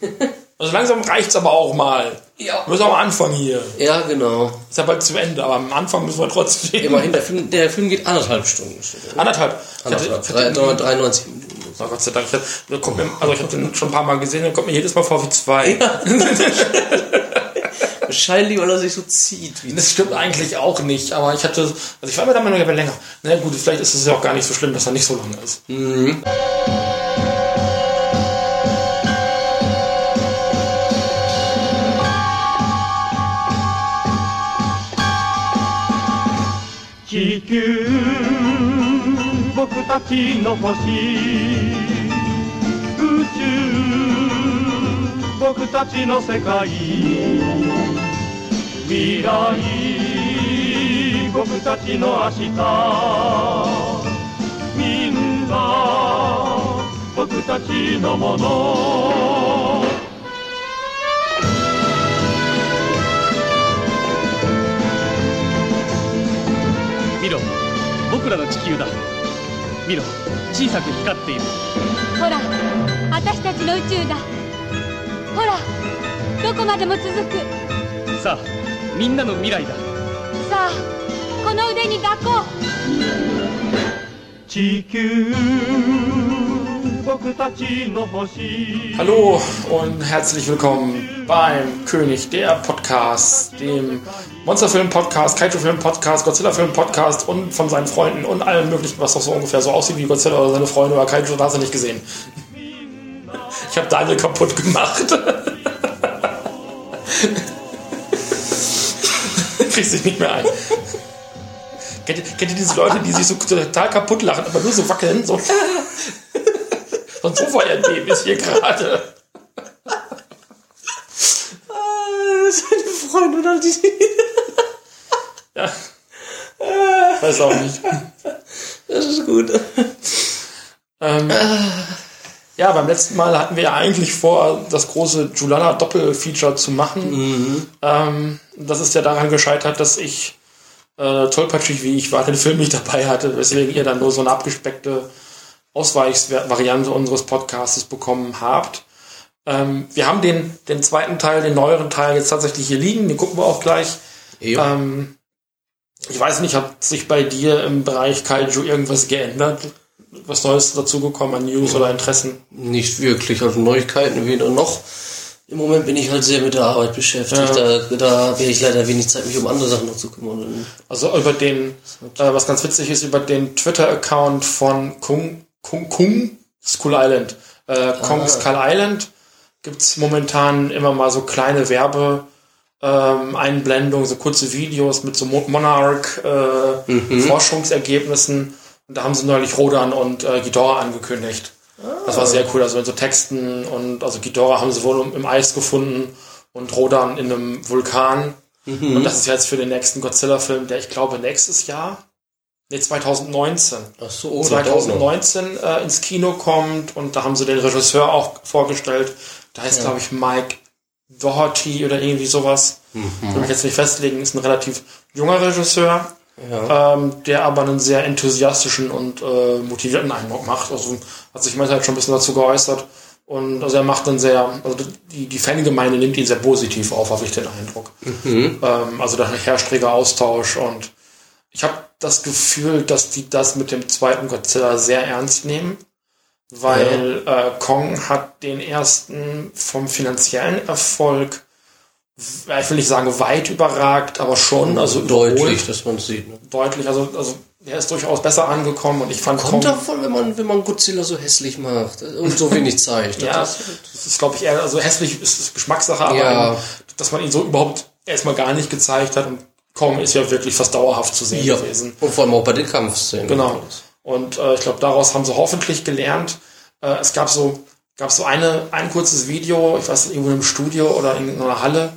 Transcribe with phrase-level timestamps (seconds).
[0.58, 2.12] Also langsam reicht's aber auch mal.
[2.38, 2.62] Ja.
[2.64, 3.62] Wir müssen am Anfang hier.
[3.76, 4.50] Ja, genau.
[4.70, 6.82] Ist ja bald zu Ende, aber am Anfang müssen wir trotzdem.
[6.82, 8.74] Immerhin, der Film, der Film geht anderthalb Stunden.
[9.18, 9.60] Anderthalb.
[9.84, 10.26] Anderthalb.
[10.26, 11.74] Drei- 93 Minuten.
[11.78, 12.24] Oh Gott sei Dank.
[12.70, 14.72] Der kommt mir, also ich habe den schon ein paar Mal gesehen, der kommt mir
[14.72, 15.78] jedes Mal vor wie zwei.
[18.00, 19.62] Wahrscheinlich, weil er sich so zieht.
[19.62, 22.58] Wie Das stimmt eigentlich auch nicht, aber ich hatte, also ich war mir da mal
[22.58, 22.94] noch länger.
[23.22, 25.16] Na gut, vielleicht ist es ja auch gar nicht so schlimm, dass er nicht so
[25.16, 25.64] lang ist.
[37.08, 37.86] 地球
[39.54, 40.74] 僕たちの星。
[42.98, 43.38] 宇宙
[45.38, 46.68] 僕たちの世界
[48.88, 49.30] 未来
[51.32, 52.50] 僕たちの明日。
[54.76, 55.54] みんな
[57.14, 59.85] 僕たちのもの。
[67.26, 67.40] 見ろ。
[68.12, 68.86] 僕らの地球だ。
[69.88, 70.04] 見ろ。
[70.52, 71.40] 小さく光っている。
[72.20, 72.38] ほら。
[73.10, 74.14] 私たちの宇宙だ。
[75.34, 75.58] ほら。
[76.40, 77.40] どこまでも続く。
[78.22, 78.44] さあ
[78.96, 79.70] みんなの未来だ。
[80.48, 80.70] さあ
[81.44, 82.44] この腕に抱こう。
[84.48, 85.34] 地球
[88.98, 94.02] Hallo und herzlich willkommen beim König der Podcast, dem
[94.44, 99.70] Monsterfilm-Podcast, Kaiju-Film-Podcast, Godzilla-Film-Podcast und von seinen Freunden und allem möglichen, was doch so ungefähr so
[99.70, 102.02] aussieht wie Godzilla oder seine Freunde oder Kaiju, hast du nicht gesehen.
[103.70, 105.06] Ich habe Daniel kaputt gemacht.
[109.72, 110.44] Kriegst dich nicht mehr ein.
[112.04, 114.86] Kennt ihr, kennt ihr diese Leute, die sich so total kaputt lachen, aber nur so
[114.88, 115.24] wackeln?
[115.24, 115.40] So,
[117.26, 119.02] so ein Sofa-Erdbeben ist hier gerade.
[122.50, 123.74] Seine Freunde oder die.
[125.54, 125.72] Ja.
[127.20, 127.80] Weiß auch nicht.
[128.88, 129.50] Das ist gut.
[131.00, 131.30] Ähm,
[132.56, 137.68] ja, beim letzten Mal hatten wir ja eigentlich vor, das große Julala Doppelfeature zu machen.
[137.82, 140.38] Ähm, das ist ja daran gescheitert, dass ich
[140.96, 144.20] äh, tollpatschig wie ich war, den Film nicht dabei hatte, weswegen ihr dann nur so
[144.20, 145.10] eine abgespeckte
[145.76, 148.84] Ausweichsvariante unseres Podcasts bekommen habt.
[149.44, 153.16] Ähm, wir haben den, den zweiten Teil, den neueren Teil jetzt tatsächlich hier liegen, den
[153.16, 153.98] gucken wir auch gleich.
[154.40, 154.72] Ja.
[154.72, 155.16] Ähm,
[156.08, 159.60] ich weiß nicht, hat sich bei dir im Bereich Kaiju irgendwas geändert?
[160.24, 162.42] Was Neues dazugekommen an News oder Interessen?
[162.50, 164.80] Nicht wirklich, also Neuigkeiten weder noch.
[165.48, 167.54] Im Moment bin ich halt sehr mit der Arbeit beschäftigt.
[167.54, 170.66] Da, da habe ich leider wenig Zeit, mich um andere Sachen noch zu kümmern.
[170.88, 171.70] Also über den,
[172.18, 176.30] äh, was ganz witzig ist, über den Twitter-Account von Kung, Kung, Kung
[176.64, 177.36] Skull Island.
[177.66, 179.08] Äh, Kong Skull Island
[179.62, 182.24] gibt's momentan immer mal so kleine Werbe,
[182.82, 187.20] ähm, Einblendungen, so kurze Videos mit so Mo- Monarch äh,
[187.60, 188.54] Forschungsergebnissen.
[188.88, 191.52] Und da haben sie neulich Rodan und äh, Ghidorah angekündigt.
[192.06, 195.14] Das war sehr cool, also in so Texten und also Ghidorah haben sie wohl im-
[195.14, 196.16] im Eis gefunden
[196.52, 198.34] und Rodan in einem Vulkan.
[198.96, 201.98] Und das ist jetzt für den nächsten Godzilla-Film, der ich glaube nächstes Jahr,
[202.70, 204.72] nee 2019, Ach so, oh, das dauert noch.
[204.98, 209.12] 2019 äh, ins Kino kommt und da haben sie den Regisseur auch vorgestellt.
[209.54, 210.56] Da heißt glaube ich Mike
[211.08, 212.80] Doherty oder irgendwie sowas.
[212.92, 214.82] Will mich jetzt nicht festlegen, ist ein relativ
[215.14, 216.10] junger Regisseur
[216.50, 216.94] Ja.
[216.94, 220.72] ähm, der aber einen sehr enthusiastischen und äh, motivierten Eindruck macht.
[220.72, 220.96] Also
[221.32, 222.84] hat sich manchmal schon ein bisschen dazu geäußert.
[223.26, 224.76] Und also er macht einen sehr, also
[225.10, 227.90] die, die Fangemeinde nimmt ihn sehr positiv auf, habe ich den Eindruck.
[228.24, 230.90] Ähm, also da herrscht reger Austausch und
[231.50, 235.78] ich habe das Gefühl, dass die das mit dem zweiten Godzilla sehr ernst nehmen,
[236.50, 241.42] weil äh, Kong hat den ersten vom finanziellen Erfolg,
[242.46, 246.06] ja, ich will nicht sagen weit überragt, aber schon, also Deutlich, überholt dass man es
[246.06, 246.28] sieht.
[246.28, 246.38] Ne?
[246.50, 250.12] deutlich, also, also er ist durchaus besser angekommen und ich fand Kommt Kong, davon, wenn
[250.12, 253.20] man, wenn man Godzilla so hässlich macht und so wenig zeigt.
[253.22, 253.58] ja, Das-
[253.92, 256.56] das ist glaube ich eher, also hässlich ist es Geschmackssache, aber Ja.
[256.96, 259.38] dass man ihn so überhaupt erstmal gar nicht gezeigt hat und
[259.76, 261.54] Kong ist ja wirklich fast dauerhaft zu sehen ja.
[261.54, 261.94] gewesen.
[262.00, 263.28] Und vor allem auch bei den Kampfszenen.
[263.28, 263.62] Genau.
[264.02, 266.38] Und äh, ich glaube, daraus haben sie hoffentlich gelernt.
[266.80, 267.60] Äh, es gab so,
[267.96, 271.62] gab so eine, ein kurzes Video, ich weiß nicht, irgendwo im Studio oder in einer
[271.62, 271.92] Halle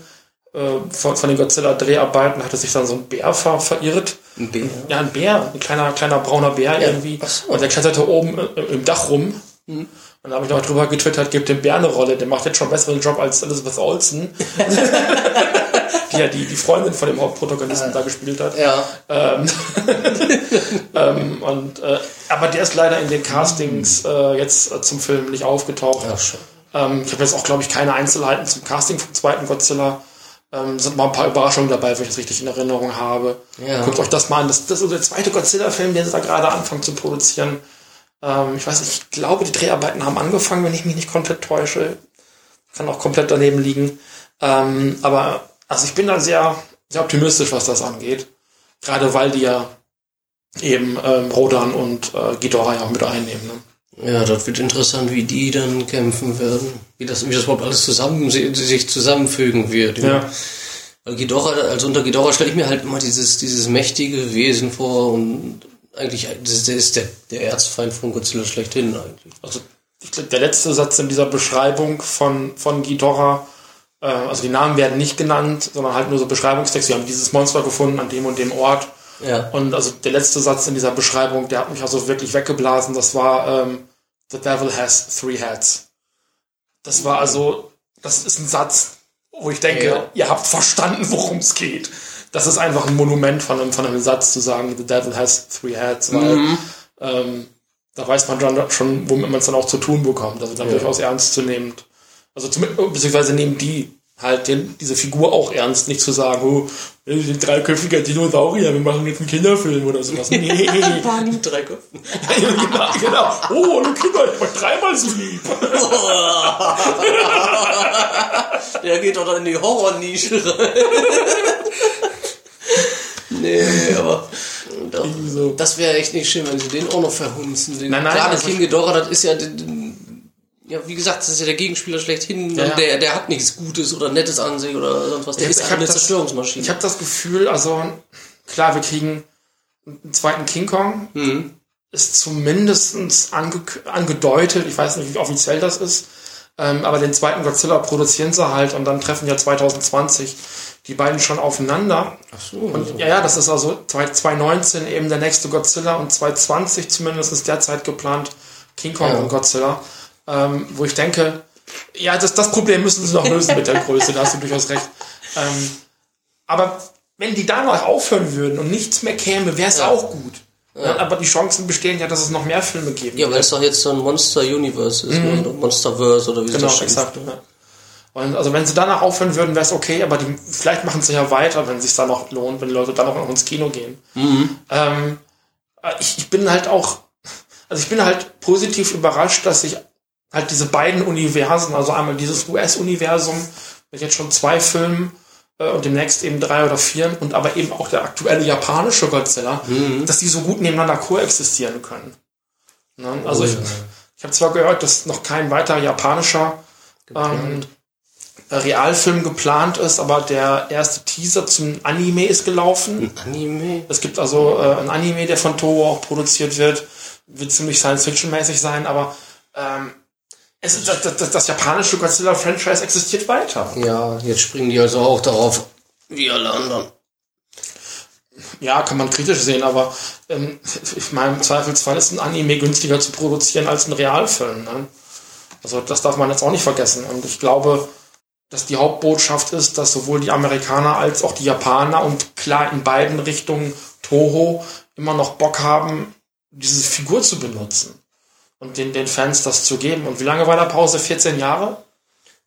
[0.54, 0.60] äh,
[0.92, 4.18] von, von den Godzilla-Dreharbeiten hatte sich dann so ein Bär ver verirrt.
[4.38, 4.70] Ein Bär.
[4.90, 7.20] Ja, ein Bär, ein kleiner, kleiner brauner Bär irgendwie.
[7.24, 7.54] ach so.
[7.54, 9.34] Und der kletterte oben äh, im Dach rum.
[9.68, 9.88] Und
[10.24, 12.66] da habe ich noch drüber getwittert, gibt dem Bär eine Rolle, der macht jetzt schon
[12.66, 14.34] einen besseren Job als Elizabeth Olsen.
[16.12, 18.58] die ja die, die Freundin von dem Hauptprotagonisten da gespielt hat.
[18.58, 18.84] Ja.
[19.10, 19.46] Ähm,
[20.96, 25.32] ähm, und, äh, aber der ist leider in den Castings äh, jetzt äh, zum Film
[25.32, 26.06] nicht aufgetaucht.
[26.20, 26.40] Schon.
[26.74, 30.02] Ähm, ich habe jetzt auch, glaube ich, keine Einzelheiten zum Casting vom zweiten Godzilla.
[30.52, 33.38] Ähm, sind mal ein paar Überraschungen dabei, wenn ich das richtig in Erinnerung habe.
[33.58, 33.84] Ja.
[33.84, 34.48] Guckt euch das mal an.
[34.48, 37.60] Das, das ist der zweite Godzilla-Film, den sie da gerade anfangen zu produzieren.
[38.22, 41.42] Ähm, ich weiß nicht, ich glaube, die Dreharbeiten haben angefangen, wenn ich mich nicht komplett
[41.42, 41.98] täusche.
[42.76, 44.00] Kann auch komplett daneben liegen.
[44.42, 46.62] Ähm, aber also ich bin da sehr,
[46.92, 48.28] sehr optimistisch, was das angeht.
[48.82, 49.70] Gerade weil die ja
[50.62, 53.48] eben ähm, Rodan und äh, Ghidorah ja auch mit einnehmen.
[53.48, 54.12] Ne?
[54.14, 56.80] Ja, das wird interessant, wie die dann kämpfen werden.
[56.98, 60.00] Wie das, wie das überhaupt alles zusammen, si- sich zusammenfügen wird.
[60.00, 60.30] Ja.
[61.04, 65.14] Weil Ghidorah, also unter Ghidorah stelle ich mir halt immer dieses, dieses mächtige Wesen vor
[65.14, 65.62] und
[65.96, 69.34] eigentlich, das, ist der, der Erzfeind von Godzilla schlechthin eigentlich.
[69.42, 69.60] Also
[70.02, 73.46] ich glaube, der letzte Satz in dieser Beschreibung von, von Ghidorah,
[74.02, 76.90] äh, also die Namen werden nicht genannt, sondern halt nur so Beschreibungstext.
[76.90, 78.88] Wir haben dieses Monster gefunden an dem und dem Ort.
[79.26, 79.50] Ja.
[79.50, 82.96] Und also der letzte Satz in dieser Beschreibung, der hat mich also wirklich weggeblasen.
[82.96, 83.88] Das war ähm,
[84.32, 85.88] The Devil has three heads.
[86.84, 88.98] Das war also, das ist ein Satz,
[89.32, 90.06] wo ich denke, Ja.
[90.14, 91.90] ihr habt verstanden, worum es geht.
[92.32, 95.50] Das ist einfach ein Monument von einem, von einem Satz zu sagen, The Devil has
[95.50, 96.38] three heads, weil
[97.02, 97.48] ähm,
[97.96, 100.42] da weiß man schon, womit man es dann auch zu tun bekommt.
[100.42, 101.74] Also dann durchaus ernst zu nehmen.
[102.40, 106.70] Also zum, beziehungsweise nehmen die halt den, diese Figur auch ernst, nicht zu sagen, oh,
[107.04, 110.30] wir sind dreiköpfiger Dinosaurier, wir machen jetzt einen Kinderfilm oder sowas.
[110.32, 110.70] Nee.
[111.04, 112.00] Barney mit drei Köpfen.
[112.40, 113.34] genau, genau.
[113.50, 115.42] Oh, hallo Kinder, ich war dreimal so lieb.
[118.84, 120.70] Der geht doch dann in die Horrornische rein.
[123.32, 123.64] nee,
[123.98, 124.30] aber
[124.92, 125.50] doch, so.
[125.58, 127.78] das wäre echt nicht schön, wenn sie den auch noch verhunzen.
[127.80, 129.34] Den Nein, nein, Klar, also- King Ghidorah, das ist ja,
[130.70, 132.56] ja, wie gesagt, das ist ja der Gegenspieler schlechthin.
[132.56, 132.76] Ja, ja.
[132.76, 135.36] Der, der hat nichts Gutes oder Nettes an sich oder sonst was.
[135.38, 136.64] Der Ich- ist hab eine das- Zerstörungsmaschine.
[136.64, 137.84] Ich habe das Gefühl, also
[138.48, 139.24] klar, wir kriegen
[139.86, 141.10] einen zweiten King Kong.
[141.14, 141.54] Mhm.
[141.92, 142.96] Ist zumindest
[143.34, 143.62] ange
[143.92, 146.06] angedeutet, ich weiß nicht, wie offiziell das ist,
[146.60, 150.36] ähm, aber den zweiten Godzilla produzieren sie halt und dann treffen ja 2020
[150.86, 152.18] die beiden schon aufeinander.
[152.32, 152.58] Ach so.
[152.60, 157.48] Und ja, ja, das ist also 2019 eben der nächste Godzilla und 2020 zumindest ist
[157.48, 158.32] derzeit geplant
[158.78, 159.18] King Kong Ja.
[159.18, 159.82] und Godzilla.
[160.30, 161.42] Ähm, wo ich denke,
[161.96, 164.70] ja, das, das Problem müssen sie noch lösen mit der Größe, da hast du durchaus
[164.70, 164.88] recht.
[165.36, 165.72] Ähm,
[166.46, 166.82] aber
[167.18, 169.88] wenn die danach aufhören würden und nichts mehr käme, wäre es Ja.
[169.88, 170.34] auch gut.
[170.76, 173.50] Ja, aber die Chancen bestehen ja, dass es noch mehr Filme geben ja, weil es
[173.50, 175.42] doch jetzt so ein Monster Universe ist, ne?
[175.42, 177.16] oder Monsterverse oder wie es Genau, das exakt.
[177.18, 177.24] ne?
[177.28, 177.42] Ja.
[178.14, 181.14] Und also wenn sie danach aufhören würden, wäre es okay, aber die, vielleicht machen sie
[181.14, 183.70] ja weiter, wenn es sich dann noch lohnt, wenn die Leute dann noch ins Kino
[183.70, 183.98] gehen.
[184.70, 185.18] Ähm,
[185.84, 187.00] äh, ich, ich bin halt auch,
[187.68, 189.76] also ich bin halt positiv überrascht, dass sich
[190.32, 193.36] halt diese beiden Universen, also einmal dieses US-Universum
[193.92, 195.12] mit jetzt schon zwei Filmen
[195.58, 199.62] äh, und demnächst eben drei oder vier und aber eben auch der aktuelle japanische Godzilla,
[200.06, 202.16] dass die so gut nebeneinander koexistieren können.
[202.98, 203.22] Ne?
[203.26, 203.58] Also ich,
[204.18, 206.60] ich habe zwar gehört, dass noch kein weiterer japanischer
[207.16, 207.62] ähm,
[208.52, 213.12] Realfilm geplant ist, aber der erste Teaser zum Anime ist gelaufen.
[213.24, 213.86] Anime?
[213.90, 216.86] Es gibt also äh, ein Anime, der von Toho auch produziert wird.
[217.28, 219.16] Wird ziemlich Science-Fiction-mäßig sein, aber
[219.56, 219.92] ähm,
[220.62, 223.72] es das, das, das japanische Godzilla-Franchise existiert weiter.
[223.78, 225.68] Ja, jetzt springen die also auch darauf,
[226.10, 226.92] wie alle anderen.
[228.60, 229.94] Ja, kann man kritisch sehen, aber
[230.30, 230.60] ähm,
[230.96, 234.64] ich meine, im Zweifelsfall ist ein Anime günstiger zu produzieren als ein Realfilm.
[234.64, 234.88] Ne?
[235.64, 237.04] Also das darf man jetzt auch nicht vergessen.
[237.06, 237.88] Und ich glaube,
[238.50, 242.84] dass die Hauptbotschaft ist, dass sowohl die Amerikaner als auch die Japaner und klar in
[242.84, 246.16] beiden Richtungen Toho immer noch Bock haben,
[246.50, 248.02] diese Figur zu benutzen
[248.60, 250.06] und den, den Fans das zu geben.
[250.08, 251.00] Und wie lange war der Pause?
[251.00, 251.78] 14 Jahre?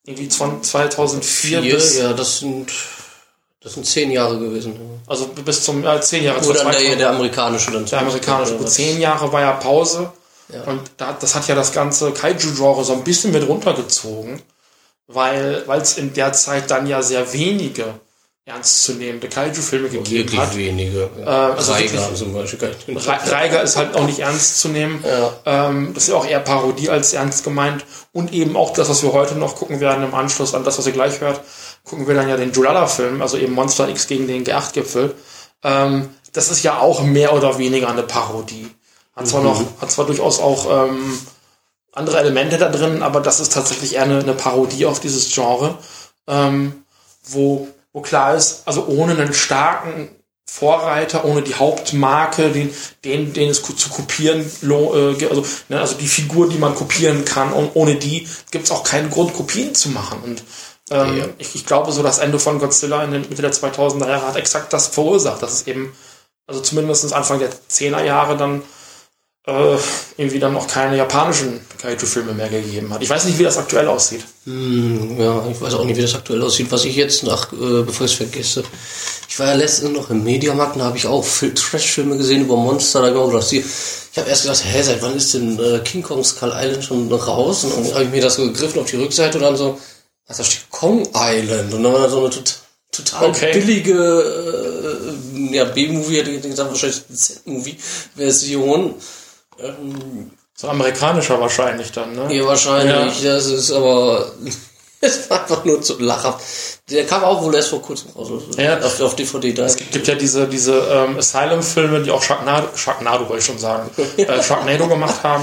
[0.05, 2.73] Irgendwie von 2004 Vier, bis, ja, das sind,
[3.61, 4.75] das sind zehn Jahre gewesen.
[4.75, 4.81] ja.
[5.07, 6.39] also bis zum, äh, 10 Jahre.
[6.39, 6.89] Oder 2000.
[6.89, 7.87] der, der amerikanische dann.
[7.87, 8.57] Der amerikanische.
[8.57, 10.13] Gut, zehn Jahre war ja Pause.
[10.67, 14.43] Und da, das hat ja das ganze Kaiju-Genre so ein bisschen mit runtergezogen,
[15.07, 17.95] weil es in der Zeit dann ja sehr wenige
[18.45, 20.57] ernstzunehmende Kaiju-Filme gegeben Wirklich hat.
[20.57, 21.09] wenige.
[21.25, 22.69] also Reiger wirklich- zum Beispiel.
[22.97, 25.05] Re- Reiger ist halt auch nicht ernst zu nehmen.
[25.47, 27.85] Ähm, das ist ja auch eher Parodie als ernst gemeint.
[28.13, 30.87] Und eben auch das, was wir heute noch gucken werden im Anschluss an das, was
[30.87, 31.41] ihr gleich hört,
[31.85, 35.15] gucken wir dann ja den Jurala-Film, also eben Monster X gegen den G8-Gipfel.
[35.63, 38.69] Ähm, das ist ja auch mehr oder weniger eine Parodie.
[39.15, 41.17] Hat zwar noch, hat zwar durchaus auch ähm,
[41.93, 45.77] andere Elemente da drin, aber das ist tatsächlich eher eine, eine Parodie auf dieses Genre,
[46.27, 46.83] ähm,
[47.25, 50.11] wo, wo klar ist, also ohne einen starken
[50.49, 56.09] Vorreiter, ohne die Hauptmarke, den, den, den es zu kopieren, äh, also, ne, also die
[56.09, 59.89] Figur, die man kopieren kann, und ohne die gibt es auch keinen Grund, Kopien zu
[59.91, 60.21] machen.
[60.23, 60.43] Und
[60.91, 61.25] ähm, Ja.
[61.39, 64.37] ich, ich glaube, so das Ende von Godzilla in den Mitte der 2000er Jahre hat
[64.37, 65.95] exakt das verursacht, dass es eben,
[66.47, 68.63] also zumindest Anfang der 10er Jahre dann
[69.47, 69.77] äh,
[70.17, 73.03] irgendwie dann auch keine japanischen Kaiju-Filme mehr gegeben hat.
[73.03, 74.23] Ich weiß nicht, wie das aktuell aussieht.
[74.45, 76.71] Hm, ja, ich weiß auch nicht, wie das aktuell aussieht.
[76.71, 78.63] Was ich jetzt nach, äh, bevor ich es vergesse,
[79.29, 82.57] ich war ja letztens noch im Mediamarkt, da habe ich auch Fil- Trash-Filme gesehen über
[82.57, 83.01] Monster.
[83.01, 86.23] Da ich gedacht, ich habe erst gedacht, hä, seit wann ist denn äh, King Kong
[86.23, 87.65] Skull Island schon raus?
[87.65, 89.79] Und dann habe ich mir das so gegriffen auf die Rückseite und dann so,
[90.29, 91.73] was da steht Kong Island.
[91.75, 92.61] Und dann war da so eine tot,
[92.93, 93.53] total Okay.
[93.53, 93.93] billige
[95.51, 98.95] äh, ja, B-Movie, hätte ich gesagt, wahrscheinlich Z-Movie-Version.
[99.59, 102.35] Ähm, So amerikanischer wahrscheinlich dann, ne?
[102.35, 103.23] ja, wahrscheinlich.
[103.23, 104.33] Das ist aber.
[105.05, 106.45] Es war einfach nur zu lachhaft.
[106.89, 108.31] Der kam auch wohl erst vor kurzem raus.
[108.31, 108.79] Also Ja.
[108.79, 109.65] Auf, auf DVD da.
[109.65, 113.91] Es gibt ja diese, diese ähm, Asylum-Filme, die auch Sharknado, Sharknado wollte ich schon sagen,
[114.17, 115.43] äh, Sharknado gemacht haben.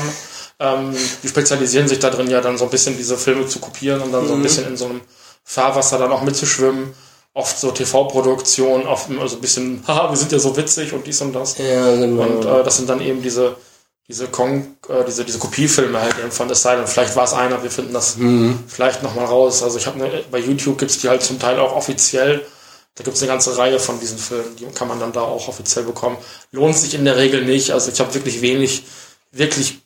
[0.61, 3.99] Ähm, die spezialisieren sich da drin ja dann so ein bisschen diese Filme zu kopieren
[4.01, 5.01] und dann so ein bisschen in so einem
[5.43, 6.93] Fahrwasser dann auch mitzuschwimmen.
[7.33, 11.05] Oft so TV-Produktion, oft immer so ein bisschen, haha, wir sind ja so witzig und
[11.05, 11.57] dies und das.
[11.57, 12.23] Ja, genau.
[12.23, 13.57] Und äh, das sind dann eben diese,
[14.09, 16.87] diese Kong, äh, diese, diese Kopiefilme halt eben von Asylum.
[16.87, 18.17] Vielleicht war es einer, wir finden das
[18.67, 19.61] vielleicht nochmal raus.
[19.61, 22.45] Also ich habe ne, bei YouTube gibt's die halt zum Teil auch offiziell.
[22.95, 25.85] Da gibt's eine ganze Reihe von diesen Filmen, die kann man dann da auch offiziell
[25.85, 26.17] bekommen.
[26.51, 27.71] Lohnt sich in der Regel nicht.
[27.71, 28.83] Also ich habe wirklich wenig,
[29.31, 29.79] wirklich,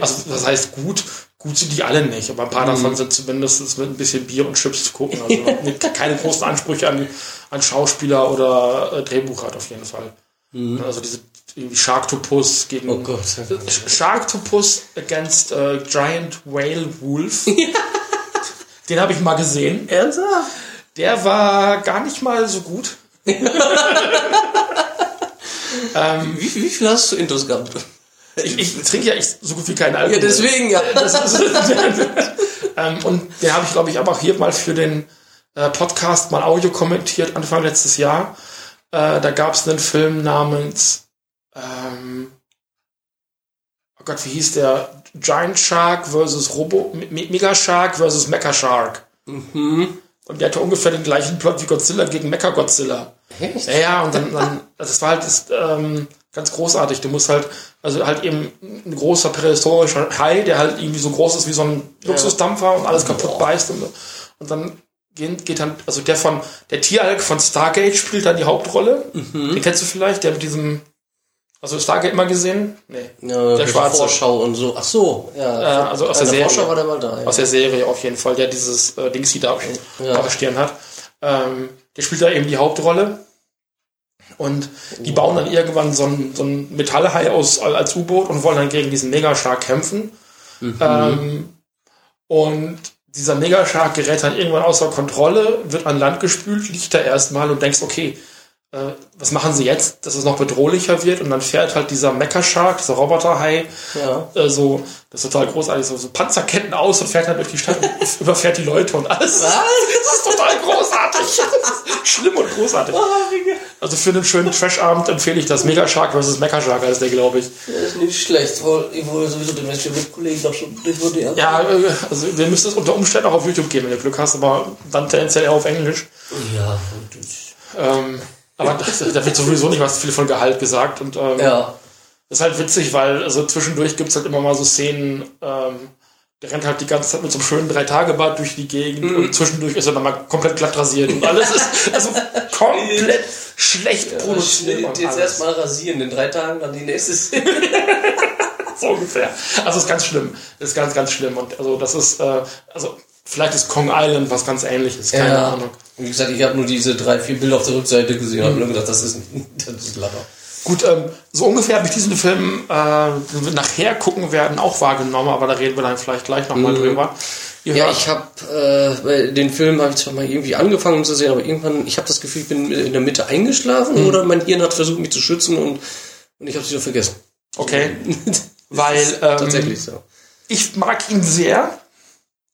[0.00, 1.04] also das heißt gut,
[1.36, 4.46] gut sind die alle nicht, aber ein paar davon sind zumindest mit ein bisschen Bier
[4.46, 5.20] und Chips zu gucken.
[5.22, 5.44] Also
[5.92, 7.08] keine großen Ansprüche an,
[7.50, 10.12] an Schauspieler oder äh, Drehbuch hat auf jeden Fall.
[10.84, 11.20] Also diese
[11.74, 13.24] Sharktopus gegen Oh Gott.
[13.86, 17.44] Sharktopus against äh, Giant Whale Wolf.
[18.88, 19.88] Den habe ich mal gesehen.
[19.88, 20.52] Ernsthaft?
[20.96, 22.96] Der war gar nicht mal so gut.
[23.24, 23.34] Wie,
[26.54, 27.72] wie viel hast du Intos gehabt?
[28.36, 30.16] Ich, ich trinke ja echt so gut wie keinen Alkohol.
[30.16, 30.82] Ja, deswegen, ja.
[32.78, 35.06] Ähm, und den habe ich, glaube ich, aber auch hier mal für den
[35.54, 38.36] äh, Podcast mal Audio kommentiert, Anfang letztes Jahr.
[38.92, 41.06] Äh, da gab es einen Film namens
[41.56, 42.32] ähm,
[43.98, 45.02] oh Gott, wie hieß der?
[45.14, 49.06] Giant Shark versus Robo Me Mega Shark versus Mecha Shark.
[49.24, 49.98] Mhm.
[50.26, 53.12] Und der hatte ungefähr den gleichen Plot wie Godzilla gegen Mecha Godzilla.
[53.40, 53.66] Echt?
[53.68, 57.00] Ja, ja, und dann, dann das war halt das, ähm, ganz großartig.
[57.00, 57.48] Du musst halt,
[57.80, 61.62] also halt eben ein großer prähistorischer Hai, der halt irgendwie so groß ist wie so
[61.62, 63.70] ein Luxusdampfer und alles kaputt beißt.
[63.70, 63.84] Und,
[64.38, 64.82] und dann
[65.16, 69.04] geht, geht dann, also der von, der Tieralk von Stargate spielt dann die Hauptrolle.
[69.12, 70.82] Den kennst du vielleicht, der mit diesem,
[71.60, 72.76] also Stargate immer gesehen?
[72.86, 73.10] Nee.
[73.22, 73.96] Ja, der schwarze.
[73.96, 74.74] Vorschau und so.
[74.76, 75.60] Ach so, ja.
[75.86, 76.68] Äh, also aus der Bei Serie.
[76.68, 77.20] War der mal da.
[77.20, 77.26] Ja.
[77.26, 79.58] Aus der Serie auf jeden Fall, der dieses äh, Dings da
[80.04, 80.16] Ja.
[80.18, 80.74] auf der Stirn hat.
[81.22, 83.20] Ähm, der spielt da eben die Hauptrolle.
[84.38, 84.68] Und
[84.98, 88.68] die bauen dann irgendwann so ein, so ein Metallhai aus als U-Boot und wollen dann
[88.68, 90.12] gegen diesen Megashark kämpfen.
[90.60, 91.48] Ähm,
[92.28, 92.78] und
[93.16, 97.62] dieser Megashark gerät dann irgendwann außer Kontrolle, wird an Land gespült, liegt da erstmal und
[97.62, 98.18] denkst, okay,
[98.76, 101.20] äh, was machen sie jetzt, dass es noch bedrohlicher wird?
[101.22, 103.64] Und dann fährt halt dieser Mecha-Shark, dieser Roboterhai,
[103.94, 104.28] Ja.
[104.34, 107.58] äh, so, das ist total großartig, so, so Panzerketten aus und fährt dann durch die
[107.58, 107.90] Stadt und
[108.20, 109.42] überfährt die Leute und alles.
[109.42, 109.52] Was?
[109.52, 111.40] Das ist total großartig.
[112.04, 112.94] Schlimm und großartig.
[113.80, 116.38] Also für einen schönen Trash-Abend empfehle ich das Mega Shark vs.
[116.38, 117.46] Mecha Shark, heißt der, glaube ich.
[117.66, 118.62] Das ist nicht schlecht.
[118.62, 121.36] Wohl- Ich wollte sowieso demnächst für Mitkollegen doch schon DVD haben.
[121.36, 124.18] Ja, äh, also wir müssen es unter Umständen auch auf YouTube geben, wenn du Glück
[124.18, 126.06] hast, aber dann tendenziell eher auf Englisch.
[126.56, 126.78] Ja,
[127.78, 128.20] Ähm,
[128.56, 131.74] aber das, da wird sowieso nicht was viel von Gehalt gesagt und ähm, ja.
[132.28, 135.90] Das ist halt witzig, weil also zwischendurch gibt's halt immer mal so Szenen, ähm,
[136.42, 139.32] der rennt halt die ganze Zeit mit so einem schönen Drei-Tage-Bad durch die Gegend und
[139.34, 142.10] zwischendurch ist er dann mal komplett glatt rasiert und alles ist also
[142.52, 143.24] komplett
[143.56, 144.84] schlecht produziert.
[144.84, 147.50] und Jetzt erstmal rasieren, in drei Tagen dann die nächste Szene.
[148.80, 149.30] so ungefähr.
[149.64, 150.34] Also ist ganz schlimm.
[150.58, 151.36] Ist ganz, ganz schlimm.
[151.36, 155.70] Und also das ist, äh, also vielleicht ist Kong Island was ganz ähnliches, keine Ahnung.
[155.98, 158.58] Wie gesagt, ich habe nur diese drei, vier Bilder auf der Rückseite gesehen und habe
[158.58, 159.18] nur gedacht, das ist,
[159.66, 160.24] das ist Lacher.
[160.64, 164.80] Gut, ähm, so ungefähr habe ich diesen Film, äh, den wir nachher gucken werden, auch
[164.80, 167.14] wahrgenommen, aber da reden wir dann vielleicht gleich nochmal drüber.
[167.62, 171.30] Ihr Ja, ich habe äh, den Film habe ich zwar mal irgendwie angefangen zu sehen,
[171.30, 174.60] aber irgendwann, ich habe das Gefühl, ich bin in der Mitte eingeschlafen oder mein Hirn
[174.60, 175.80] hat versucht, mich zu schützen und,
[176.38, 177.14] und ich habe es wieder vergessen.
[177.56, 177.90] Okay.
[178.68, 180.02] Weil ähm, Tatsächlich so.
[180.48, 181.78] ich mag ihn sehr.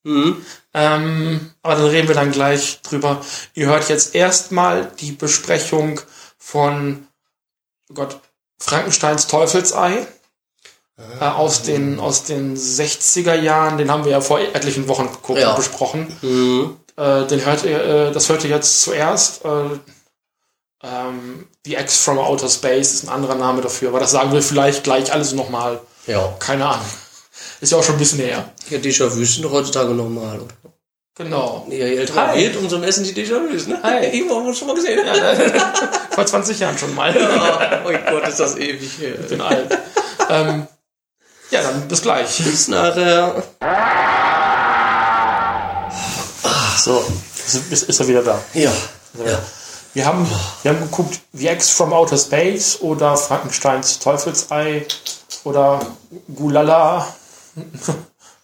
[0.05, 3.21] Ähm, aber dann reden wir dann gleich drüber.
[3.55, 6.01] Ihr hört jetzt erstmal die Besprechung
[6.39, 7.07] von
[7.91, 8.19] oh Gott,
[8.59, 10.07] Frankensteins Teufelsei.
[11.21, 15.39] Äh, aus, den, aus den 60er Jahren, den haben wir ja vor etlichen Wochen geguckt
[15.41, 15.51] Ja.
[15.51, 16.07] und besprochen.
[16.97, 19.45] Äh, den hört ihr, äh, das hört ihr jetzt zuerst.
[19.45, 19.65] Äh,
[20.83, 24.43] ähm, The X from Outer Space ist ein anderer Name dafür, aber das sagen wir
[24.43, 25.81] vielleicht gleich alles nochmal.
[26.07, 26.35] Ja.
[26.39, 26.87] Keine Ahnung.
[27.61, 28.53] Ist ja auch schon ein bisschen her.
[28.73, 30.73] Ja, Déjà-vus sind heutzutage normal, oder?
[31.15, 31.67] Genau.
[31.69, 33.79] Ja, je älter man wird, umso mehr sind die Déjà-vus, ne?
[33.83, 34.07] Hi.
[34.13, 35.01] Ich habe schon mal gesehen.
[36.11, 37.15] Vor 20 Jahren schon mal.
[37.15, 39.21] Oh mein Gott, ist das ewig her.
[39.21, 39.79] Ich bin alt.
[40.31, 40.67] ähm,
[41.51, 42.39] Ja, dann bis gleich.
[42.39, 43.43] Bis nachher.
[46.79, 47.05] So,
[47.71, 48.43] ist, ist er wieder da.
[48.55, 48.73] Ja.
[49.27, 49.39] ja.
[49.93, 50.27] Wir haben,
[50.63, 54.87] wir haben geguckt, The X from Outer Space oder Frankensteins Teufelsei
[55.45, 55.85] oder
[56.35, 57.07] Gulala.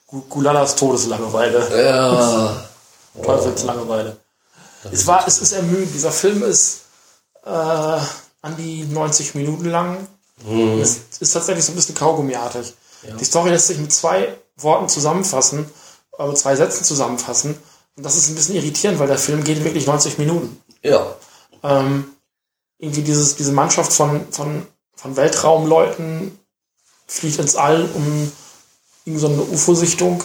[0.08, 1.84] Gu- Gulalas Todeslangeweile.
[1.84, 2.64] Ja.
[3.22, 4.16] Teufelslangeweile.
[4.92, 5.92] Es war, es ist ermüdend.
[5.94, 6.80] Dieser Film ist
[7.44, 10.06] äh, an die 90 Minuten lang.
[10.80, 12.74] Es ist tatsächlich so ein bisschen kaugummiartig.
[13.18, 15.68] Die Story lässt sich mit zwei Worten zusammenfassen,
[16.18, 17.56] äh, mit zwei Sätzen zusammenfassen.
[17.96, 20.60] Und das ist ein bisschen irritierend, weil der Film geht wirklich 90 Minuten.
[20.82, 21.14] Ja.
[21.64, 22.14] Ähm,
[22.78, 26.38] irgendwie dieses, diese Mannschaft von, von, von Weltraumleuten
[27.08, 28.30] fliegt ins All, um
[29.08, 30.22] irgend so eine UFO-Sichtung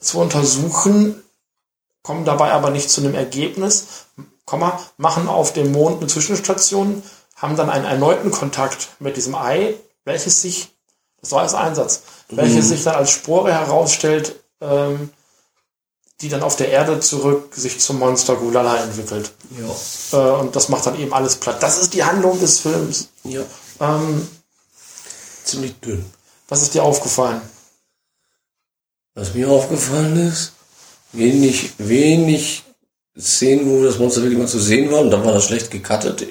[0.00, 1.22] zu untersuchen,
[2.02, 3.84] kommen dabei aber nicht zu einem Ergebnis,
[4.44, 7.02] Komma, machen auf dem Mond eine Zwischenstation,
[7.36, 9.74] haben dann einen erneuten Kontakt mit diesem Ei,
[10.04, 10.70] welches sich,
[11.20, 15.10] das war als Einsatz, welches sich dann als Spore herausstellt, ähm,
[16.20, 19.32] die dann auf der Erde zurück sich zum Monster Gulala entwickelt.
[20.12, 20.18] Ja.
[20.18, 21.62] Äh, und das macht dann eben alles platt.
[21.62, 23.08] Das ist die Handlung des Films.
[23.24, 23.42] Ja.
[23.80, 24.28] Ähm,
[25.44, 26.04] Ziemlich dünn.
[26.48, 27.40] was ist dir aufgefallen?
[29.14, 30.52] Was mir aufgefallen ist,
[31.12, 32.62] wenig, wenig
[33.18, 36.24] Szenen, wo das Monster wirklich mal zu sehen war, und dann war das schlecht gecuttet.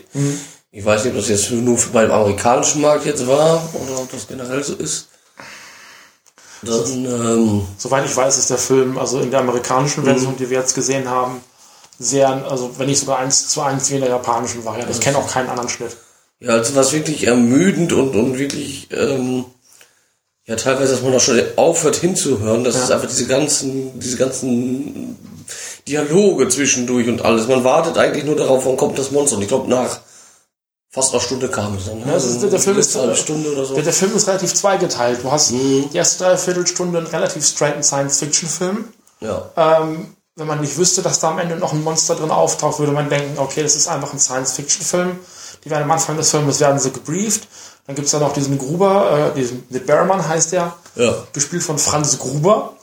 [0.71, 4.11] Ich weiß nicht, ob das jetzt nur für beim amerikanischen Markt jetzt war, oder ob
[4.11, 5.09] das generell so ist.
[6.63, 10.59] Dann, ähm, Soweit ich weiß, ist der Film, also in der amerikanischen Version, die wir
[10.59, 11.41] jetzt gesehen haben,
[11.99, 14.91] sehr, also wenn nicht sogar eins zu eins wie in der japanischen Variante.
[14.91, 15.95] Ich kenne auch keinen anderen Schnitt.
[16.39, 19.45] ja, also was wirklich ermüdend und, und wirklich, ähm,
[20.51, 22.83] ja, teilweise, dass man da schon aufhört hinzuhören, das Ja.
[22.83, 25.17] ist einfach diese ganzen, diese ganzen
[25.87, 27.47] Dialoge zwischendurch und alles.
[27.47, 29.37] Man wartet eigentlich nur darauf, wann kommt das Monster.
[29.37, 30.01] Und ich glaube, nach
[30.89, 31.99] fast einer Stunde kam es dann.
[31.99, 32.05] ne?
[32.05, 33.15] Ja, das ist, der, Film ist, oder
[33.65, 33.75] so.
[33.75, 35.19] der, der Film ist relativ zweigeteilt.
[35.23, 38.89] Du hast die erste Dreiviertelstunde einen relativ straighten Science-Fiction-Film.
[39.21, 39.49] Ja.
[39.55, 42.91] Ähm, wenn man nicht wüsste, dass da am Ende noch ein Monster drin auftaucht, würde
[42.91, 45.17] man denken, okay, das ist einfach ein Science-Fiction-Film.
[45.63, 47.47] Die werden am Anfang des Filmes werden sie gebrieft.
[47.87, 51.13] Dann gibt's da noch diesen Gruber, äh, diesen The Bearman heißt der, Ja.
[51.33, 52.73] gespielt von Franz Gruber.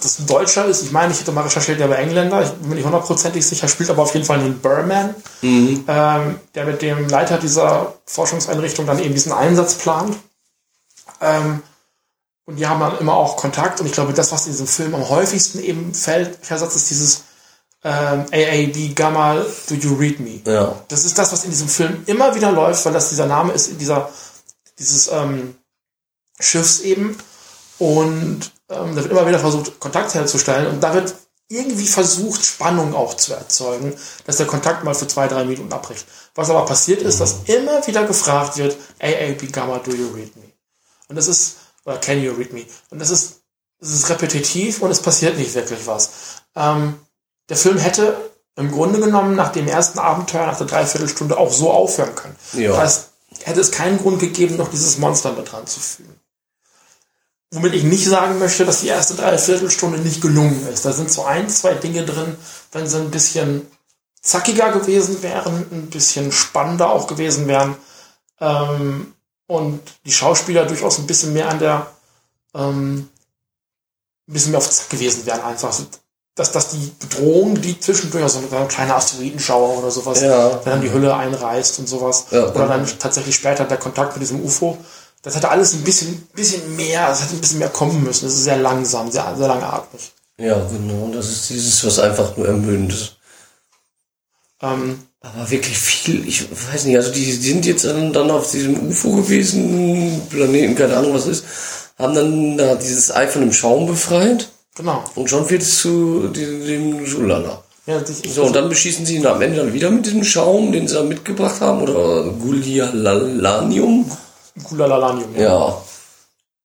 [0.00, 2.68] Das ein Deutscher ist, ich meine, ich hätte mal recherchiert, der war Engländer, ich bin
[2.70, 7.08] mir nicht hundertprozentig sicher, spielt aber auf jeden Fall den Bearman, ähm, der mit dem
[7.08, 10.16] Leiter dieser Forschungseinrichtung dann eben diesen Einsatz plant.
[11.20, 11.62] Ähm,
[12.44, 13.80] und die haben dann immer auch Kontakt.
[13.80, 17.22] Und ich glaube, das, was in diesem Film am häufigsten eben fällt, Versatz ist dieses
[17.84, 20.40] ähm, AAB Gamma, do you read me?
[20.44, 20.80] Ja.
[20.88, 23.68] Das ist das, was in diesem Film immer wieder läuft, weil das dieser Name ist
[23.68, 24.10] in dieser,
[24.78, 25.56] dieses ähm,
[26.40, 27.16] Schiffs eben.
[27.78, 30.66] Und ähm, da wird immer wieder versucht, Kontakt herzustellen.
[30.66, 31.14] Und da wird
[31.48, 33.94] irgendwie versucht, Spannung auch zu erzeugen,
[34.26, 36.06] dass der Kontakt mal für zwei, drei Minuten abbricht.
[36.34, 40.52] Was aber passiert ist, dass immer wieder gefragt wird, AAB Gamma, do you read me?
[41.08, 42.66] Und das ist, oder can you read me?
[42.90, 43.40] Und das ist,
[43.80, 46.10] das ist repetitiv und es passiert nicht wirklich was.
[46.54, 46.98] Ähm,
[47.48, 48.16] der Film hätte
[48.56, 52.36] im Grunde genommen nach dem ersten Abenteuer, nach der Dreiviertelstunde auch so aufhören können.
[52.54, 52.70] Ja.
[52.70, 53.08] Das heißt,
[53.44, 56.18] hätte es keinen Grund gegeben, noch dieses Monster mit dran zu fügen.
[57.50, 60.84] Womit ich nicht sagen möchte, dass die erste Dreiviertelstunde nicht gelungen ist.
[60.84, 62.36] Da sind so ein, zwei Dinge drin,
[62.72, 63.66] wenn sie ein bisschen
[64.20, 67.76] zackiger gewesen wären, ein bisschen spannender auch gewesen wären
[68.40, 69.14] ähm,
[69.46, 71.86] und die Schauspieler durchaus ein bisschen mehr an der
[72.54, 73.08] ähm,
[74.28, 75.74] ein bisschen mehr auf Zack gewesen wären einfach.
[76.38, 80.60] Dass, dass die Bedrohung, die zwischendurch, also so eine kleine Asteroidenschauer oder sowas, Ja.
[80.64, 82.26] dann die Hülle einreißt und sowas.
[82.30, 82.46] Ja.
[82.46, 84.78] oder dann tatsächlich später der Kontakt mit diesem UFO.
[85.22, 88.26] Das hätte alles ein bisschen, bisschen mehr, das hätte ein bisschen mehr kommen müssen.
[88.26, 90.12] Das ist sehr langsam, sehr, sehr langatmig.
[90.38, 91.10] Ja, genau.
[91.12, 93.16] Das ist dieses, was einfach nur ermüdend ist.
[94.62, 98.88] Ähm, Aber wirklich viel, ich weiß nicht, also die sind jetzt dann, dann auf diesem
[98.88, 101.44] UFO gewesen, Planeten, keine Ahnung was ist,
[101.98, 104.48] haben dann da dieses Ei von dem Schaum befreit
[104.78, 105.04] genau.
[105.14, 107.62] und schon wird es zu dem, Schulala.
[107.86, 110.86] Ja, So, und dann beschießen sie ihn am Ende dann wieder mit diesem Schaum, den
[110.88, 114.10] sie da mitgebracht haben, oder Gulialanium.
[114.64, 115.34] Gulalalanium.
[115.36, 115.80] Ja.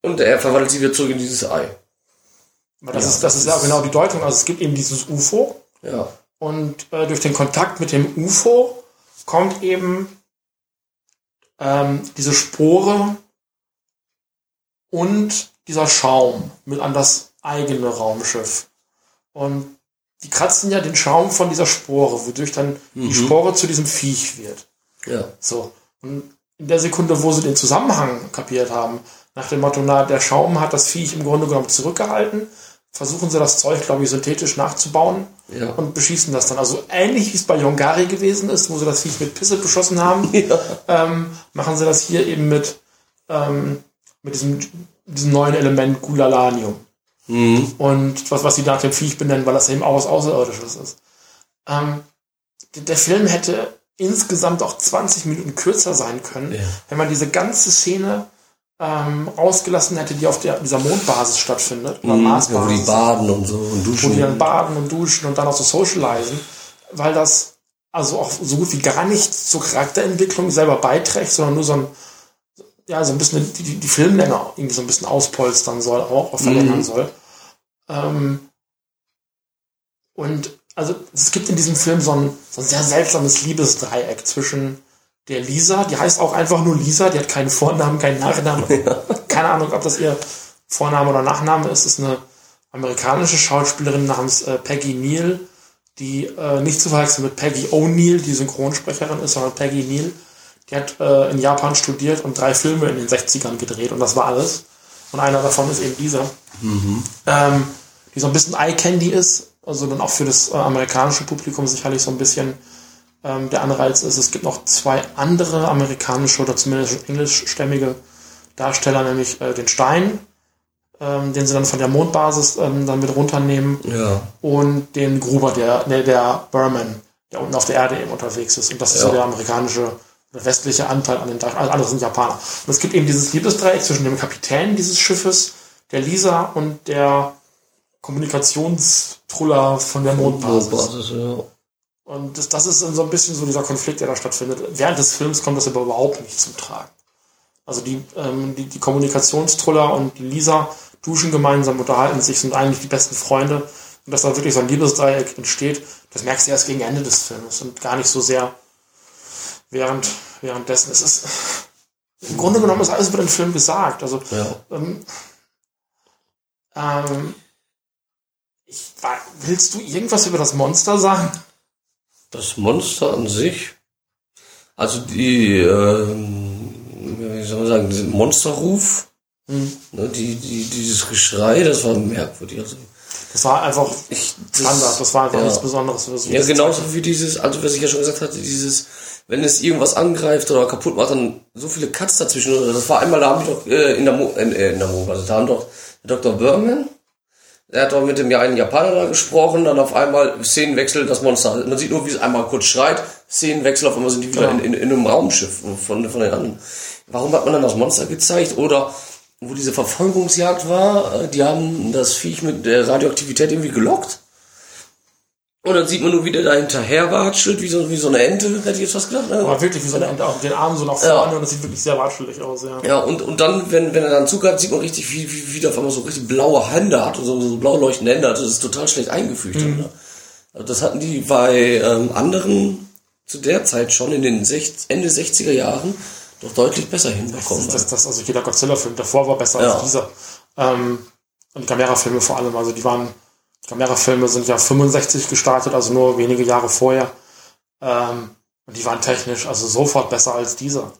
[0.01, 1.69] Und er verwandelt sie wieder zurück in dieses Ei.
[2.81, 4.21] Aber das, Ja, ist, das ist ja genau die Deutung.
[4.21, 6.07] Also es gibt eben dieses UFO Ja.
[6.39, 8.83] und äh, durch den Kontakt mit dem UFO
[9.25, 10.09] kommt eben
[11.59, 13.15] ähm, diese Spore
[14.89, 18.67] und dieser Schaum mit an das eigene Raumschiff.
[19.33, 19.77] Und
[20.23, 24.37] die kratzen ja den Schaum von dieser Spore, wodurch dann die Spore zu diesem Viech
[24.37, 24.67] wird.
[25.05, 25.25] Ja.
[25.39, 25.73] So.
[26.01, 26.23] Und
[26.57, 28.99] in der Sekunde, wo sie den Zusammenhang kapiert haben,
[29.35, 32.47] nach dem Motto, na, der Schaum hat das Viech im Grunde genommen zurückgehalten,
[32.91, 35.71] versuchen sie das Zeug, glaube ich, synthetisch nachzubauen Ja.
[35.71, 36.59] und beschießen das dann.
[36.59, 39.99] Also ähnlich wie es bei Yongari gewesen ist, wo sie das Viech mit Pisse beschossen
[40.01, 40.59] haben, Ja.
[40.87, 42.79] ähm, machen sie das hier eben mit,
[43.29, 43.83] ähm,
[44.21, 44.59] mit diesem
[45.05, 46.79] diesem neuen Element Gulalanium.
[47.77, 50.97] Und was, was sie nach dem Viech benennen, weil das eben auch was Außerirdisches ist.
[51.67, 52.01] Ähm,
[52.75, 56.55] der, Film hätte insgesamt auch 20 Minuten kürzer sein können,
[56.89, 58.25] wenn man diese ganze Szene
[58.79, 63.29] ähm, ausgelassen hätte, die auf der, dieser Mondbasis stattfindet, oder Ja, wo die Marsbasis baden
[63.29, 64.19] und so und wo die duschen.
[64.19, 66.39] dann baden und duschen und dann auch so socialisen,
[66.91, 67.53] weil das
[67.91, 71.87] also auch so gut wie gar nicht zur Charakterentwicklung selber beiträgt, sondern nur so ein,
[72.87, 76.39] ja, so ein bisschen die, die, Filmlänge irgendwie so ein bisschen auspolstern soll, auch, auch
[76.39, 77.09] verlängern soll.
[77.89, 78.49] Ähm,
[80.13, 84.83] und also es gibt in diesem Film so ein, so ein sehr seltsames Liebesdreieck zwischen
[85.27, 88.65] der Lisa, die heißt auch einfach nur Lisa, die hat keinen Vornamen, keinen Nachnamen.
[89.29, 90.17] Keine Ahnung, ob das ihr
[90.67, 91.85] Vorname oder Nachname ist.
[91.85, 92.17] ist eine
[92.71, 95.39] amerikanische Schauspielerin namens äh, Peggy Neal,
[95.99, 100.11] die äh, nicht zu verwechseln mit Peggy O'Neill, die Synchronsprecherin ist, sondern Peggy Neal.
[100.73, 104.15] Die hat äh, in Japan studiert und drei Filme in den 60ern gedreht und das
[104.15, 104.63] war alles.
[105.11, 106.21] Und einer davon ist eben dieser.
[107.27, 107.67] Ähm,
[108.15, 111.67] die so ein bisschen Eye Candy ist, also dann auch für das äh, amerikanische Publikum
[111.67, 112.55] sicherlich so ein bisschen
[113.23, 114.17] ähm, der Anreiz ist.
[114.17, 117.93] Es gibt noch zwei andere amerikanische oder zumindest englischstämmige
[118.55, 120.17] Darsteller, nämlich äh, den Stein,
[120.99, 124.21] ähm, den sie dann von der Mondbasis ähm, dann mit runternehmen Ja.
[124.41, 126.95] und den Gruber, der, der, der Berman,
[127.31, 128.71] der unten auf der Erde eben unterwegs ist.
[128.71, 129.07] Und das ist Ja.
[129.07, 129.91] so der amerikanische,
[130.33, 131.65] der westliche Anteil an den Darstellern.
[131.65, 132.33] Alle anderen sind Japaner.
[132.33, 135.53] Und es gibt eben dieses Liebesdreieck zwischen dem Kapitän dieses Schiffes,
[135.91, 137.33] der Lisa und der
[138.01, 140.69] Kommunikationstruller von der Mondbasis.
[140.69, 141.43] Basis, ja.
[142.05, 144.61] Und das, das ist so ein bisschen so dieser Konflikt, der da stattfindet.
[144.73, 146.89] Während des Films kommt das aber überhaupt nicht zum Tragen.
[147.65, 150.69] Also die, ähm, die, die Kommunikationstruller und die Lisa
[151.01, 153.69] duschen gemeinsam, unterhalten sich, sind eigentlich die besten Freunde.
[154.05, 157.23] Und dass da wirklich so ein Liebesdreieck entsteht, das merkst du erst gegen Ende des
[157.23, 158.53] Films und gar nicht so sehr
[159.73, 160.07] während,
[160.41, 160.91] währenddessen.
[160.91, 161.25] Es ist,
[162.21, 164.01] im Grunde genommen ist alles über den Film gesagt.
[164.03, 164.55] Also, Ja.
[164.71, 165.05] ähm,
[166.75, 167.35] ähm,
[168.65, 168.93] ich,
[169.41, 171.29] willst du irgendwas über das Monster sagen?
[172.31, 173.73] Das Monster an sich,
[174.75, 176.73] also die, ähm,
[177.19, 179.07] wie soll man sagen, diesen Monsterruf,
[179.47, 179.77] Hm.
[179.91, 182.59] ne, die, die, dieses Geschrei, das war merkwürdig.
[182.59, 182.77] Also
[183.33, 185.43] Das war einfach ich, Standard, das war einfach ja.
[185.43, 186.05] nichts Besonderes.
[186.05, 188.85] Für so Ja, genauso wie dieses, also was ich ja schon gesagt hatte, dieses,
[189.27, 192.73] wenn es irgendwas angreift oder kaputt macht, dann so viele Cuts dazwischen.
[192.73, 194.87] Das war einmal, da haben wir doch äh, in der Mo in, äh, in der
[194.87, 195.65] Mo also da haben doch
[196.03, 196.33] Dr.
[196.33, 196.87] Berman,
[197.69, 201.23] der hat doch mit dem ja einen Japaner da gesprochen, dann auf einmal Szenenwechsel, das
[201.23, 201.55] Monster.
[201.65, 204.51] Man sieht nur, wie es einmal kurz schreit, Szenenwechsel, auf einmal sind die wieder Ja.
[204.51, 206.59] in, in, in einem Raumschiff von, von den anderen.
[207.07, 208.57] Warum hat man dann das Monster gezeigt?
[208.57, 208.93] Oder
[209.49, 214.19] wo diese Verfolgungsjagd war, äh, die haben das Viech mit der Radioaktivität irgendwie gelockt.
[215.65, 218.21] Und dann sieht man nur, wie der da hinterher watschelt, wie so, wie so eine
[218.21, 219.29] Ente, hätte ich jetzt fast gedacht.
[219.29, 219.39] Ne?
[219.39, 221.19] Aber wirklich wie so eine Ente, auch den Armen so nach Ja.
[221.19, 222.81] vorne und das sieht wirklich sehr watschelig aus, ja.
[222.85, 225.59] Ja, und, und dann, wenn, wenn er dann zugreift, sieht man richtig, wie, wie, wie
[225.61, 228.37] der auf einmal so richtig blaue Hände hat und so, so blau leuchtende Hände hat.
[228.37, 229.55] Das ist total schlecht eingefügt.
[229.55, 229.85] Ne?
[230.51, 232.89] Also das hatten die bei ähm, anderen
[233.25, 235.95] zu der Zeit schon in den sech, Ende 60er Jahren
[236.43, 237.67] doch deutlich besser hinbekommen.
[237.69, 239.73] Das, das, also jeder Godzilla-Film davor war besser Ja.
[239.73, 240.09] als dieser.
[240.57, 240.99] Ähm,
[241.53, 243.07] und die Camera-Filme vor allem, also die waren,
[243.63, 247.11] die Camera-Filme sind ja 65 gestartet, also nur wenige Jahre vorher.
[247.81, 248.29] Ähm,
[248.65, 250.91] und die waren technisch also sofort besser als dieser.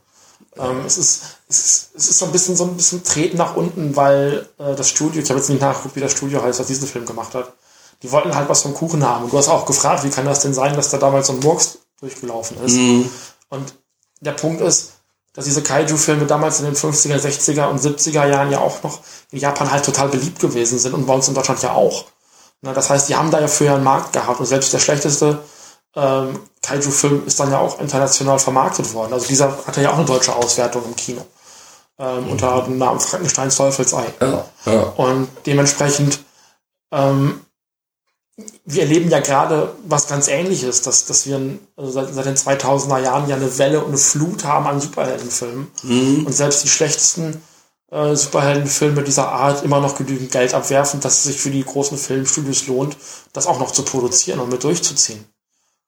[0.57, 3.55] Ähm, es, ist, es, ist, es ist so ein bisschen so ein bisschen Treten nach
[3.55, 6.67] unten, weil äh, das Studio, ich habe jetzt nicht nachgeguckt, wie das Studio heißt, was
[6.67, 7.53] diesen Film gemacht hat.
[8.03, 9.23] Die wollten halt was vom Kuchen haben.
[9.23, 11.39] Und du hast auch gefragt, wie kann das denn sein, dass da damals so ein
[11.39, 12.75] Murks durchgelaufen ist.
[13.49, 13.73] Und
[14.19, 14.91] der Punkt ist,
[15.33, 18.99] dass diese Kaiju-Filme damals in den 50er, 60er und 70er Jahren ja auch noch
[19.31, 22.05] in Japan halt total beliebt gewesen sind und bei uns in Deutschland ja auch.
[22.61, 25.39] Na, das heißt, die haben da ja früher einen Markt gehabt und selbst der schlechteste
[25.95, 29.13] ähm, Kaiju-Film ist dann ja auch international vermarktet worden.
[29.13, 31.25] Also dieser hatte ja auch eine deutsche Auswertung im Kino.
[31.99, 34.05] Ähm, Unter dem Namen Frankensteins Teufelsei.
[34.19, 34.81] Ja, ja.
[34.97, 36.23] Und dementsprechend,
[36.91, 37.41] ähm,
[38.65, 42.99] wir erleben ja gerade was ganz ähnliches, dass, dass wir also seit, seit den 2000er
[42.99, 45.71] Jahren ja eine Welle und eine Flut haben an Superheldenfilmen.
[46.25, 47.43] Und selbst die schlechtesten
[47.91, 51.97] äh, Superheldenfilme dieser Art immer noch genügend Geld abwerfen, dass es sich für die großen
[51.97, 52.97] Filmstudios lohnt,
[53.33, 55.25] das auch noch zu produzieren und mit durchzuziehen.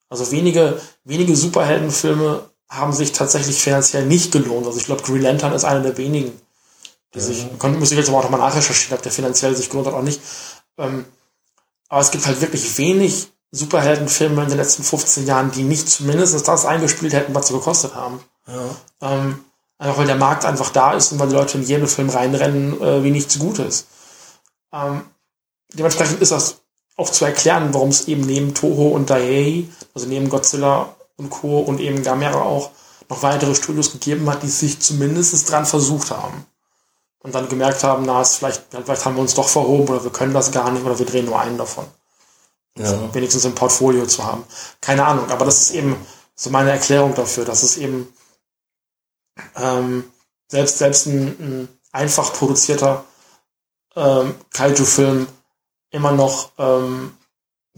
[0.08, 4.66] Also wenige, wenige Superheldenfilme haben sich tatsächlich finanziell nicht gelohnt.
[4.66, 6.40] Also ich glaube, Green Lantern ist einer der wenigen,
[7.14, 9.88] die sich, konnte, müsste ich jetzt aber auch nochmal nachrecherchieren, ob der finanziell sich gelohnt
[9.88, 10.20] hat oder nicht.
[10.78, 11.06] Ähm,
[11.88, 16.46] aber es gibt halt wirklich wenig Superheldenfilme in den letzten 15 Jahren, die nicht zumindest
[16.46, 18.20] das eingespielt hätten, was sie gekostet haben.
[19.00, 19.44] Ähm,
[19.78, 22.80] einfach weil der Markt einfach da ist und weil die Leute in jeden Film reinrennen,
[22.80, 23.86] äh, wie nichts Gutes.
[24.72, 25.02] Ähm,
[25.72, 26.56] dementsprechend ist das
[26.96, 31.60] auch zu erklären, warum es eben neben Toho und Daiei, also neben Godzilla und Co.
[31.60, 32.70] und eben Gamera auch
[33.08, 36.46] noch weitere Studios gegeben hat, die sich zumindest dran versucht haben.
[37.26, 40.12] Und dann gemerkt haben, na, es vielleicht, vielleicht haben wir uns doch verhoben oder wir
[40.12, 41.84] können das gar nicht oder wir drehen nur einen davon.
[42.78, 43.12] Ja.
[43.12, 44.44] Wenigstens im Portfolio zu haben.
[44.80, 45.96] Keine Ahnung, aber das ist eben
[46.36, 48.06] so meine Erklärung dafür, dass es eben
[49.56, 50.04] ähm,
[50.46, 53.04] selbst, selbst ein, ein einfach produzierter
[53.96, 55.26] ähm, Kaiju-Film
[55.90, 57.16] immer noch ähm,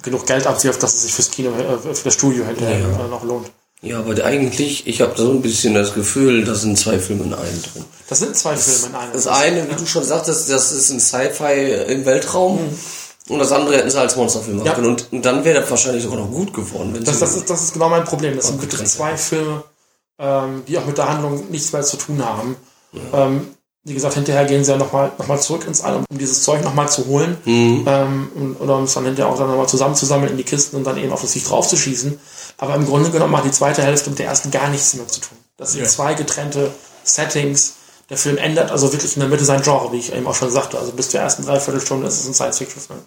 [0.03, 3.05] genug Geld abwirft, dass es sich fürs Kino, äh, für das Studio hinterher Ja.
[3.05, 3.51] äh, noch lohnt.
[3.81, 7.35] Ja, aber eigentlich, ich habe so ein bisschen das Gefühl, da sind zwei Filme in
[7.35, 7.85] einem drin.
[8.09, 9.13] Das sind zwei Filme in einem.
[9.13, 12.59] Das eine, wie du schon sagtest, das ist ein Sci-Fi im Weltraum.
[13.29, 14.75] Und das andere hätten sie als Monsterfilm machen Ja.
[14.75, 14.87] können.
[14.89, 16.93] Und, und dann wäre das wahrscheinlich sogar noch gut geworden.
[16.95, 18.35] Wenn Das, das, ist, das ist genau mein Problem.
[18.37, 18.89] Das sind getrennt.
[18.89, 19.63] zwei Filme,
[20.19, 22.57] ähm, die auch mit der Handlung nichts mehr zu tun haben.
[23.13, 23.49] Ähm,
[23.85, 26.65] wie gesagt, hinterher gehen sie ja nochmal noch mal zurück ins All, um dieses Zeug
[26.65, 27.37] nochmal zu holen.
[27.47, 30.85] Ähm, und, oder um es dann hinterher auch dann nochmal zusammenzusammeln in die Kisten und
[30.85, 32.19] dann eben auf das Viech draufzuschießen.
[32.59, 35.21] Aber im Grunde genommen hat die zweite Hälfte mit der ersten gar nichts mehr zu
[35.21, 35.39] tun.
[35.57, 36.71] Das sind zwei getrennte
[37.05, 37.75] Settings.
[38.11, 40.51] Der Film ändert also wirklich in der Mitte sein Genre, wie ich eben auch schon
[40.51, 40.79] sagte.
[40.79, 43.01] Also bis zur ersten Dreiviertelstunde ist es ein Science-Fiction-Film.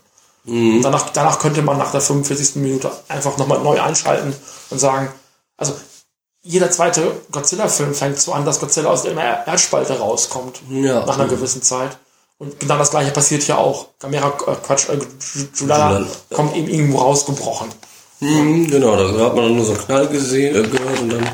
[0.46, 2.56] Und Danach, danach könnte man nach der 45.
[2.56, 4.34] Minute einfach nochmal neu einschalten
[4.70, 5.12] und sagen,
[5.58, 5.74] also
[6.44, 10.62] jeder zweite Godzilla-Film fängt so an, dass Godzilla aus der Er- Erdspalte rauskommt.
[10.70, 11.06] Ja.
[11.06, 11.98] Nach einer gewissen Zeit.
[12.40, 13.88] Und genau das gleiche passiert hier auch.
[14.00, 14.98] Gamera, äh, Quatsch, äh,
[15.56, 17.70] Julala, kommt eben irgendwo rausgebrochen.
[18.22, 21.30] Mhm, genau, da hat man dann nur so einen Knall gesehen, äh, gehört und dann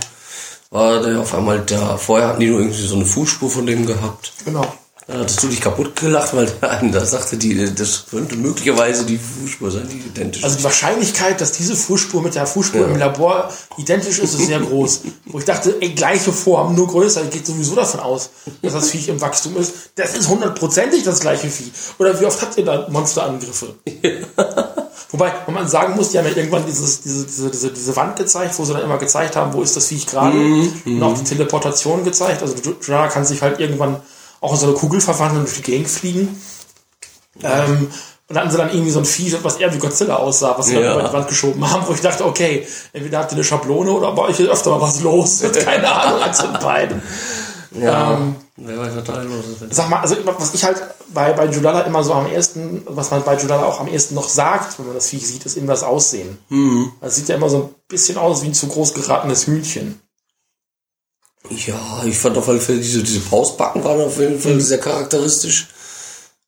[0.71, 1.97] war der auf einmal da.
[1.97, 4.31] Vorher hatten die nur irgendwie so eine Fußspur von dem gehabt.
[4.45, 4.65] Genau.
[5.07, 9.17] Da hattest du dich kaputt gelacht, weil der da sagte, die, das könnte möglicherweise die
[9.17, 12.87] Fußspur sein, die identisch Also die Wahrscheinlichkeit, dass diese Fußspur mit der Fußspur Ja.
[12.87, 15.01] im Labor identisch ist, ist sehr groß.
[15.27, 17.23] Wo ich dachte, ey, gleiche Form, nur größer.
[17.23, 19.91] Ich gehe sowieso davon aus, dass das Viech im Wachstum ist.
[19.95, 21.71] Das ist hundertprozentig das gleiche Vieh.
[21.99, 23.75] Oder wie oft habt ihr da Monsterangriffe?
[25.11, 28.17] Wobei, wenn man sagen muss, die haben ja irgendwann dieses, diese, diese, diese, diese Wand
[28.17, 30.37] gezeigt, wo sie dann immer gezeigt haben, wo ist das Viech gerade.
[30.85, 32.41] Und auch die Teleportation gezeigt.
[32.41, 34.01] Also Jonah kann sich halt irgendwann
[34.41, 36.41] auch in so eine Kugel verwandeln und durch die Gegend fliegen.
[37.43, 37.89] Ähm,
[38.29, 40.65] und dann hatten sie dann irgendwie so ein Vieh, was eher wie Godzilla aussah, was
[40.67, 40.93] sie dann Ja.
[40.99, 44.11] über die Wand geschoben haben, wo ich dachte, okay, entweder habt ihr eine Schablone oder
[44.11, 45.41] bei euch ist öfter mal was los.
[45.63, 47.01] Keine Ahnung, eins von beiden.
[47.71, 49.75] Ja, Ähm, wer weiß, was da los ist.
[49.75, 50.81] Sag mal, also was ich halt
[51.13, 54.27] bei, bei Judala immer so am ehesten, was man bei Judala auch am ehesten noch
[54.27, 56.37] sagt, wenn man das Viech sieht, ist eben das Aussehen.
[56.49, 56.91] Mhm.
[56.99, 60.01] Das sieht ja immer so ein bisschen aus wie ein zu groß geratenes Hühnchen.
[61.49, 64.39] Ja, ich fand auf jeden Fall diese, diese Pausbacken waren auf jeden Mhm.
[64.41, 65.67] Fall sehr charakteristisch.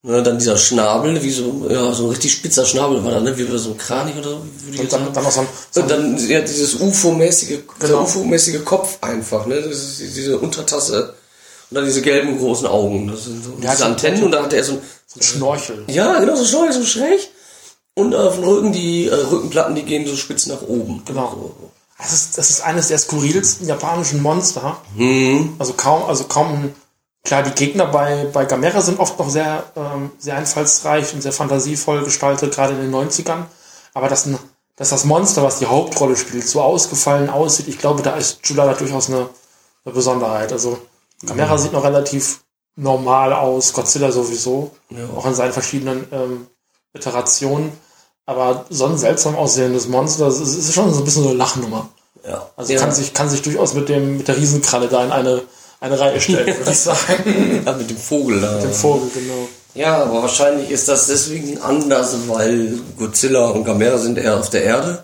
[0.01, 3.37] Ne, dann dieser Schnabel, wie so, ja, so ein richtig spitzer Schnabel war da, ne,
[3.37, 5.13] wie bei so ein Kranich oder so, würde ich Und dann, sagen.
[5.13, 8.03] dann noch so ein, so Und ein dann ja, dieses UFO-mäßige, Genau.
[8.03, 9.61] UFO-mäßige Kopf einfach, ne?
[9.61, 11.15] Das ist diese Untertasse.
[11.69, 13.09] Und dann diese gelben großen Augen.
[13.09, 15.83] Das sind so Ja, diese Antennen und da hat er so ein, so ein Schnorchel.
[15.87, 17.19] ja, genau, so schräg, so schräg.
[17.93, 21.03] Und auf dem Rücken, die äh, Rückenplatten, die gehen so spitz nach oben.
[21.05, 21.29] Genau.
[21.59, 21.71] So.
[21.99, 24.77] Das ist, das ist eines der skurrilsten japanischen Monster.
[24.95, 25.55] Mhm.
[25.59, 26.73] Also kaum, also kaum,
[27.25, 31.33] klar, die Gegner bei, bei Gamera sind oft noch sehr, ähm, sehr einfallsreich und sehr
[31.33, 33.43] fantasievoll gestaltet, gerade in den 90ern.
[33.93, 34.29] Aber dass,
[34.77, 38.73] dass das Monster, was die Hauptrolle spielt, so ausgefallen aussieht, ich glaube, da ist Julala
[38.75, 39.29] durchaus eine,
[39.83, 40.53] eine Besonderheit.
[40.53, 40.79] Also
[41.25, 42.39] Gamera sieht noch relativ
[42.77, 44.71] normal aus, Godzilla sowieso,
[45.17, 46.47] auch in seinen verschiedenen ähm,
[46.93, 47.73] Iterationen.
[48.29, 51.89] Aber so ein seltsam aussehendes Monster, das ist, schon so ein bisschen so eine Lachnummer.
[52.27, 52.47] Ja.
[52.57, 52.79] Also ja.
[52.79, 55.41] kann sich, kann sich durchaus mit dem, mit der Riesenkralle da in eine,
[55.79, 57.63] eine Reihe stellen, würde ich sagen.
[57.65, 58.59] ja, mit dem Vogel da.
[58.59, 59.49] Dem Vogel, genau.
[59.73, 64.63] Ja, aber wahrscheinlich ist das deswegen anders, weil Godzilla und Gamera sind eher auf der
[64.63, 65.03] Erde.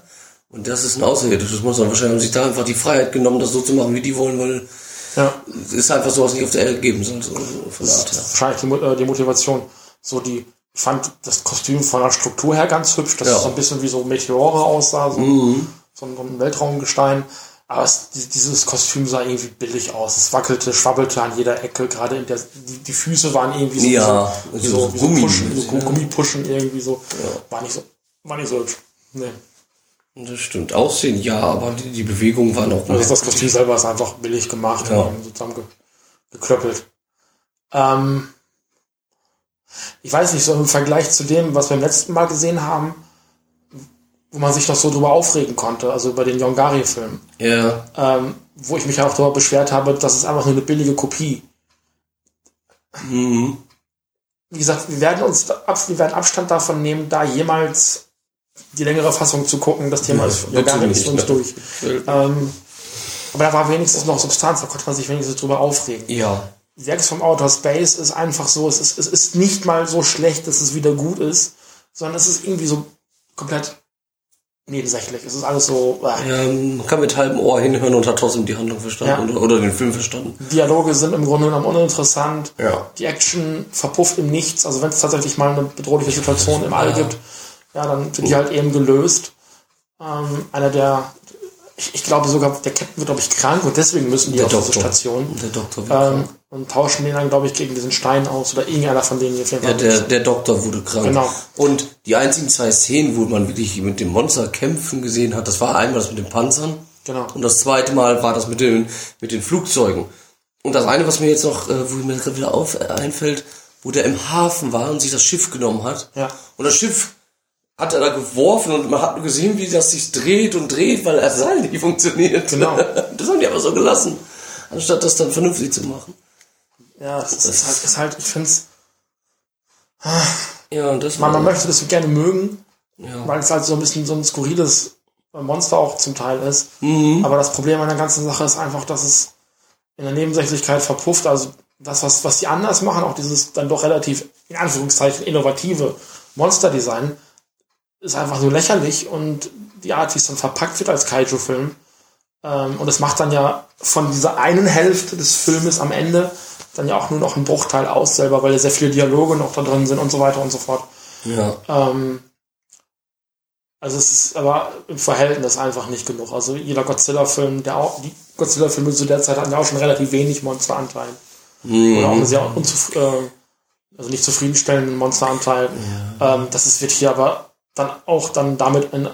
[0.51, 1.88] Und das ist ein außerirdisches Monster.
[1.88, 4.39] Wahrscheinlich haben sich da einfach die Freiheit genommen, das so zu machen, wie die wollen,
[4.39, 4.67] weil
[5.15, 5.33] Ja,
[5.65, 7.33] es ist einfach so, was nicht auf der Erde geben soll, so
[7.71, 8.21] von der Art her.
[8.21, 9.63] wahrscheinlich die, äh, die Motivation.
[9.99, 13.38] So die, fand das Kostüm von der Struktur her ganz hübsch, dass Ja.
[13.38, 17.23] es so ein bisschen wie so Meteore aussah, so, ein, so ein Weltraumgestein.
[17.67, 20.17] Aber es, die- dieses Kostüm sah irgendwie billig aus.
[20.17, 23.88] Es wackelte, schwabbelte an jeder Ecke, gerade in der, die, die Füße waren irgendwie so,
[23.88, 25.83] Ja, wie so, wie so wie so Gummi- Pushen, so ja.
[25.83, 27.01] Gummipuschen irgendwie so.
[27.49, 27.83] War nicht so,
[28.23, 28.75] war nicht so hübsch.
[29.13, 29.31] Nee.
[30.17, 30.73] Das stimmt.
[30.73, 34.47] Aussehen, ja, aber die, die Bewegung war noch Also das Kostüm selber ist einfach billig
[34.47, 35.01] gemacht Ja.
[35.01, 36.85] und zusammengeklöppelt.
[37.73, 38.29] Ähm,
[40.01, 42.95] ich weiß nicht, so im Vergleich zu dem, was wir beim letzten Mal gesehen haben,
[44.31, 48.77] wo man sich noch so drüber aufregen konnte, also über den Yongari-Film, Ja, ähm, wo
[48.77, 51.41] ich mich auch darüber beschwert habe, das ist einfach nur eine billige Kopie.
[53.09, 53.57] mhm.
[54.51, 58.05] Wie gesagt, wir werden uns wir werden Abstand davon nehmen, da jemals
[58.73, 59.89] die längere Fassung zu gucken.
[59.91, 61.55] Das Thema ist bitte Yongari ist nicht, für uns durch.
[62.07, 62.53] Ähm,
[63.33, 66.05] aber da war wenigstens noch Substanz, da konnte man sich wenigstens drüber aufregen.
[66.07, 66.47] ja.
[66.77, 70.47] Werks vom Outer Space ist einfach so, es ist, es ist nicht mal so schlecht,
[70.47, 71.53] dass es wieder gut ist,
[71.93, 72.85] sondern es ist irgendwie so
[73.35, 73.75] komplett
[74.67, 75.23] nebensächlich.
[75.25, 78.45] Es ist alles so, äh, Ja, man kann mit halbem Ohr hinhören und hat trotzdem
[78.45, 79.35] die Handlung verstanden Ja.
[79.35, 80.35] oder, oder den Film verstanden.
[80.51, 82.51] Dialoge sind im Grunde genommen uninteressant.
[82.57, 82.89] Ja.
[82.97, 84.65] Die Action verpufft im Nichts.
[84.65, 87.15] Also wenn es tatsächlich mal eine bedrohliche Situation im All gibt,
[87.73, 89.33] ja, dann wird die halt eben gelöst.
[90.01, 91.13] Ähm, einer der,
[91.77, 94.45] ich, ich glaube sogar, der Captain wird, glaube ich, krank und deswegen müssen die Der
[94.47, 94.81] auf diese Doktor.
[94.81, 95.27] Station.
[95.41, 96.13] Der Doktor.
[96.13, 99.41] Ähm, und tauschen den dann, glaube ich, gegen diesen Stein aus oder irgendeiner von denen.
[99.41, 101.07] auf jeden ja, Fall- der, der Doktor wurde krank.
[101.07, 101.29] Genau.
[101.57, 105.59] Und die einzigen zwei Szenen, wo man wirklich mit dem Monster kämpfen gesehen hat, das
[105.59, 107.27] war einmal das mit den Panzern Genau.
[107.33, 108.88] und das zweite Mal war das mit den,
[109.21, 110.05] mit den Flugzeugen.
[110.63, 113.43] Und das eine, was mir jetzt noch, äh, wo mir gerade wieder auf, äh, einfällt,
[113.83, 116.09] wo der im Hafen war und sich das Schiff genommen hat.
[116.15, 116.29] Ja.
[116.57, 117.14] Und das Schiff
[117.77, 121.03] hat er da geworfen und man hat nur gesehen, wie das sich dreht und dreht,
[121.03, 122.49] weil das Seil nicht funktioniert.
[122.49, 122.77] Genau.
[123.17, 124.17] Das haben die aber so gelassen,
[124.69, 126.13] anstatt das dann vernünftig zu machen.
[126.99, 128.67] Ja, es ist, ist halt, ist halt, ich finde es,
[130.71, 132.63] Ja, und das man, man möchte das gerne mögen,
[132.97, 133.27] ja.
[133.27, 134.95] weil es halt so ein bisschen so ein skurriles
[135.33, 136.81] Monster auch zum Teil ist.
[136.81, 137.25] Mhm.
[137.25, 139.33] Aber das Problem an der ganzen Sache ist einfach, dass es
[139.97, 141.27] in der Nebensächlichkeit verpufft.
[141.27, 145.95] Also das, was, was die anders machen, auch dieses dann doch relativ, in Anführungszeichen, innovative
[146.35, 147.17] Monsterdesign,
[148.06, 149.50] ist einfach so lächerlich und
[149.84, 151.76] die Art, wie es dann verpackt wird als Kaiju-Film.
[152.44, 156.32] Ähm, und es macht dann ja von dieser einen Hälfte des Filmes am Ende
[156.76, 159.54] dann ja auch nur noch einen Bruchteil aus selber, weil ja sehr viele Dialoge noch
[159.54, 160.84] da drin sind und so weiter und so fort.
[161.24, 161.56] ja.
[161.68, 162.22] Ähm,
[163.80, 166.32] also es ist aber im Verhältnis einfach nicht genug.
[166.32, 170.12] Also jeder Godzilla-Film, der auch, die Godzilla-Filme zu der Zeit hatten ja auch schon relativ
[170.12, 171.10] wenig Monsteranteil.
[172.00, 173.30] Oder auch einen sehr unzuf äh,
[173.98, 175.70] also nicht zufriedenstellenden Monsteranteil.
[176.20, 179.09] Ähm, das ist, wird hier aber dann auch dann damit in, äh,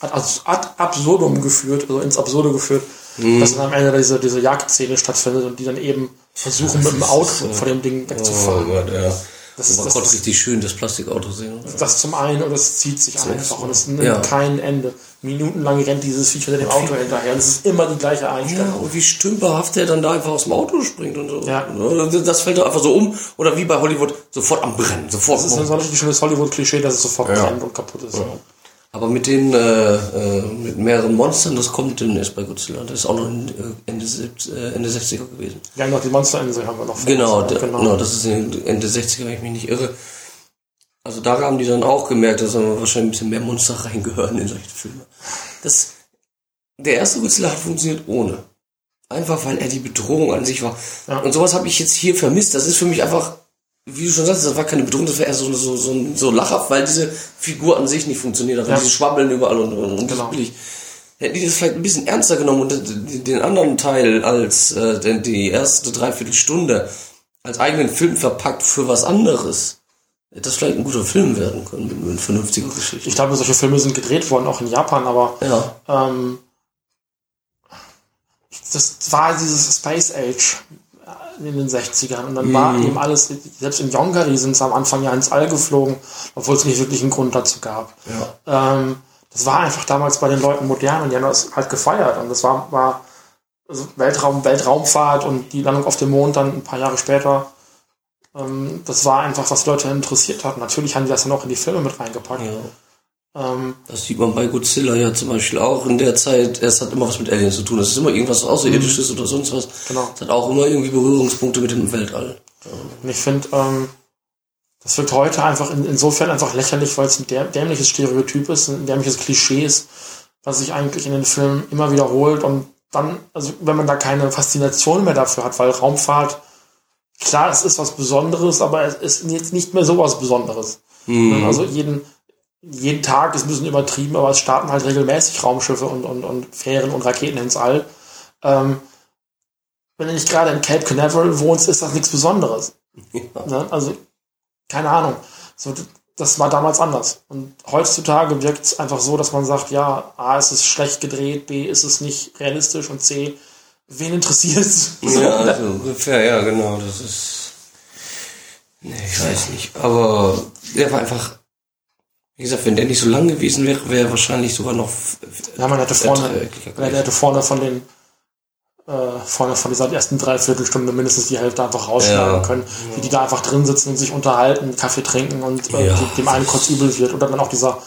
[0.00, 2.82] ad, ad absurdum geführt, also ins Absurde geführt,
[3.16, 7.02] dass dann am Ende diese, diese Jagdszene stattfindet und die dann eben versuchen, mit dem
[7.04, 8.66] Auto vor dem Ding Oh wegzufahren.
[8.66, 9.12] Gott, ja.
[9.56, 11.60] Das Das ist- man das konnte ist- richtig schön das Plastikauto sehen.
[11.78, 14.16] Das zum einen und es zieht sich einfach und es nimmt Ja.
[14.20, 14.92] kein Ende.
[15.22, 18.34] Minutenlang rennt dieses Viech hinter dem Auto hinterher und es ist immer die gleiche Ja,
[18.34, 18.80] Einstellung.
[18.80, 21.40] und wie stümperhaft der dann da einfach aus dem Auto springt und so.
[21.46, 21.66] Ja.
[22.24, 23.16] Das fällt doch einfach so um.
[23.36, 25.08] Oder wie bei Hollywood, sofort am Brennen.
[25.08, 25.38] Sofort.
[25.38, 27.44] Das ist ein so ein richtig schönes Hollywood-Klischee, dass es sofort Ja.
[27.46, 28.16] brennt und kaputt ist.
[28.94, 32.84] Aber mit den äh, äh, mit mehreren Monstern, das kommt demnächst bei Godzilla.
[32.84, 33.52] Das ist auch noch in, äh,
[33.86, 35.60] Ende, 70, äh, Ende 60er gewesen.
[35.74, 37.04] Wir haben noch die Monsterinsel haben wir noch.
[37.04, 37.48] Genau, uns.
[37.48, 37.96] der, genau.
[37.96, 39.92] das ist Ende 60er, wenn ich mich nicht irre.
[41.02, 44.38] Also da haben die dann auch gemerkt, dass da wahrscheinlich ein bisschen mehr Monster reingehören
[44.38, 45.04] in solche Filme.
[45.64, 45.94] Das,
[46.78, 48.44] der erste Godzilla hat funktioniert ohne.
[49.08, 50.78] Einfach weil er die Bedrohung an sich war.
[51.08, 51.18] Ja.
[51.18, 52.54] Und sowas habe ich jetzt hier vermisst.
[52.54, 53.38] Das ist für mich einfach,
[53.86, 56.30] wie du schon sagst, das war keine Bedrohung, das war eher so, so, so, so
[56.30, 58.68] lachhaft, weil diese Figur an sich nicht funktioniert hat.
[58.68, 58.76] Ja.
[58.76, 60.28] Diese Schwabbeln überall und, und, und Genau.
[60.28, 60.52] billig.
[61.18, 65.22] Hätten die das vielleicht ein bisschen ernster genommen und den anderen Teil als äh, den-
[65.22, 66.88] die erste Dreiviertelstunde
[67.42, 69.78] als eigenen Film verpackt für was anderes,
[70.30, 73.08] hätte das vielleicht ein guter Film werden können mit, mit vernünftiger Geschichte.
[73.08, 75.76] Ich glaube, solche Filme sind gedreht worden, auch in Japan, aber ja,
[76.08, 76.38] ähm,
[78.72, 80.56] das war dieses Space Age
[81.38, 82.82] in den 60ern und dann war Mhm.
[82.86, 85.96] eben alles, selbst in Yongari sind sie am Anfang ja ins All geflogen,
[86.34, 87.92] obwohl es nicht wirklich einen Grund dazu gab.
[88.46, 88.74] ja.
[88.76, 88.96] Ähm,
[89.32, 92.18] das war einfach damals bei den Leuten modern und die haben das halt gefeiert.
[92.18, 93.00] Und das war, war
[93.68, 97.46] also Weltraum, Weltraumfahrt und die Landung auf dem Mond dann ein paar Jahre später.
[98.36, 100.56] Ähm, das war einfach, was Leute interessiert hat.
[100.58, 102.42] Natürlich haben die das dann auch in die Filme mit reingepackt.
[102.42, 102.52] ja.
[103.34, 106.62] Ähm, Das sieht man bei Godzilla ja zum Beispiel auch in der Zeit.
[106.62, 107.78] Es hat immer was mit Aliens zu tun.
[107.80, 109.68] Es ist immer irgendwas Außerirdisches oder sonst was.
[109.88, 110.08] Genau.
[110.14, 112.40] Es hat auch immer irgendwie Berührungspunkte mit dem Weltall.
[113.02, 113.88] und ich finde, ähm,
[114.82, 118.68] das wirkt heute einfach in, insofern einfach lächerlich, weil es ein däm dämliches Stereotyp ist,
[118.68, 119.88] ein dämliches Klischee ist,
[120.44, 124.30] was sich eigentlich in den Filmen immer wiederholt und dann, also wenn man da keine
[124.30, 126.38] Faszination mehr dafür hat, weil Raumfahrt,
[127.18, 130.80] klar, es ist was Besonderes, aber es ist jetzt nicht mehr so was Besonderes.
[131.08, 132.02] Also jeden,
[132.70, 136.54] jeden Tag ist ein bisschen übertrieben, aber es starten halt regelmäßig Raumschiffe und, und, und
[136.54, 137.84] Fähren und Raketen ins All.
[138.42, 138.80] Ähm,
[139.98, 142.74] wenn du nicht gerade in Cape Canaveral wohnst, ist das nichts Besonderes.
[143.46, 143.66] Ne?
[143.70, 143.96] Also,
[144.68, 145.16] keine Ahnung.
[145.56, 145.74] So,
[146.16, 147.24] das war damals anders.
[147.28, 151.46] Und heutzutage wirkt es einfach so, dass man sagt, ja, A, ist es schlecht gedreht,
[151.46, 153.36] B, ist es nicht realistisch und C,
[153.88, 154.98] wen interessiert es?
[155.02, 156.78] Ja, also ungefähr, ja, genau.
[156.78, 157.52] Das ist.
[158.80, 159.76] Nee, ich weiß nicht.
[159.76, 160.42] Aber
[160.74, 161.38] der war einfach.
[162.36, 164.88] Wie gesagt, wenn der nicht so lang gewesen wäre, wäre er wahrscheinlich sogar noch.
[165.56, 167.82] Ja, man hätte vorne, erträglicher man hätte vorne von den,
[168.88, 168.92] äh,
[169.24, 172.40] vorne von dieser ersten Dreiviertelstunde mindestens die Hälfte einfach rausschneiden Ja.
[172.40, 172.64] können,
[172.96, 175.94] wie die da einfach drin sitzen und sich unterhalten, Kaffee trinken und äh, Ja.
[176.18, 177.14] dem einen kurz übel wird.
[177.14, 177.78] Oder dann auch dieser,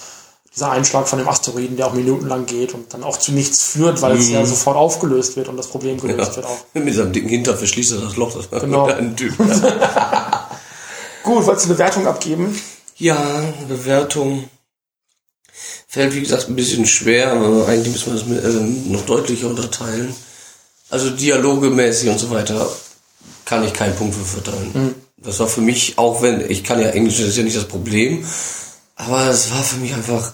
[0.55, 4.01] dieser Einschlag von dem Asteroiden, der auch minutenlang geht und dann auch zu nichts führt,
[4.01, 6.57] weil es ja sofort aufgelöst wird und das Problem gelöst wird auch.
[6.73, 8.33] Mit seinem dicken Hintern verschließt er das Loch.
[8.33, 8.85] Das war Genau.
[8.85, 9.37] ein Typ.
[11.23, 12.57] Gut, wolltest du eine Bewertung abgeben?
[12.97, 14.49] Ja, Bewertung.
[15.87, 19.47] fällt, wie gesagt, ein bisschen schwer, aber eigentlich müssen wir das mit, äh, noch deutlicher
[19.47, 20.13] unterteilen.
[20.89, 22.69] Also dialogemäßig und so weiter
[23.45, 24.95] kann ich keinen Punkt für verteilen.
[25.17, 27.67] Das war für mich, auch wenn, ich kann ja Englisch, das ist ja nicht das
[27.67, 28.25] Problem,
[28.95, 30.33] aber es war für mich einfach,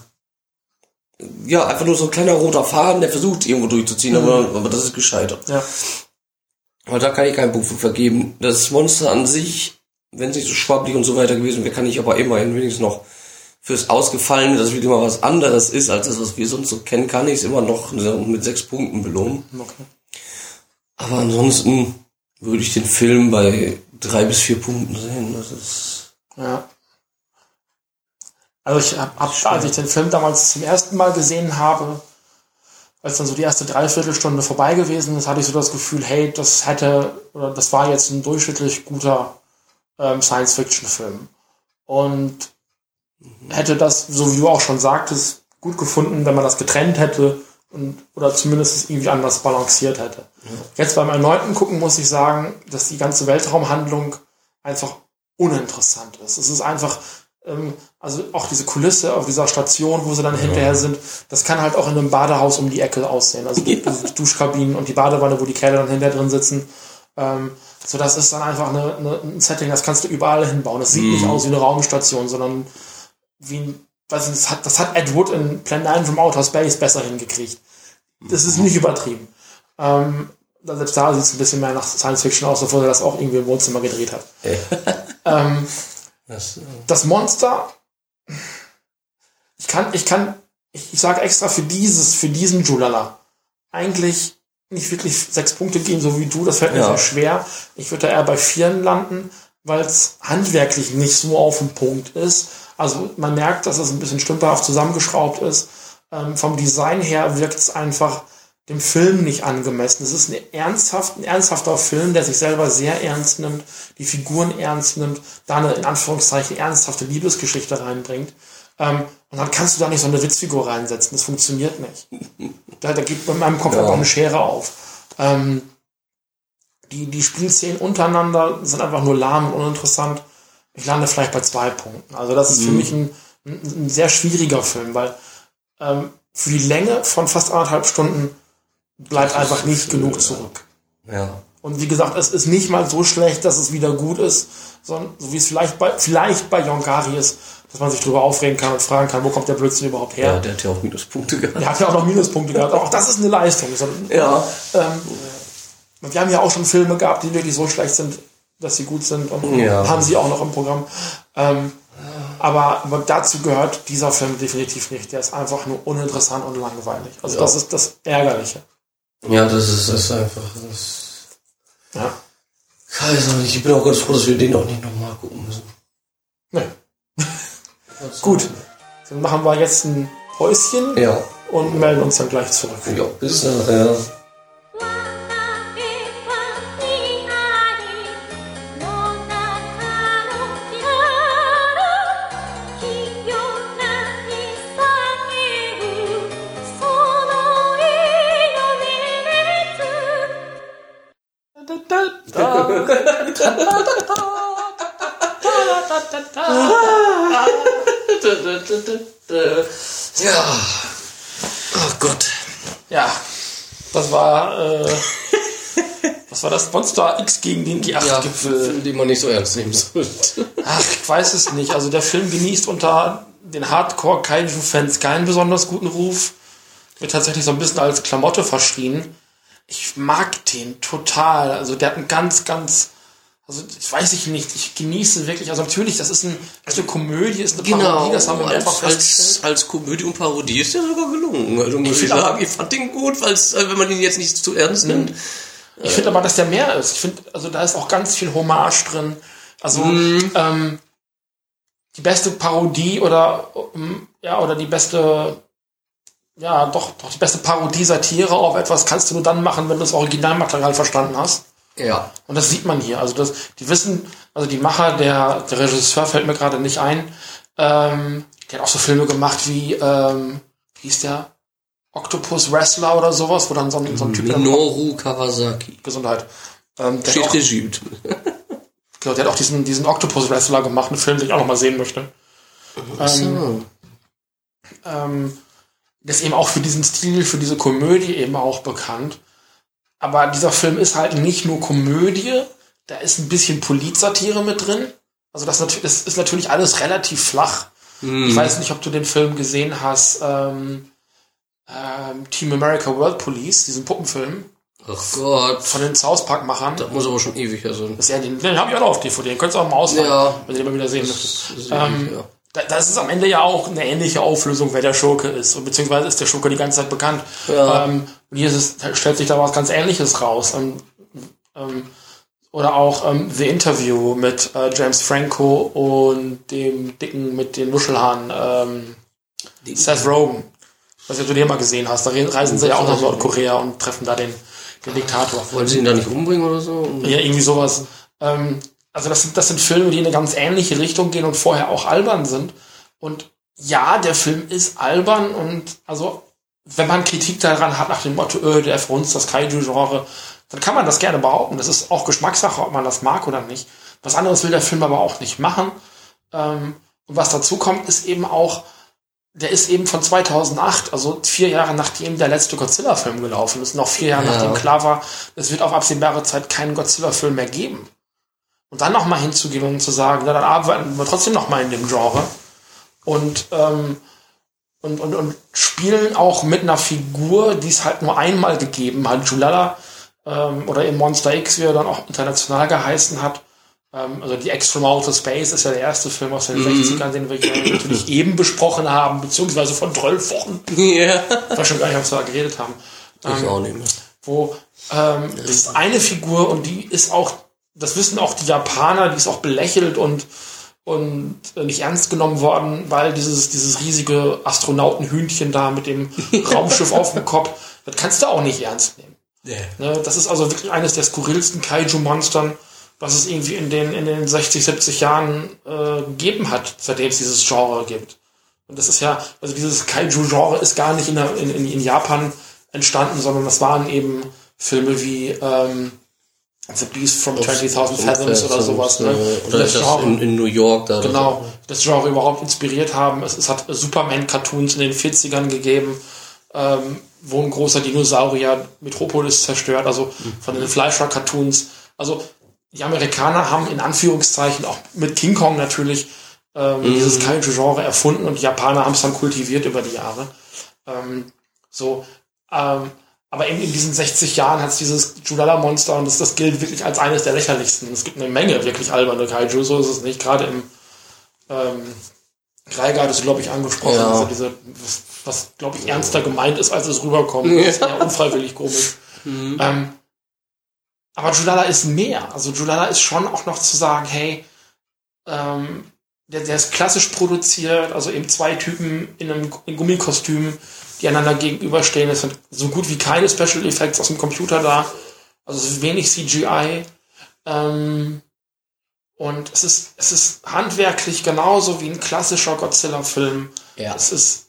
[1.46, 4.84] ja, einfach nur so ein kleiner roter Faden, der versucht irgendwo durchzuziehen, aber, aber das
[4.84, 5.48] ist gescheitert.
[5.48, 5.64] Ja.
[6.86, 8.36] Aber da kann ich keinen Punkt für vergeben.
[8.40, 9.80] Das Monster an sich,
[10.16, 12.80] wenn es nicht so schwabbelig und so weiter gewesen wäre, kann ich aber immerhin wenigstens
[12.80, 13.00] noch
[13.60, 16.80] fürs Ausgefallene, dass es wieder mal was anderes ist, als das, was wir sonst so
[16.80, 19.44] kennen, kann ich es immer noch mit sechs Punkten belohnen.
[19.58, 19.84] Okay.
[20.96, 21.94] Aber ansonsten
[22.40, 25.34] würde ich den Film bei drei bis vier Punkten sehen.
[25.34, 26.68] Das ist, Ja.
[28.64, 32.00] Also ich hab, hab als ich den Film damals zum ersten Mal gesehen habe,
[33.02, 36.32] als dann so die erste Dreiviertelstunde vorbei gewesen ist, hatte ich so das Gefühl, hey,
[36.34, 39.36] das hätte, oder das war jetzt ein durchschnittlich guter
[39.98, 41.28] ähm, Science-Fiction-Film.
[41.86, 42.52] Und
[43.50, 47.40] hätte das, so wie du auch schon sagtest, gut gefunden, wenn man das getrennt hätte
[47.70, 50.26] und, oder zumindest es irgendwie anders balanciert hätte.
[50.76, 54.16] Jetzt beim erneuten Gucken muss ich sagen, dass die ganze Weltraumhandlung
[54.62, 54.96] einfach
[55.36, 56.38] uninteressant ist.
[56.38, 56.98] Es ist einfach,
[57.44, 61.60] ähm, also auch diese Kulisse auf dieser Station, wo sie dann hinterher sind, das kann
[61.60, 63.46] halt auch in einem Badehaus um die Ecke aussehen.
[63.46, 66.68] Also die die Duschkabinen und die Badewanne, wo die Kerle dann hinterher drin sitzen.
[67.16, 67.52] Ähm,
[67.84, 70.80] so, das ist dann einfach eine, eine, ein Setting, das kannst du überall hinbauen.
[70.80, 72.66] Das sieht nicht aus wie eine Raumstation, sondern
[73.38, 76.42] wie ein, weiß nicht, das hat, das hat Ed Wood in Plan 9 from Outer
[76.42, 77.60] Space besser hingekriegt.
[78.28, 79.28] Das ist nicht übertrieben.
[79.78, 80.30] Ähm,
[80.64, 83.18] selbst da sieht es ein bisschen mehr nach Science Fiction aus, obwohl er das auch
[83.18, 84.24] irgendwie im Wohnzimmer gedreht hat.
[85.24, 85.66] ähm,
[86.26, 87.68] das, äh, das Monster,
[89.58, 90.34] ich kann, ich kann,
[90.72, 93.18] ich, ich sage extra für dieses, für diesen Julala
[93.70, 94.36] eigentlich
[94.70, 96.86] nicht wirklich sechs Punkte geben, so wie du, das fällt mir Ja.
[96.88, 97.46] sehr schwer.
[97.76, 99.30] Ich würde da eher bei vieren landen,
[99.62, 102.48] weil es handwerklich nicht so auf den Punkt ist.
[102.76, 105.68] Also man merkt, dass es ein bisschen stümperhaft zusammengeschraubt ist.
[106.12, 108.22] Ähm, vom Design her wirkt es einfach
[108.68, 110.04] dem Film nicht angemessen.
[110.04, 113.62] Es ist ein, ernsthaft, ein ernsthafter Film, der sich selber sehr ernst nimmt,
[113.98, 118.32] die Figuren ernst nimmt, da eine in Anführungszeichen ernsthafte Liebesgeschichte reinbringt.
[118.78, 121.16] Ähm, und dann kannst du da nicht so eine Witzfigur reinsetzen.
[121.16, 122.08] Das funktioniert nicht.
[122.80, 123.80] Da, da geht bei meinem Kopf Ja.
[123.80, 124.72] einfach eine Schere auf.
[125.18, 125.62] Ähm,
[126.92, 130.22] die, die Spielszenen untereinander sind einfach nur lahm und uninteressant.
[130.74, 132.14] Ich lande vielleicht bei zwei Punkten.
[132.14, 133.08] Also das ist für mich ein,
[133.46, 135.14] ein, sehr schwieriger Film, weil
[135.80, 138.34] ähm, für die Länge von fast anderthalb Stunden
[138.98, 140.64] bleibt einfach nicht genug zurück.
[141.10, 141.42] ja.
[141.62, 144.48] Und wie gesagt, es ist nicht mal so schlecht, dass es wieder gut ist,
[144.82, 147.38] sondern so wie es vielleicht bei, vielleicht bei Yonkari ist,
[147.74, 150.34] dass man sich darüber aufregen kann und fragen kann, wo kommt der Blödsinn überhaupt her?
[150.34, 151.60] ja, der hat ja auch Minuspunkte gehabt.
[151.60, 152.72] Der hat ja auch noch Minuspunkte gehabt.
[152.72, 153.68] Auch das ist eine Leistung.
[154.10, 154.44] Ja.
[154.74, 155.02] ähm,
[156.12, 158.16] wir haben ja auch schon Filme gehabt, die wirklich so schlecht sind,
[158.60, 159.88] dass sie gut sind und Ja.
[159.88, 160.84] haben sie auch noch im Programm.
[161.34, 161.72] Ähm,
[162.38, 165.10] aber, dazu gehört dieser Film definitiv nicht.
[165.10, 167.12] Der ist einfach nur uninteressant und langweilig.
[167.22, 167.40] Also Ja.
[167.40, 168.62] das ist das Ärgerliche.
[169.28, 170.94] Ja, das ist, das ist einfach, das,
[171.94, 172.12] Ja.
[173.00, 175.62] also ich bin auch ganz froh, dass wir den auch nicht nochmal gucken müssen.
[178.22, 178.48] Gut.
[179.08, 181.18] Dann machen wir jetzt ein Päuschen Ja.
[181.50, 182.76] und melden uns dann gleich zurück.
[182.96, 184.13] Ja, bis nachher.「
[214.14, 214.88] war, äh,
[216.30, 216.72] was war das?
[216.72, 218.64] Monster X gegen den Ja, G8-Gipfel.
[218.64, 220.46] Film, den man nicht so ernst nehmen sollte.
[220.64, 221.74] Ach, ich weiß es nicht.
[221.74, 226.32] Also der Film genießt unter den Hardcore-Kaiju-Fans keinen besonders guten Ruf.
[226.98, 229.14] Wird tatsächlich so ein bisschen als Klamotte verschrien.
[229.66, 231.52] Ich mag den total.
[231.52, 232.90] Also der hat einen ganz, ganz,
[233.46, 236.86] also ich weiß ich nicht, ich genieße wirklich, also natürlich, das ist, ein, das eine
[236.86, 238.96] Komödie, ist eine Parodie, das haben wir als, festgestellt.
[238.96, 241.60] als, als Komödie und Parodie ist der sogar gelungen.
[241.60, 243.36] Also muss ich, finde aber- sagen, ich fand den gut, weil
[243.68, 245.12] wenn man ihn jetzt nicht zu ernst nimmt.
[245.76, 246.92] Ich finde aber, dass der mehr ist.
[246.92, 249.16] Ich finde, also da ist auch ganz viel Hommage drin.
[249.60, 250.78] Also ähm,
[251.96, 255.42] die beste Parodie oder ähm, ja oder die beste
[256.38, 259.76] ja doch doch die beste Parodie Satire auf etwas kannst du nur dann machen, wenn
[259.78, 261.44] du das Originalmaterial verstanden hast.
[261.76, 262.10] Ja.
[262.26, 263.00] Und das sieht man hier.
[263.00, 267.08] Also das, die wissen, also die Macher, der, der Regisseur fällt mir gerade nicht ein.
[267.56, 270.40] Ähm, der hat auch so Filme gemacht wie ähm,
[270.80, 271.30] wie hieß der
[271.92, 275.78] Octopus Wrestler oder sowas, wo dann so ein, so ein Typ Minoru Kawasaki.
[275.82, 276.26] Gesundheit.
[276.78, 277.70] Ähm, der, Steht auch, Regie.
[279.00, 281.46] genau, der hat auch diesen, diesen Octopus Wrestler gemacht, einen Film, den ich auch noch
[281.46, 282.08] mal sehen möchte.
[282.98, 283.64] Ähm.
[284.84, 285.38] Ähm,
[286.00, 289.20] der ist eben auch für diesen Stil, für diese Komödie eben auch bekannt.
[290.04, 292.42] Aber dieser Film ist halt nicht nur Komödie,
[292.86, 294.92] da ist ein bisschen Politsatire mit drin.
[295.32, 297.68] Also das, ist natürlich alles relativ flach.
[298.02, 300.90] Ich weiß nicht, ob du den Film gesehen hast, ähm,
[301.68, 304.44] ähm, Team America World Police, diesen Puppenfilm
[304.86, 305.62] Ach Gott.
[305.62, 306.76] von den South Park-Machern.
[306.76, 307.94] Das muss aber schon ewig her sein.
[307.96, 309.76] Das ja den, den habe ich auch noch auf DVD, den könntest du auch mal
[309.76, 310.34] ausleihen, Ja.
[310.46, 311.70] wenn du den mal wieder sehen Das möchtest.
[311.72, 312.24] Ähm, ja.
[312.52, 315.56] da, das ist am Ende ja auch eine ähnliche Auflösung, wer der Schurke ist.
[315.56, 317.22] Und beziehungsweise ist der Schurke die ganze Zeit bekannt.
[317.48, 317.86] Ja.
[317.86, 320.54] Ähm, hier ist es, stellt sich da was ganz ähnliches raus.
[320.54, 320.74] Ähm,
[321.54, 321.86] ähm,
[322.50, 328.32] oder auch ähm, The Interview mit äh, James Franco und dem Dicken mit den Muschelhaaren,
[328.32, 328.96] ähm,
[329.74, 330.44] Seth Rogen.
[331.02, 332.06] Ich weiß nicht, ob du den mal gesehen hast.
[332.06, 334.32] Da re- reisen sie ja auch nach Nordkorea und treffen da den,
[334.86, 335.44] den Diktator.
[335.52, 336.88] Wollen sie ihn da nicht umbringen oder so?
[337.02, 337.86] Ja, irgendwie sowas.
[338.20, 338.60] Ähm,
[338.92, 341.68] also das sind, das sind Filme, die in eine ganz ähnliche Richtung gehen und vorher
[341.70, 342.54] auch albern sind.
[343.00, 346.22] Und ja, der Film ist albern und also
[346.64, 350.06] wenn man Kritik daran hat nach dem Motto, öh, der verhunzt das Kaiju-Genre,
[350.48, 351.58] dann kann man das gerne behaupten.
[351.58, 353.66] Das ist auch Geschmackssache, ob man das mag oder nicht.
[354.02, 355.72] Was anderes will der Film aber auch nicht machen.
[356.32, 358.64] Ähm, und was dazu kommt, ist eben auch,
[359.34, 363.88] der ist eben von 2008, also vier Jahre nachdem der letzte Godzilla-Film gelaufen ist, noch
[363.88, 364.32] vier Jahre Ja.
[364.32, 365.02] nachdem klar war,
[365.34, 367.88] es wird auf absehbare Zeit keinen Godzilla-Film mehr geben.
[368.70, 371.86] Und dann nochmal hinzugehen und zu sagen, na, dann arbeiten wir trotzdem nochmal in dem
[371.88, 372.22] Genre.
[373.04, 374.00] Und, ähm,
[374.84, 379.26] und, und, und spielen auch mit einer Figur, die es halt nur einmal gegeben hat.
[379.26, 379.78] Julala
[380.26, 383.40] ähm, oder im Monster X, wie er dann auch international geheißen hat.
[383.94, 387.12] Ähm, also die X from Outer Space ist ja der erste Film aus den 60ern,
[387.12, 390.60] den wir hier natürlich eben besprochen haben, beziehungsweise von 12 Wochen.
[390.76, 391.22] Ja.
[391.50, 392.74] Ich weiß schon gar nicht, wir da geredet haben.
[393.20, 393.86] Ich auch nicht mehr.
[394.22, 394.54] Wo
[394.92, 397.32] ähm, das ist eine Figur und die ist auch,
[397.74, 400.26] das wissen auch die Japaner, die ist auch belächelt und
[400.84, 406.10] und nicht ernst genommen worden, weil dieses, dieses riesige Astronautenhühnchen da mit dem
[406.52, 407.50] Raumschiff auf dem Kopf,
[407.86, 409.16] das kannst du auch nicht ernst nehmen.
[409.78, 412.56] Ne, das ist also wirklich eines der skurrilsten Kaiju-Monstern,
[412.98, 417.18] was es irgendwie in den, in den 60, 70 Jahren äh, gegeben hat, seitdem es
[417.18, 418.18] dieses Genre gibt.
[418.68, 422.32] Und das ist ja, also dieses Kaiju-Genre ist gar nicht in, in, in Japan
[422.72, 424.22] entstanden, sondern das waren eben
[424.56, 425.92] Filme wie ähm,
[426.72, 429.00] The Beast from 20.000 Fathoms oder sowas.
[429.00, 429.14] Ne?
[429.48, 431.00] Oder das Genre- in, in New York da?
[431.00, 433.22] genau, das Genre überhaupt inspiriert haben.
[433.22, 435.94] Es, es hat Superman-Cartoons in den 40ern gegeben,
[436.54, 440.10] ähm, wo ein großer Dinosaurier Metropolis zerstört, also
[440.40, 441.66] von den Fleischer-Cartoons.
[441.98, 442.24] Also
[442.72, 446.06] die Amerikaner haben in Anführungszeichen auch mit King Kong natürlich
[446.54, 450.28] ähm, dieses Kaiju-Genre erfunden und die Japaner haben es dann kultiviert über die Jahre.
[450.86, 451.30] Ähm,
[451.70, 452.06] so,
[452.50, 452.90] ähm,
[453.34, 456.84] aber eben in diesen 60 Jahren hat es dieses Julala-Monster und das, das gilt wirklich
[456.84, 457.92] als eines der lächerlichsten.
[457.92, 460.22] Es gibt eine Menge wirklich alberne Kaiju, so ist es nicht.
[460.22, 460.62] Gerade im
[461.50, 461.82] ähm,
[462.78, 464.24] hat es, glaube ich, angesprochen, Ja.
[464.26, 464.54] diese, diese,
[464.84, 467.50] was, was glaube ich, ernster gemeint ist, als es rüberkommt.
[467.50, 468.94] Das ist ja unfreiwillig komisch.
[469.26, 469.92] Ähm,
[471.16, 472.32] aber Julala ist mehr.
[472.32, 474.44] Also Julala ist schon auch noch zu sagen, hey,
[475.26, 475.90] ähm,
[476.28, 480.56] der, der ist klassisch produziert, also eben zwei Typen in einem in Gummikostüm,
[481.00, 482.10] die einander gegenüberstehen.
[482.10, 484.86] Es sind so gut wie keine Special Effects aus dem Computer da.
[485.44, 486.84] Also es ist wenig CGI.
[487.46, 488.22] Ähm,
[489.16, 493.50] und es ist, es ist handwerklich genauso wie ein klassischer Godzilla-Film.
[493.76, 493.94] Ja.
[493.94, 494.40] Es ist,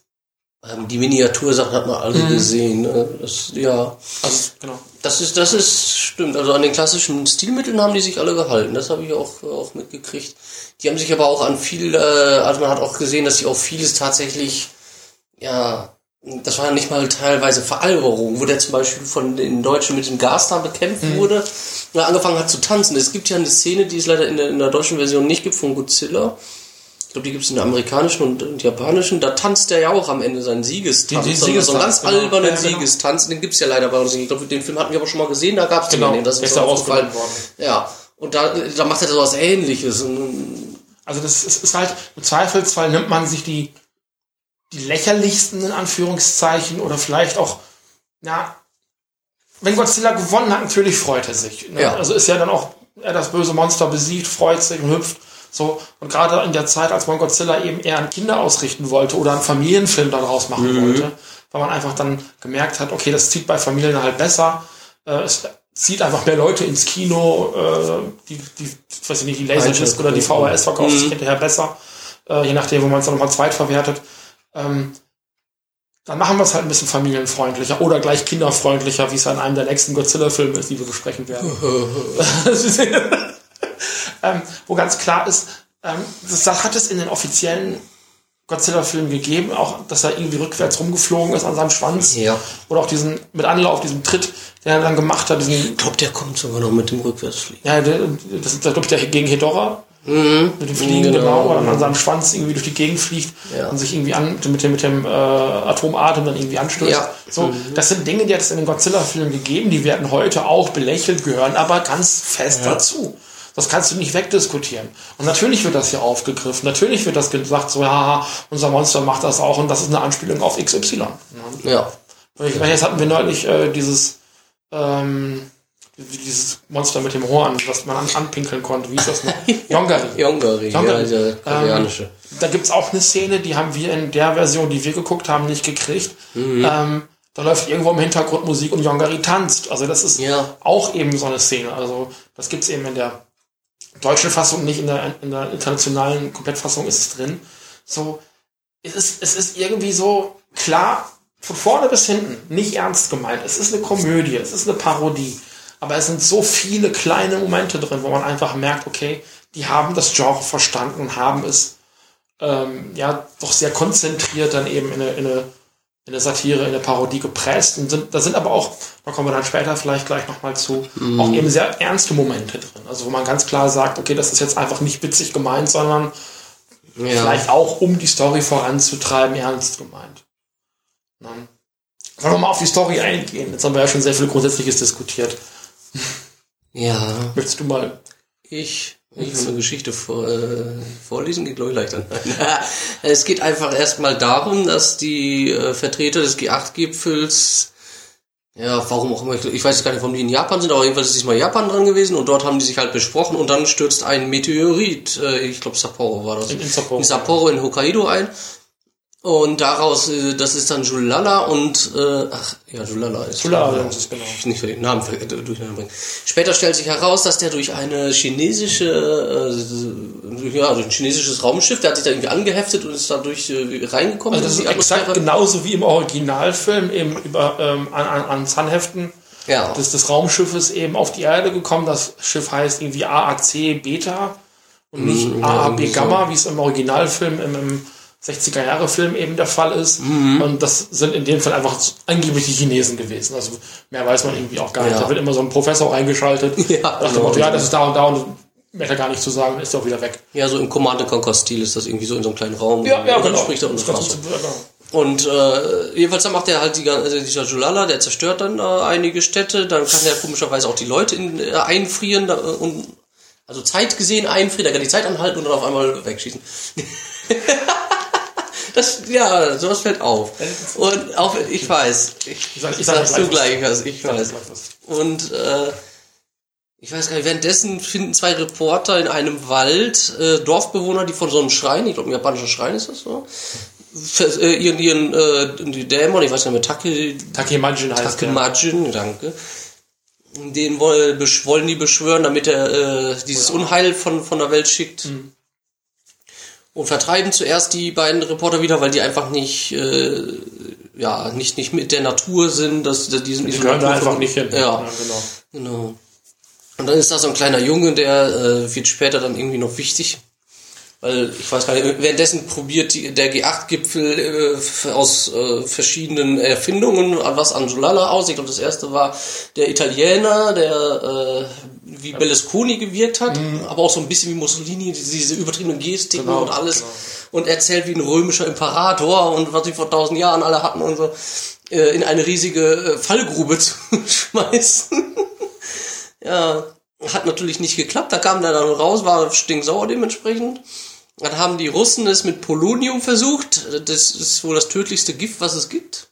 [0.64, 2.28] Ähm, Die Miniatursachen hat man alle Mhm.
[2.28, 2.80] gesehen.
[2.82, 3.08] Ne?
[3.20, 4.76] Das, ja, also, genau.
[5.02, 6.36] das ist, das ist, stimmt.
[6.36, 8.74] Also an den klassischen Stilmitteln haben die sich alle gehalten.
[8.74, 10.34] Das habe ich auch, auch mitgekriegt.
[10.82, 13.46] Die haben sich aber auch an viel, äh, also man hat auch gesehen, dass sie
[13.46, 14.70] auch vieles tatsächlich,
[15.38, 20.06] ja, das war nicht mal teilweise Veralberung, wo der zum Beispiel von den Deutschen mit
[20.08, 21.16] dem Gas da bekämpft Mhm.
[21.18, 21.36] wurde
[21.92, 22.96] und er angefangen hat zu tanzen.
[22.96, 25.44] Es gibt ja eine Szene, die es leider in der, in der deutschen Version nicht
[25.44, 26.36] gibt von Godzilla.
[27.06, 29.20] Ich glaube, die gibt es in der amerikanischen und, und japanischen.
[29.20, 31.24] Da tanzt er ja auch am Ende seinen Siegestanz.
[31.24, 32.12] Die- die so, so einen ganz genau.
[32.18, 32.68] albernen Ja, genau.
[32.68, 33.28] Siegestanz.
[33.28, 34.22] Den gibt's ja leider bei uns nicht.
[34.22, 35.56] Ich glaube, den Film hatten wir aber schon mal gesehen.
[35.56, 36.26] Da gab's den Genau, nicht.
[36.26, 37.14] Das ist mir aufgefallen.
[37.14, 37.30] worden.
[37.58, 37.88] Ja.
[38.16, 40.04] Und da, da macht er so was ähnliches.
[41.06, 43.72] Also das ist, ist halt, im Zweifelsfall nimmt man sich die,
[44.72, 47.58] die lächerlichsten in Anführungszeichen oder vielleicht auch,
[48.22, 48.54] ja,
[49.60, 51.70] wenn Godzilla gewonnen hat, natürlich freut er sich.
[51.70, 51.82] Ne?
[51.82, 51.94] Ja.
[51.94, 55.16] Also ist ja dann auch, er das böse Monster besiegt, freut sich und hüpft.
[55.50, 59.16] So, und gerade in der Zeit, als man Godzilla eben eher an Kinder ausrichten wollte
[59.16, 60.88] oder einen Familienfilm daraus machen Mhm.
[60.88, 61.12] wollte,
[61.52, 64.64] weil man einfach dann gemerkt hat, okay, das zieht bei Familien halt besser.
[65.06, 68.76] Äh, es zieht einfach mehr Leute ins Kino, äh, die, die,
[69.08, 70.98] weiß ich nicht, die Laserdisc oder die VHS verkauft Mhm.
[70.98, 71.76] sich hinterher besser,
[72.28, 74.02] äh, je nachdem, wo man es dann nochmal zweitverwertet.
[74.56, 74.92] Ähm,
[76.06, 79.56] dann machen wir es halt ein bisschen familienfreundlicher oder gleich kinderfreundlicher, wie es in einem
[79.56, 81.50] der nächsten Godzilla-Filme ist, die wir besprechen werden.
[84.22, 85.48] ähm, wo ganz klar ist,
[85.82, 87.80] ähm, das, das hat es in den offiziellen
[88.46, 92.14] Godzilla-Film gegeben, auch, dass er irgendwie rückwärts rumgeflogen ist an seinem Schwanz.
[92.14, 92.38] Ja.
[92.68, 94.32] Oder auch diesen, mit Anlauf, diesen Tritt,
[94.64, 97.62] den er dann gemacht hat, diesen, Ich glaube, der kommt sogar noch mit dem Rückwärtsfliegen.
[97.64, 97.98] ja, der,
[98.40, 99.82] das ist, glaube ich, der gegen Hedorah.
[100.06, 101.18] Mit dem Fliegen, Genau.
[101.18, 103.68] genau, oder an seinem Schwanz irgendwie durch die Gegend fliegt Ja.
[103.68, 106.90] und sich irgendwie an, mit dem, mit dem äh, Atomatem dann irgendwie anstößt.
[106.90, 107.10] Ja.
[107.28, 110.68] So, das sind Dinge, die hat es in den Godzilla-Filmen gegeben, die werden heute auch
[110.70, 113.16] belächelt, gehören aber ganz fest dazu.
[113.56, 114.86] Das kannst du nicht wegdiskutieren.
[115.16, 116.66] Und natürlich wird das hier aufgegriffen.
[116.66, 120.02] Natürlich wird das gesagt, so, ja, unser Monster macht das auch und das ist eine
[120.02, 121.06] Anspielung auf XY.
[121.64, 121.90] Ja.
[122.44, 124.18] Ich meine, jetzt hatten wir neulich äh, dieses,
[124.72, 125.50] ähm,
[125.96, 128.90] dieses Monster mit dem Horn, was man an, anpinkeln konnte.
[128.90, 129.32] Wie ist das noch?
[129.68, 130.20] Yongari.
[130.20, 131.08] Yongari, ja, Yongari.
[131.08, 132.10] der koreanische.
[132.40, 135.46] Da gibt's auch eine Szene, die haben wir in der Version, die wir geguckt haben,
[135.46, 136.10] nicht gekriegt.
[136.34, 136.66] Mhm.
[136.70, 139.70] Ähm, da läuft irgendwo im Hintergrund Musik und Yongari tanzt.
[139.70, 140.56] Also das ist Ja.
[140.60, 141.72] auch eben so eine Szene.
[141.72, 143.24] Also das gibt's eben in der
[144.02, 147.40] deutschen Fassung nicht, in der, in der internationalen Komplettfassung ist es drin.
[147.86, 148.20] So,
[148.82, 153.42] es ist, es ist irgendwie so klar, von vorne bis hinten, nicht ernst gemeint.
[153.46, 155.38] Es ist eine Komödie, es ist eine Parodie.
[155.80, 159.22] Aber es sind so viele kleine Momente drin, wo man einfach merkt, okay,
[159.54, 161.76] die haben das Genre verstanden und haben es
[162.40, 165.38] ähm, ja doch sehr konzentriert dann eben in eine, in eine,
[166.06, 167.78] in eine Satire, in eine Parodie gepresst.
[167.78, 170.86] Und sind, da sind aber auch, da kommen wir dann später vielleicht gleich nochmal zu,
[171.18, 172.82] auch eben sehr ernste Momente drin.
[172.88, 176.12] Also wo man ganz klar sagt, okay, das ist jetzt einfach nicht witzig gemeint, sondern
[176.96, 177.20] Ja.
[177.22, 180.24] vielleicht auch, um die Story voranzutreiben, ernst gemeint.
[181.20, 181.28] Ne?
[182.18, 183.52] Wollen wir mal auf die Story eingehen?
[183.52, 185.36] Jetzt haben wir ja schon sehr viel Grundsätzliches diskutiert.
[186.72, 187.32] Ja.
[187.34, 188.00] Möchtest du mal?
[188.48, 190.64] Ich, ich will eine Geschichte vor, äh,
[191.08, 192.06] vorlesen, geht glaube ich leichter.
[193.02, 197.72] es geht einfach erstmal darum, dass die äh, Vertreter des G8-Gipfels,
[198.58, 200.82] ja, warum auch immer, ich, ich weiß gar nicht, warum die in Japan sind, aber
[200.84, 203.66] jedenfalls ist diesmal Japan dran gewesen und dort haben die sich halt besprochen und dann
[203.66, 206.98] stürzt ein Meteorit, äh, ich glaube Sapporo war das, In- in Sapporo.
[206.98, 208.28] in Sapporo in Hokkaido ein.
[209.26, 213.42] Und daraus, äh, das ist dann Julala und, äh, ach, ja, Julala ist.
[213.42, 214.22] Julala, ist genau.
[214.38, 215.90] Ich nicht für den Namen ver- durcheinander bringen.
[216.24, 221.80] Später stellt sich heraus, dass der durch eine chinesische, äh, ja, durch ein chinesisches Raumschiff,
[221.80, 224.38] der hat sich da irgendwie angeheftet und ist dadurch äh, reingekommen.
[224.38, 229.12] Also das ist exakt genauso wie im Originalfilm eben über ähm, an, an, an Zahnheften
[229.48, 229.72] Ja.
[229.72, 231.84] des, des Raumschiffes eben auf die Erde gekommen.
[231.84, 234.36] Das Schiff heißt irgendwie AAC Beta
[234.92, 235.94] und nicht Mm, ja, AAB irgendwie so.
[236.00, 237.86] Gamma, wie es im Originalfilm im, im
[238.26, 240.00] 60er-Jahre-Film eben der Fall ist.
[240.00, 240.42] Mhm.
[240.42, 243.34] Und das sind in dem Fall einfach angeblich die Chinesen gewesen.
[243.34, 243.52] Also
[243.90, 244.94] mehr weiß man irgendwie auch gar nicht.
[244.94, 245.00] Ja.
[245.00, 246.54] Da wird immer so ein Professor eingeschaltet.
[246.68, 247.22] Ja, genau.
[247.22, 248.26] Motto, ja, das ist da und da und
[248.72, 250.18] mehr gar nicht zu sagen, ist auch wieder weg.
[250.32, 252.84] Ja, so im Command Conquer-Stil ist das irgendwie so in so einem kleinen Raum.
[252.84, 253.38] Ja, ja, Und dann genau.
[253.44, 254.16] spricht er unsere Sprache.
[254.22, 254.54] genau.
[255.02, 258.58] Und äh, jedenfalls dann macht er halt die, gan- also dieser Julala, der zerstört dann
[258.58, 262.38] äh, einige Städte, dann kann er komischerweise auch die Leute in, äh, einfrieren da, äh,
[262.40, 262.86] und
[263.48, 266.40] also Zeit gesehen einfrieren, da kann die Zeit anhalten und dann auf einmal wegschießen.
[268.76, 270.30] das, ja, sowas fällt auf.
[270.76, 273.52] Und auch, ich weiß, ich, sag- ich ich sag sag's du gleich
[273.86, 274.32] ich weiß.
[274.86, 275.72] Und äh,
[276.78, 281.30] ich weiß gar nicht, währenddessen finden zwei Reporter in einem Wald äh, Dorfbewohner, die von
[281.30, 283.26] so einem Schrein, ich glaube, ein japanischer Schrein ist das so,
[283.94, 288.10] ver- äh, ihren, ihren äh, die Dämon, ich weiß nicht mehr, Take, Takemajin heißt der.
[288.28, 289.32] Takemajin, danke.
[290.36, 294.68] Den woll, besch- wollen die beschwören, damit er äh, dieses Unheil von, von der Welt
[294.68, 295.08] schickt.
[296.76, 300.24] Und vertreiben zuerst die beiden Reporter wieder, weil die einfach nicht, äh,
[300.94, 304.18] ja, nicht, nicht mit der Natur sind, dass dass die sind Die gehören da einfach
[304.18, 304.50] nicht hin.
[304.52, 304.86] Ja.
[304.98, 305.22] genau.
[305.52, 305.94] Genau.
[306.76, 309.78] Und dann ist da so ein kleiner Junge, der äh, wird später dann irgendwie noch
[309.78, 310.18] wichtig.
[311.06, 317.16] Weil, ich weiß gar nicht, währenddessen probiert die, der G8-Gipfel äh, aus äh, verschiedenen Erfindungen
[317.16, 318.28] was an Julala aus.
[318.28, 319.16] Ich glaube, das erste war
[319.54, 321.44] der Italiener, der äh,
[321.84, 323.38] wie Berlusconi gewirkt hat,
[323.68, 326.78] aber auch so ein bisschen wie Mussolini, diese, diese übertriebenen Gestiken Genau, und alles.
[326.80, 326.90] genau.
[327.30, 330.96] Und erzählt wie ein römischer Imperator und was sie vor tausend Jahren alle hatten und
[330.96, 331.10] so,
[331.70, 333.74] äh, in eine riesige äh, Fallgrube zu
[334.06, 335.14] schmeißen.
[336.24, 336.64] Ja,
[337.12, 338.10] hat natürlich nicht geklappt.
[338.12, 340.60] Da kam der dann raus, war stinksauer dementsprechend.
[341.18, 343.66] Dann haben die Russen es mit Polonium versucht.
[343.88, 346.08] Das ist wohl das tödlichste Gift, was es gibt.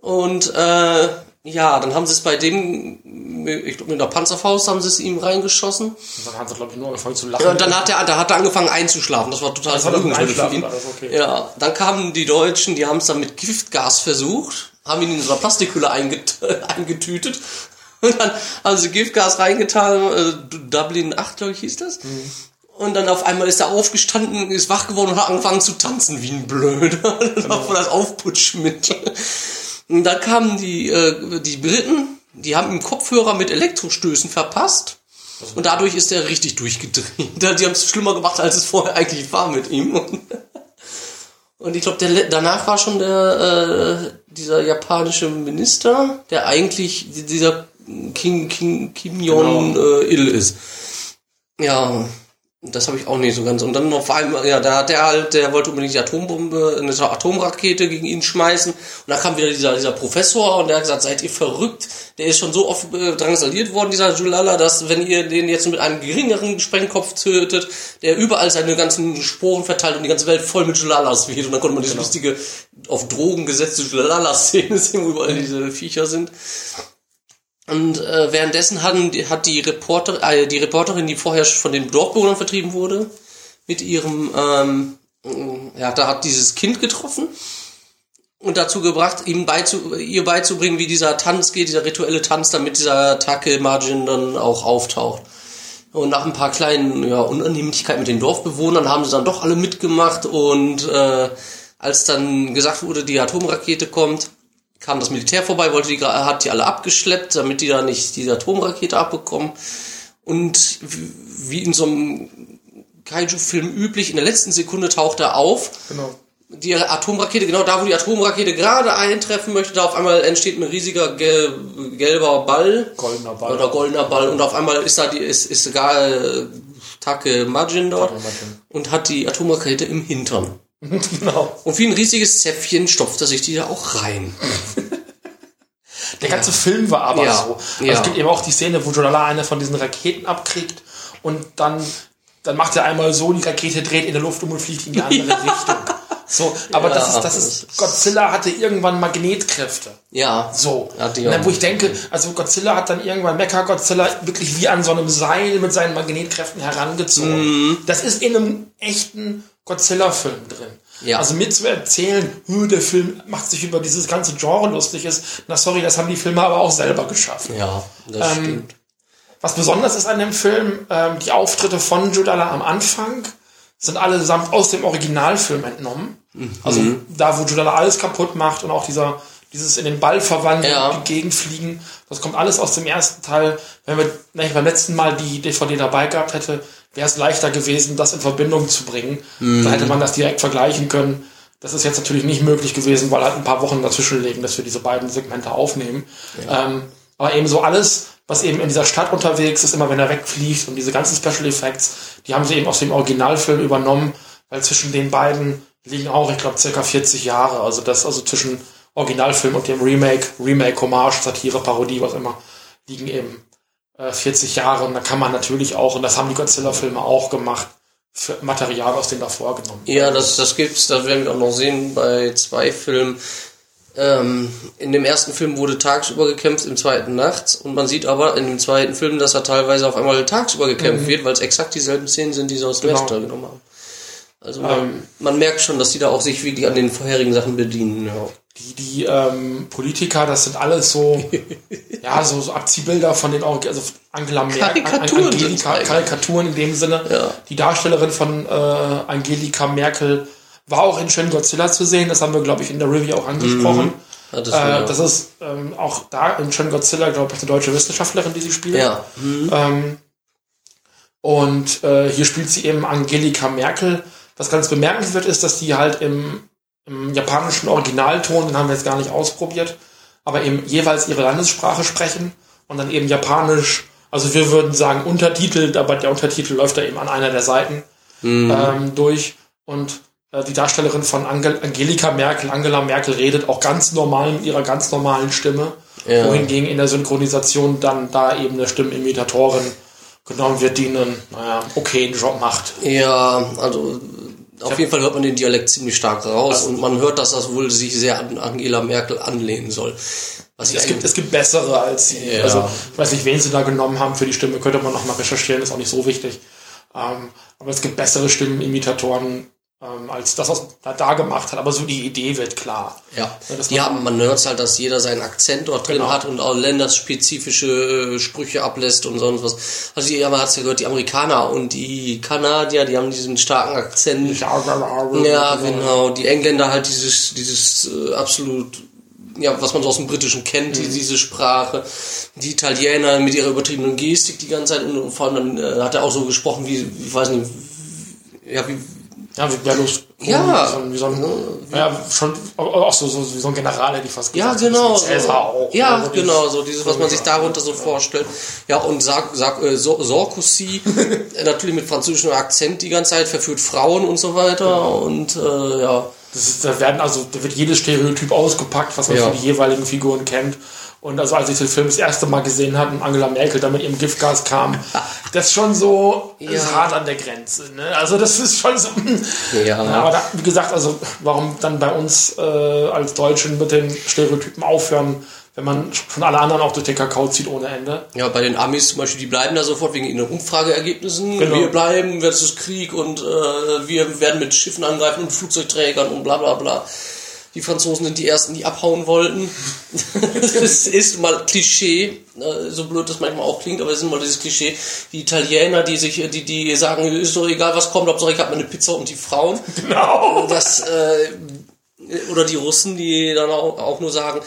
[0.00, 1.08] Und äh,
[1.42, 5.00] ja, dann haben sie es bei dem, ich glaube mit einer Panzerfaust haben sie es
[5.00, 5.88] ihm reingeschossen.
[5.88, 7.44] Und dann hat er, glaube ich, nur angefangen zu lachen.
[7.44, 9.30] Ja, und dann hat er, da hat er angefangen einzuschlafen.
[9.30, 10.64] Das war total Das vergnügungsvoll für ihn.
[10.64, 11.14] alles okay.
[11.16, 15.22] Ja, dann kamen die Deutschen, die haben es dann mit Giftgas versucht, haben ihn in
[15.22, 16.38] so einer Plastikhülle einget
[16.68, 17.40] eingetütet.
[18.00, 18.30] Und dann
[18.64, 20.32] haben sie Giftgas reingetan, äh,
[20.70, 22.02] Dublin 8, glaube ich, hieß das.
[22.04, 22.30] Mhm.
[22.78, 26.22] Und dann auf einmal ist er aufgestanden, ist wach geworden und hat angefangen zu tanzen
[26.22, 27.18] wie ein Blöder.
[27.34, 28.96] Das war voll das Aufputschmittel.
[29.88, 34.98] Und da kamen die, äh, die Briten, die haben ihm Kopfhörer mit Elektrostößen verpasst.
[35.56, 37.06] Und dadurch ist er richtig durchgedreht.
[37.40, 39.94] Die haben es schlimmer gemacht, als es vorher eigentlich war mit ihm.
[39.94, 40.20] Und,
[41.58, 47.66] Und ich glaube, danach war schon der äh, dieser japanische Minister, der eigentlich dieser
[48.14, 50.00] King King Kim Jong Genau.
[50.00, 50.56] äh, ist.
[51.60, 52.08] Ja,
[52.60, 53.62] das habe ich auch nicht so ganz.
[53.62, 56.78] Und dann noch vor allem, ja, da hat der halt, der wollte unbedingt die Atombombe,
[56.80, 58.72] eine Atomrakete gegen ihn schmeißen.
[58.72, 61.88] Und da kam wieder dieser, dieser Professor und der hat gesagt, seid ihr verrückt?
[62.18, 65.68] Der ist schon so oft äh, drangsaliert worden, dieser Julala, dass wenn ihr den jetzt
[65.68, 67.68] mit einem geringeren Sprengkopf tötet,
[68.02, 71.46] der überall seine ganzen Sporen verteilt und die ganze Welt voll mit Julalas wird.
[71.46, 72.34] Und dann konnte man diese lustige,
[72.88, 76.32] auf Drogen gesetzte Julala-Szene sehen, wo überall diese Viecher sind.
[77.68, 82.36] Und äh, währenddessen hatten, hat die Reporter, äh, die Reporterin, die vorher von den Dorfbewohnern
[82.36, 83.10] vertrieben wurde,
[83.66, 84.98] mit ihrem, ähm,
[85.76, 87.28] ja, da hat dieses Kind getroffen
[88.38, 92.78] und dazu gebracht, ihm beizu, ihr beizubringen, wie dieser Tanz geht, dieser rituelle Tanz, damit
[92.78, 95.22] dieser Take Margin dann auch auftaucht.
[95.92, 99.56] Und nach ein paar kleinen ja, Unannehmlichkeiten mit den Dorfbewohnern haben sie dann doch alle
[99.56, 101.28] mitgemacht und äh,
[101.78, 104.30] als dann gesagt wurde, die Atomrakete kommt,
[104.80, 108.32] kam das Militär vorbei, wollte die, hat die alle abgeschleppt, damit die da nicht diese
[108.32, 109.52] Atomrakete abbekommen.
[110.24, 112.58] Und wie in so einem
[113.04, 115.70] Kaiju-Film üblich, in der letzten Sekunde taucht er auf.
[115.88, 116.14] Genau.
[116.50, 120.62] Die Atomrakete, genau da, wo die Atomrakete gerade eintreffen möchte, da auf einmal entsteht ein
[120.62, 121.52] riesiger gel
[121.98, 122.92] gelber Ball.
[122.96, 123.52] Goldener Ball.
[123.52, 124.28] Oder goldener Ball.
[124.30, 126.46] Und auf einmal ist da die, ist, ist äh,
[127.00, 128.60] Take Majin dort Take Majin.
[128.68, 130.58] und hat die Atomrakete im Hintern.
[131.20, 131.60] genau.
[131.64, 134.34] Und wie ein riesiges Zäpfchen stopft er sich die da auch rein.
[136.22, 137.34] Der ganze Film war aber Ja.
[137.34, 137.54] so.
[137.54, 137.92] Also Ja.
[137.94, 140.82] Es gibt eben auch die Szene, wo Jolala eine von diesen Raketen abkriegt
[141.22, 141.84] und dann,
[142.42, 144.92] dann macht er einmal so, die Rakete dreht in der Luft um und fliegt in
[144.94, 145.76] die andere Richtung.
[146.30, 149.90] So, aber Ja, das ist, das ist, Godzilla hatte irgendwann Magnetkräfte.
[150.10, 150.52] Ja.
[150.54, 150.90] So.
[150.98, 154.90] Dann, wo ich denke, also Godzilla hat dann irgendwann Mecha Godzilla wirklich wie an so
[154.92, 157.68] einem Seil mit seinen Magnetkräften herangezogen.
[157.70, 157.78] Mhm.
[157.86, 160.68] Das ist in einem echten Godzilla-Film drin.
[161.02, 161.18] Ja.
[161.18, 165.24] Also mir zu erzählen, "Hö, der Film macht sich über dieses ganze Genre lustig ist,
[165.46, 167.50] na sorry, das haben die Filme aber auch selber geschafft.
[167.56, 168.74] Ja, das Ähm, stimmt.
[169.40, 173.22] Was besonders ist an dem Film, ähm, die Auftritte von Judala am Anfang
[173.78, 176.16] sind allesamt aus dem Originalfilm entnommen.
[176.64, 176.80] Also
[177.16, 180.92] da, wo Judala alles kaputt macht und auch dieser dieses in den Ball verwandeln, Ja.
[180.92, 183.58] die Gegend fliegen, das kommt alles aus dem ersten Teil.
[183.86, 186.62] Wenn wir wenn ich beim letzten Mal die DVD dabei gehabt hätte,
[186.94, 189.18] wäre es leichter gewesen, das in Verbindung zu bringen.
[189.64, 191.24] Da hätte man das direkt vergleichen können.
[191.60, 194.56] Das ist jetzt natürlich nicht möglich gewesen, weil halt ein paar Wochen dazwischen liegen, dass
[194.56, 196.04] wir diese beiden Segmente aufnehmen.
[196.48, 196.82] Ähm,
[197.18, 200.68] aber eben so alles, was eben in dieser Stadt unterwegs ist, immer wenn er wegfliegt
[200.68, 204.12] und diese ganzen Special Effects, die haben sie eben aus dem Originalfilm übernommen,
[204.50, 207.60] weil zwischen den beiden liegen auch, ich glaube, circa 40 Jahre.
[207.60, 208.60] Also das, also zwischen
[208.94, 212.40] Originalfilm und dem Remake, Remake, Hommage, Satire, Parodie, was immer,
[212.88, 213.47] liegen eben
[213.98, 214.84] äh, 40 Jahre.
[214.84, 217.68] Und da kann man natürlich auch, und das haben die Godzilla-Filme auch gemacht,
[218.42, 219.82] Material aus denen davor genommen.
[219.84, 223.20] Ja, das, das gibt's, das werden wir auch noch sehen bei zwei Filmen.
[223.96, 227.56] Ähm, in dem ersten Film wurde tagsüber gekämpft, im zweiten nachts.
[227.56, 231.06] Und man sieht aber in dem zweiten Film, dass er teilweise auf einmal tagsüber gekämpft
[231.06, 232.94] wird, weil es exakt dieselben Szenen sind, die sie aus dem Mhm.
[232.94, 233.00] Genau.
[233.02, 233.60] ersten Teil genommen haben.
[234.40, 237.56] Also man, man merkt schon, dass die da auch sich wirklich an den vorherigen Sachen
[237.56, 238.06] bedienen.
[238.06, 238.28] Ja.
[238.58, 241.22] Die, die ähm, Politiker, das sind alles so,
[242.02, 243.80] ja, so, so Abziehbilder von den, Org- also
[244.10, 245.78] Angela Merkel, Karikaturen Angelika.
[245.78, 247.04] Karikaturen in dem Sinne.
[247.08, 247.34] Ja.
[247.48, 250.26] Die Darstellerin von äh, Angelika Merkel
[250.66, 253.14] war auch in Shin Godzilla zu sehen, das haben wir, glaube ich, in der Review
[253.14, 253.92] auch angesprochen.
[254.32, 257.72] Ja, das äh, das ist ähm, auch da in Shin Godzilla, glaube ich, eine deutsche
[257.72, 258.74] Wissenschaftlerin, die sie spielt.
[258.76, 259.04] Ja.
[259.22, 259.98] Ähm,
[261.20, 264.02] und äh, hier spielt sie eben Angelika Merkel.
[264.36, 266.47] Was ganz bemerkenswert ist, dass die halt im,
[266.88, 269.76] im japanischen Originalton, den haben wir jetzt gar nicht ausprobiert,
[270.24, 272.32] aber eben jeweils ihre Landessprache sprechen
[272.66, 276.98] und dann eben japanisch, also wir würden sagen untertitelt, aber der Untertitel läuft da eben
[276.98, 277.82] an einer der Seiten
[278.22, 279.34] ähm, durch.
[279.64, 280.00] Und
[280.32, 284.62] äh, die Darstellerin von Angel Angelika Merkel, Angela Merkel, redet auch ganz normal mit ihrer
[284.62, 285.72] ganz normalen Stimme,
[286.06, 286.26] Ja.
[286.26, 289.70] wohingegen in der Synchronisation dann da eben eine Stimmimitatorin
[290.26, 292.72] genommen wird, die einen, naja, okayen Job macht.
[292.82, 294.00] Ja, also
[294.62, 297.52] auf jeden Fall hört man den Dialekt ziemlich stark raus und man hört, dass das
[297.52, 299.94] wohl sich sehr an Angela Merkel anlehnen soll.
[300.56, 302.30] Was Es gibt, es gibt bessere als sie.
[302.32, 302.42] Ja.
[302.42, 305.04] Also, ich weiß nicht, wen sie da genommen haben für die Stimme, könnte man noch
[305.04, 306.40] mal recherchieren, ist auch nicht so wichtig.
[306.94, 307.30] Ähm,
[307.60, 309.46] aber es gibt bessere Stimmenimitatoren,
[309.80, 311.58] ähm, als das, was er da gemacht hat.
[311.60, 313.00] Aber so die Idee wird klar.
[313.16, 316.10] Ja, Ja, ja war- man hört halt, dass jeder seinen Akzent dort drin Genau.
[316.10, 319.92] hat und auch länderspezifische äh, Sprüche ablässt und sonst was.
[319.94, 323.76] Also die, aber hat's ja gehört, die Amerikaner und die Kanadier, die haben diesen starken
[323.76, 324.38] Akzent.
[324.40, 326.10] Ja, genau.
[326.10, 328.78] Die Engländer halt dieses, dieses äh, absolut,
[329.38, 330.82] ja, was man so aus dem Britischen kennt, Mhm.
[330.82, 331.84] die, diese Sprache.
[332.34, 335.94] Die Italiener mit ihrer übertriebenen Gestik die ganze Zeit und vor allem dann äh, hat
[335.94, 337.48] er auch so gesprochen wie, ich weiß nicht,
[338.50, 338.76] ja, wie,
[339.38, 340.04] Ja, wie Berlusconi.
[340.20, 340.66] Ja.
[340.66, 341.24] wie so ein, wie so ein
[341.72, 344.72] ja, schon auch so, so wie so ein General, hätte ich fast Ja, gesagt.
[344.74, 344.96] genau.
[344.96, 345.68] So wie Cäsar auch.
[345.72, 348.26] Ja, dieses- genau, so dieses, was man sich darunter so vorstellt.
[348.66, 350.80] Ja, und Sark, Sark, äh, Sarkozy,
[351.44, 354.92] natürlich mit französischem Akzent die ganze Zeit, verführt Frauen und so weiter.
[354.96, 359.16] Und äh, ja, Das ist, da werden also, da wird jedes Stereotyp ausgepackt, was man
[359.18, 359.30] Ja.
[359.30, 360.56] für die jeweiligen Figuren kennt.
[361.00, 363.68] Und also als ich den Film das erste Mal gesehen habe und Angela Merkel da
[363.68, 364.76] mit ihrem Giftgas kam,
[365.32, 366.76] das ist schon so, das ist Ja.
[366.76, 367.70] hart an der Grenze.
[367.76, 367.96] Ne?
[367.96, 368.88] Also das ist schon so.
[369.64, 369.78] Ja.
[369.78, 374.62] aber da, wie gesagt, also warum dann bei uns äh, als Deutschen mit den Stereotypen
[374.64, 375.24] aufhören,
[375.54, 378.06] wenn man schon alle anderen auch durch den Kakao zieht ohne Ende.
[378.14, 381.38] ja, bei den Amis zum Beispiel, die bleiben da sofort wegen ihren Umfrageergebnissen.
[381.38, 381.56] Genau.
[381.56, 386.36] Wir bleiben versus Krieg und äh, wir werden mit Schiffen angreifen und Flugzeugträgern und bla
[386.38, 386.84] bla bla.
[387.54, 389.50] Die Franzosen sind die ersten, die abhauen wollten.
[390.34, 394.20] das ist mal Klischee, äh, so blöd das manchmal auch klingt, aber es ist mal
[394.20, 394.76] dieses Klischee.
[395.12, 398.54] Die Italiener, die sich, die, die sagen, ist doch egal, was kommt, Hauptsache ich habe
[398.54, 399.58] meine Pizza und die Frauen.
[399.76, 400.46] Genau.
[400.46, 401.30] Das, äh,
[402.30, 404.40] oder die Russen, die dann auch, nur sagen,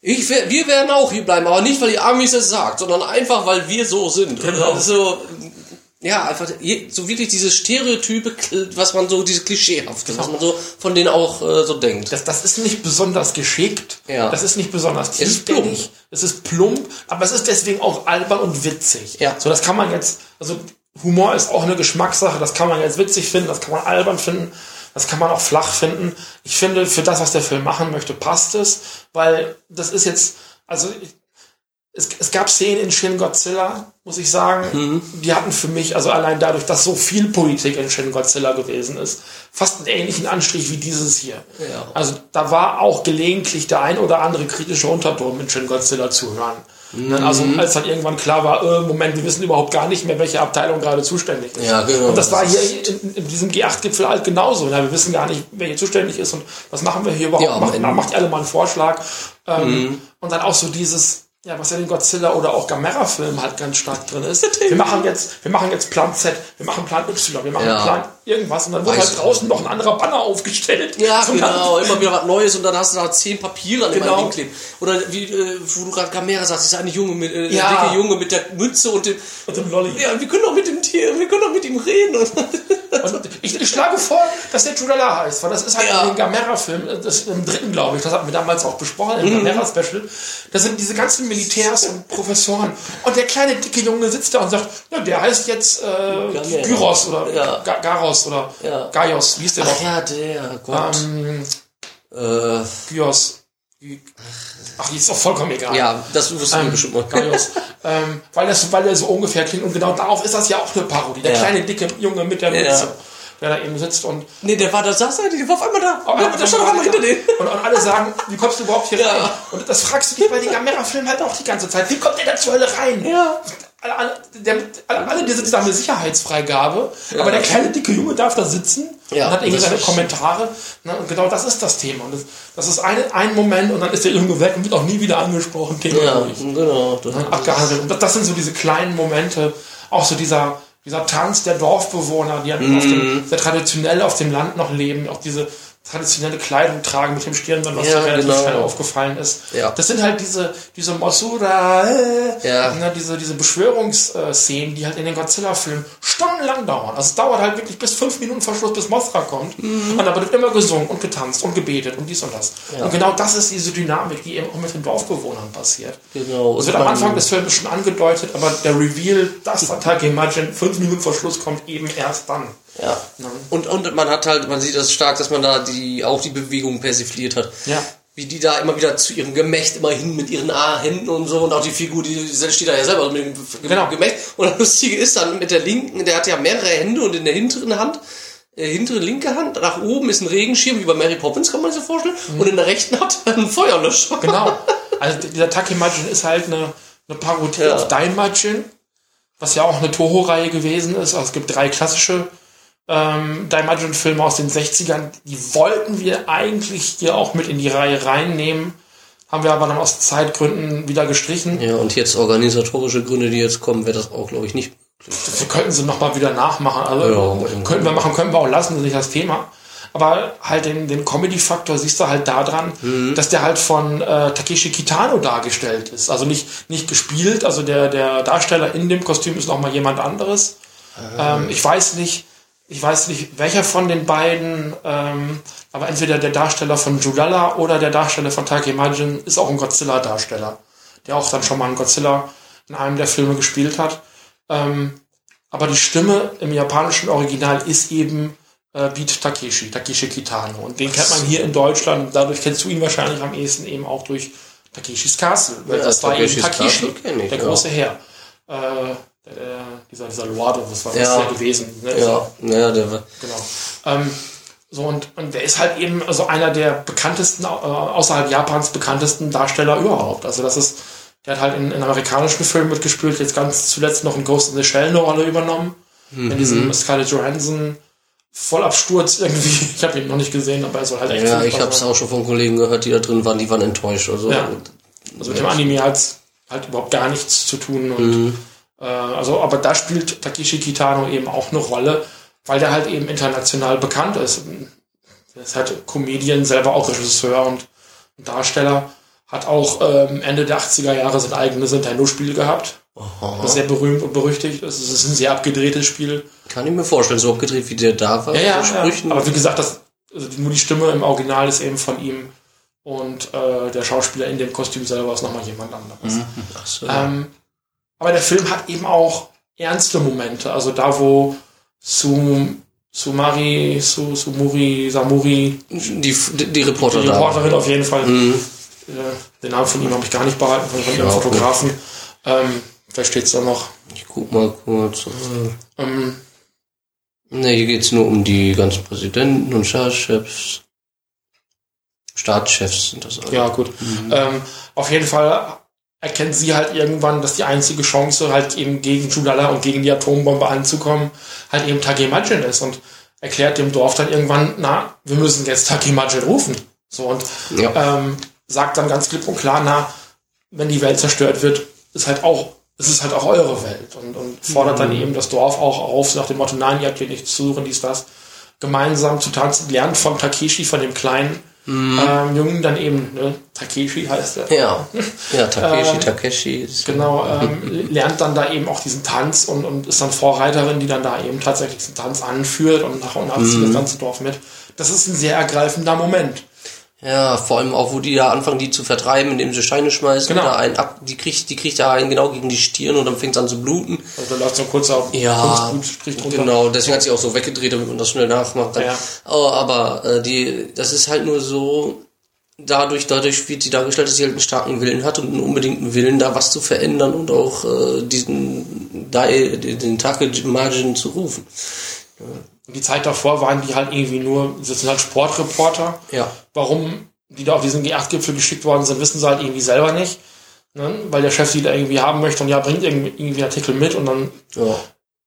[0.00, 3.46] ich, wir werden auch hier bleiben, aber nicht, weil die Amis es sagt, sondern einfach,
[3.46, 4.40] weil wir so sind.
[4.40, 4.72] Genau.
[4.72, 5.18] Also,
[6.04, 6.46] ja, einfach
[6.90, 8.30] so wirklich dieses Stereotype,
[8.74, 12.12] was man so, diese Klischeehafte, was man so von denen auch äh, so denkt.
[12.12, 14.00] Das, das ist nicht besonders geschickt.
[14.06, 14.28] Ja.
[14.28, 15.78] Das ist nicht besonders ist plump.
[16.10, 19.18] Es ist plump, aber es ist deswegen auch albern und witzig.
[19.18, 19.36] Ja.
[19.38, 20.60] So, das kann man jetzt, also
[21.02, 22.38] Humor ist auch eine Geschmackssache.
[22.38, 24.52] Das kann man jetzt witzig finden, das kann man albern finden,
[24.92, 26.14] das kann man auch flach finden.
[26.42, 28.80] Ich finde, für das, was der Film machen möchte, passt es,
[29.14, 30.36] weil das ist jetzt,
[30.66, 31.14] also ich,
[31.96, 35.02] es, es gab Szenen in Shin Godzilla, muss ich sagen, Mhm.
[35.22, 38.96] die hatten für mich, also allein dadurch, dass so viel Politik in Shin Godzilla gewesen
[38.98, 39.20] ist,
[39.52, 41.36] fast einen ähnlichen Anstrich wie dieses hier.
[41.58, 41.86] Ja.
[41.94, 46.34] Also da war auch gelegentlich der ein oder andere kritische Unterton in Shin Godzilla zu
[46.34, 46.56] hören.
[46.96, 47.58] Ne, Also Mhm.
[47.58, 50.80] als dann irgendwann klar war, äh, Moment, wir wissen überhaupt gar nicht mehr, welche Abteilung
[50.80, 51.64] gerade zuständig ist.
[51.66, 52.08] Ja, genau.
[52.08, 54.68] Und das war hier in, in diesem G8-Gipfel halt genauso.
[54.68, 57.48] Ja, wir wissen gar nicht, hier zuständig ist und was machen wir hier überhaupt.
[57.48, 57.76] Ja, macht.
[57.78, 57.94] Mhm.
[57.96, 59.00] macht ihr alle mal einen Vorschlag.
[59.46, 63.56] Ähm, Und dann auch so dieses, ja, was ja in Godzilla oder auch Gamera-Filmen halt
[63.58, 64.44] ganz stark drin ist.
[64.68, 67.82] Wir machen jetzt, wir machen jetzt Plan Z, wir machen Plan Y, wir machen Ja.
[67.82, 70.96] Plan irgendwas und dann wird Weiß halt draußen noch ein anderer Banner aufgestellt.
[70.98, 74.02] Ja, genau, immer wieder was Neues und dann hast du da zehn Papiere an dem
[74.02, 74.16] Genau.
[74.16, 74.50] einen kleben.
[74.80, 77.82] Oder wie, äh, wo du gerade Gamera sagst, ist eine Junge mit, äh, Ja.
[77.82, 79.16] dicke Junge mit der Mütze und dem,
[79.46, 79.90] Und dem Lolli.
[80.00, 82.16] ja, wir können doch mit dem Tier, wir können doch mit ihm reden.
[82.16, 84.20] Und ich, ich schlage vor,
[84.52, 86.02] dass der Trudala heißt, weil das ist halt Ja.
[86.02, 89.18] in den Gamera-Film, das ist im dritten, glaube ich, das hatten wir damals auch besprochen,
[89.20, 90.02] im Gamera-Special.
[90.52, 92.72] Da sind diese ganzen Militärs und Professoren.
[93.02, 96.62] Und der kleine, dicke Junge sitzt da und sagt, ja, der heißt jetzt äh.
[96.62, 97.62] Gyros oder Ja.
[97.64, 97.74] Ga
[98.14, 98.88] Garos oder Ja.
[98.92, 99.82] Gaios, wie ist der Ach noch?
[99.82, 100.96] ja, der, Gott.
[101.02, 101.44] Ähm,
[102.14, 103.40] äh, Gyos.
[104.78, 105.76] Ach, ist doch vollkommen egal.
[105.76, 107.04] ja, das wussten wir Ähm, bestimmt mal.
[107.04, 107.50] Gaius.
[107.84, 109.62] ähm, weil, das, weil der so ungefähr klingt.
[109.64, 111.20] Und genau darauf ist das ja auch eine Parodie.
[111.20, 111.38] Der Ja.
[111.40, 112.62] kleine, dicke Junge mit der Ja.
[112.70, 112.88] Mütze,
[113.42, 115.80] der da eben sitzt und Nee, der war da, saß da, der war auf einmal
[115.82, 116.00] da.
[116.06, 117.20] Aber Ja, der stand auf einmal hinter denen.
[117.38, 119.10] Und, und alle sagen, wie kommst du überhaupt hier Ja.
[119.12, 119.30] rein?
[119.52, 121.90] Und das fragst du dich bei den Gamera-Filmen halt auch die ganze Zeit.
[121.90, 123.04] Wie kommt der da zur Hölle rein?
[123.04, 123.38] Ja.
[123.84, 124.10] Alle, alle,
[124.40, 124.56] der,
[124.88, 129.26] alle, die sitzen da mit Sicherheitsfreigabe, aber der kleine dicke Junge darf da sitzen Ja,
[129.26, 130.48] und hat irgendwie seine Kommentare.
[130.84, 130.96] Ne?
[130.96, 132.04] Und genau das ist das Thema.
[132.04, 132.20] Und das,
[132.56, 135.00] das ist ein, ein Moment und dann ist der Junge weg und wird auch nie
[135.00, 135.78] wieder angesprochen.
[135.80, 136.38] Thema Ja, durch.
[136.38, 136.98] genau.
[137.04, 137.82] Das, abgehandelt.
[137.82, 139.52] Und das, das sind so diese kleinen Momente,
[139.90, 142.90] auch so dieser, dieser Tanz der Dorfbewohner, die halt auf Mhm.
[142.90, 145.46] dem, sehr traditionell auf dem Land noch leben, auch diese
[145.88, 148.42] traditionelle Kleidung tragen mit dem Stirnband, was Ja, mir relativ genau.
[148.42, 149.52] schnell aufgefallen ist.
[149.52, 149.70] Ja.
[149.70, 152.74] Das sind halt diese, diese Mosura, äh, Ja.
[152.74, 156.90] ne, diese, diese Beschwörungsszenen, die halt in den Godzilla-Filmen stundenlang dauern.
[156.96, 159.62] Also es dauert halt wirklich bis fünf Minuten vor Schluss, bis Mothra kommt.
[159.62, 159.98] Mhm.
[159.98, 162.52] Und da wird immer gesungen und getanzt und gebetet und dies und das.
[162.80, 165.98] Und genau das ist diese Dynamik, die eben auch mit den Dorfbewohnern passiert.
[166.12, 166.58] genau.
[166.58, 170.78] Es wird am Anfang des Films schon angedeutet, aber der Reveal, dass Atake Imagine fünf
[170.78, 172.48] Minuten vor Schluss kommt, eben erst dann.
[172.82, 173.00] Ja.
[173.50, 176.30] Und, und man hat halt, man sieht das stark, dass man da die, auch die
[176.30, 177.50] Bewegung persifliert hat.
[177.66, 177.82] Ja.
[178.16, 181.26] Wie die da immer wieder zu ihrem Gemächt immer hin mit ihren A Händen und
[181.26, 183.88] so und auch die Figur, die, die steht da ja selber mit dem Genau.
[183.88, 184.14] Gemächt.
[184.36, 187.24] Und das Lustige ist dann mit der linken, der hat ja mehrere Hände und in
[187.24, 187.98] der hinteren Hand,
[188.56, 191.72] äh, hintere linke Hand, nach oben ist ein Regenschirm, wie bei Mary Poppins kann man
[191.72, 194.18] sich vorstellen, und in der rechten hat er einen Feuerlöscher.
[194.20, 194.56] Genau.
[195.00, 196.72] Also dieser Atake Imagine ist halt eine,
[197.08, 197.74] eine Parodie Ja.
[197.74, 198.64] auf Daimajin,
[199.40, 201.14] was ja auch eine Toho-Reihe gewesen ist.
[201.14, 202.28] Also es gibt drei klassische
[202.88, 205.10] ähm, Daimajin-Filme aus den 60ern.
[205.24, 208.74] Die wollten wir eigentlich hier auch mit in die Reihe reinnehmen.
[209.30, 211.60] Haben wir aber dann aus Zeitgründen wieder gestrichen.
[211.60, 214.72] Ja, und jetzt organisatorische Gründe, die jetzt kommen, wäre das auch, glaube ich, nicht
[215.06, 216.82] Wir könnten sie nochmal wieder nachmachen.
[216.82, 217.60] Also Ja.
[217.64, 219.48] könnten wir machen, könnten wir auch lassen, das ist nicht das Thema.
[219.92, 223.14] Aber halt den, den Comedy-Faktor siehst du halt daran, Mhm.
[223.14, 226.10] dass der halt von äh, Takeshi Kitano dargestellt ist.
[226.10, 230.56] Also nicht, nicht gespielt, also der, der Darsteller in dem Kostüm ist nochmal jemand anderes.
[231.18, 231.36] Ah.
[231.36, 232.24] Ähm, ich weiß nicht,
[232.66, 235.40] ich weiß nicht, welcher von den beiden, ähm,
[235.72, 240.58] aber entweder der Darsteller von Judalla oder der Darsteller von Takemajin ist auch ein Godzilla-Darsteller,
[241.06, 242.28] der auch dann schon mal einen Godzilla
[242.68, 244.02] in einem der Filme gespielt hat.
[244.48, 244.98] Ähm,
[245.50, 248.36] aber die Stimme im japanischen Original ist eben
[248.72, 250.58] äh, Beat Takeshi, Takeshi Kitano.
[250.58, 253.86] Und den kennt man hier in Deutschland, dadurch kennst du ihn wahrscheinlich am ehesten eben
[253.86, 254.32] auch durch
[254.72, 255.56] Takeshis Castle.
[255.66, 257.44] Weil Ja, das war eben Takeshi, Castle ich, der ja.
[257.44, 258.00] große Herr.
[258.48, 258.94] Äh,
[259.26, 261.20] der, dieser, dieser Lorde, was war das Ja.
[261.20, 261.66] ja gewesen?
[261.82, 261.98] Ne?
[261.98, 263.02] Ja, ja, der war.
[263.20, 263.46] Genau.
[263.86, 264.10] Ähm,
[264.70, 269.30] so und, und der ist halt eben also einer der bekanntesten, äh, außerhalb Japans bekanntesten
[269.30, 270.26] Darsteller überhaupt.
[270.26, 270.78] Also das ist,
[271.26, 274.56] der hat halt in, in amerikanischen Filmen mitgespielt, jetzt ganz zuletzt noch in Ghost in
[274.56, 275.74] the Shell eine Rolle übernommen.
[276.16, 277.76] In diesem Scarlett Johansson
[278.30, 279.66] Vollabsturz irgendwie.
[279.76, 281.82] Ich habe ihn noch nicht gesehen, aber er soll halt echt Ja, ich habe es
[281.82, 284.10] auch schon von Kollegen gehört, die da drin waren, die waren enttäuscht.
[284.10, 284.48] Also, Ja.
[285.18, 285.98] Also mit dem Anime hat
[286.50, 287.92] halt überhaupt gar nichts zu tun.
[287.92, 288.36] Und,
[288.84, 292.04] äh, also, aber da spielt Takeshi Kitano eben auch eine Rolle,
[292.44, 294.42] weil der halt eben international bekannt ist.
[295.34, 297.66] Er ist halt Comedian, selber auch Regisseur und
[298.18, 298.90] Darsteller.
[299.26, 302.76] Hat auch ähm, Ende der 80er Jahre sein eigenes Nintendo-Spiel gehabt.
[303.42, 304.78] Das sehr berühmt und berüchtigt ist.
[304.78, 306.22] Es ist ein sehr abgedrehtes Spiel.
[306.48, 308.34] Kann ich mir vorstellen, so abgedreht wie der da war.
[308.36, 308.92] Ja, ja, ja.
[309.10, 309.80] Aber wie gesagt, das,
[310.14, 312.28] also nur die Stimme im Original ist eben von ihm
[312.84, 316.20] und äh, der Schauspieler in dem Kostüm selber ist nochmal jemand anderes.
[316.54, 316.86] Ach so.
[316.86, 317.26] Ähm,
[317.98, 320.52] aber der Film hat eben auch ernste Momente.
[320.52, 321.36] Also da, wo
[321.78, 327.14] Sum, Sumari, Su, Sumuri, Samuri, die, die, die Reporter die da.
[327.14, 328.32] Reporterin auf jeden Fall, äh,
[329.42, 331.70] den Namen von ihm habe ich gar nicht behalten, von, ihrem Ja, Fotografen.
[332.24, 332.62] Ähm,
[332.94, 333.68] da steht's da noch.
[333.94, 335.06] Ich guck mal kurz.
[335.06, 336.16] äh, Ähm,
[337.30, 340.60] Ne, hier geht's nur um die ganzen Präsidenten und Staatschefs.
[342.14, 343.32] Staatschefs sind das alle.
[343.32, 343.72] Ja, gut.
[344.10, 344.40] Ähm,
[344.74, 345.58] auf jeden Fall
[346.04, 349.90] erkennt sie halt irgendwann, dass die einzige Chance, halt eben gegen Judala und gegen die
[349.90, 351.10] Atombombe anzukommen,
[351.50, 352.78] halt eben Takemajin ist und
[353.20, 356.54] erklärt dem Dorf dann irgendwann, na, wir müssen jetzt Takemajin rufen.
[356.90, 357.24] So und
[357.56, 357.96] Ja.
[357.98, 359.92] ähm, sagt dann ganz klipp und klar, na,
[360.50, 361.62] wenn die Welt zerstört wird,
[361.94, 365.30] ist halt auch, es ist halt auch eure Welt und, und fordert dann eben das
[365.30, 368.04] Dorf auch auf, nach dem Motto, nein, ihr habt hier nichts zu suchen, dies, das,
[368.60, 374.06] gemeinsam zu tanzen, lernt von Takeshi, von dem kleinen ähm, Jungen, dann eben, ne, Takeshi
[374.06, 374.52] heißt er.
[374.52, 374.86] Ja.
[375.32, 376.68] Ja, Takeshi, Ähm, Takeshi.
[376.84, 380.86] Genau, ähm, lernt dann da eben auch diesen Tanz und, und ist dann Vorreiterin, die
[380.86, 384.20] dann da eben tatsächlich diesen Tanz anführt und nach und nach zieht das ganze Dorf
[384.20, 384.34] mit.
[384.76, 386.42] Das ist ein sehr ergreifender Moment.
[387.04, 390.28] Ja, vor allem auch, wo die da anfangen, die zu vertreiben, indem sie Steine schmeißen.
[390.28, 390.42] Genau.
[390.42, 393.18] Da einen ab, die kriegt, die kriegt da einen genau gegen die Stirn und dann
[393.18, 393.98] fängt es an zu bluten.
[394.16, 395.70] Also da läuft so ein kurzer Ja,
[396.30, 398.76] genau, deswegen hat sie auch so weggedreht, damit man das schnell nachmacht.
[398.76, 398.84] Dann.
[398.84, 398.98] Ja.
[399.28, 402.00] Oh, aber äh, die, das ist halt nur so,
[402.56, 405.92] dadurch, dadurch wird sie dargestellt, dass sie halt einen starken Willen hat und einen unbedingten
[405.92, 411.46] Willen, da was zu verändern und auch äh, diesen, da, den Take Margin zu rufen.
[412.66, 415.98] Und die Zeit davor waren die halt irgendwie nur, das sind halt Sportreporter.
[416.10, 416.30] Ja.
[416.54, 420.20] Warum die da auf diesen G8-Gipfel geschickt worden sind, wissen sie halt irgendwie selber nicht.
[420.74, 420.94] Ne?
[421.10, 423.74] Weil der Chef die da irgendwie haben möchte und ja, bringt irgendwie, irgendwie einen Artikel
[423.74, 424.76] mit und dann Ja.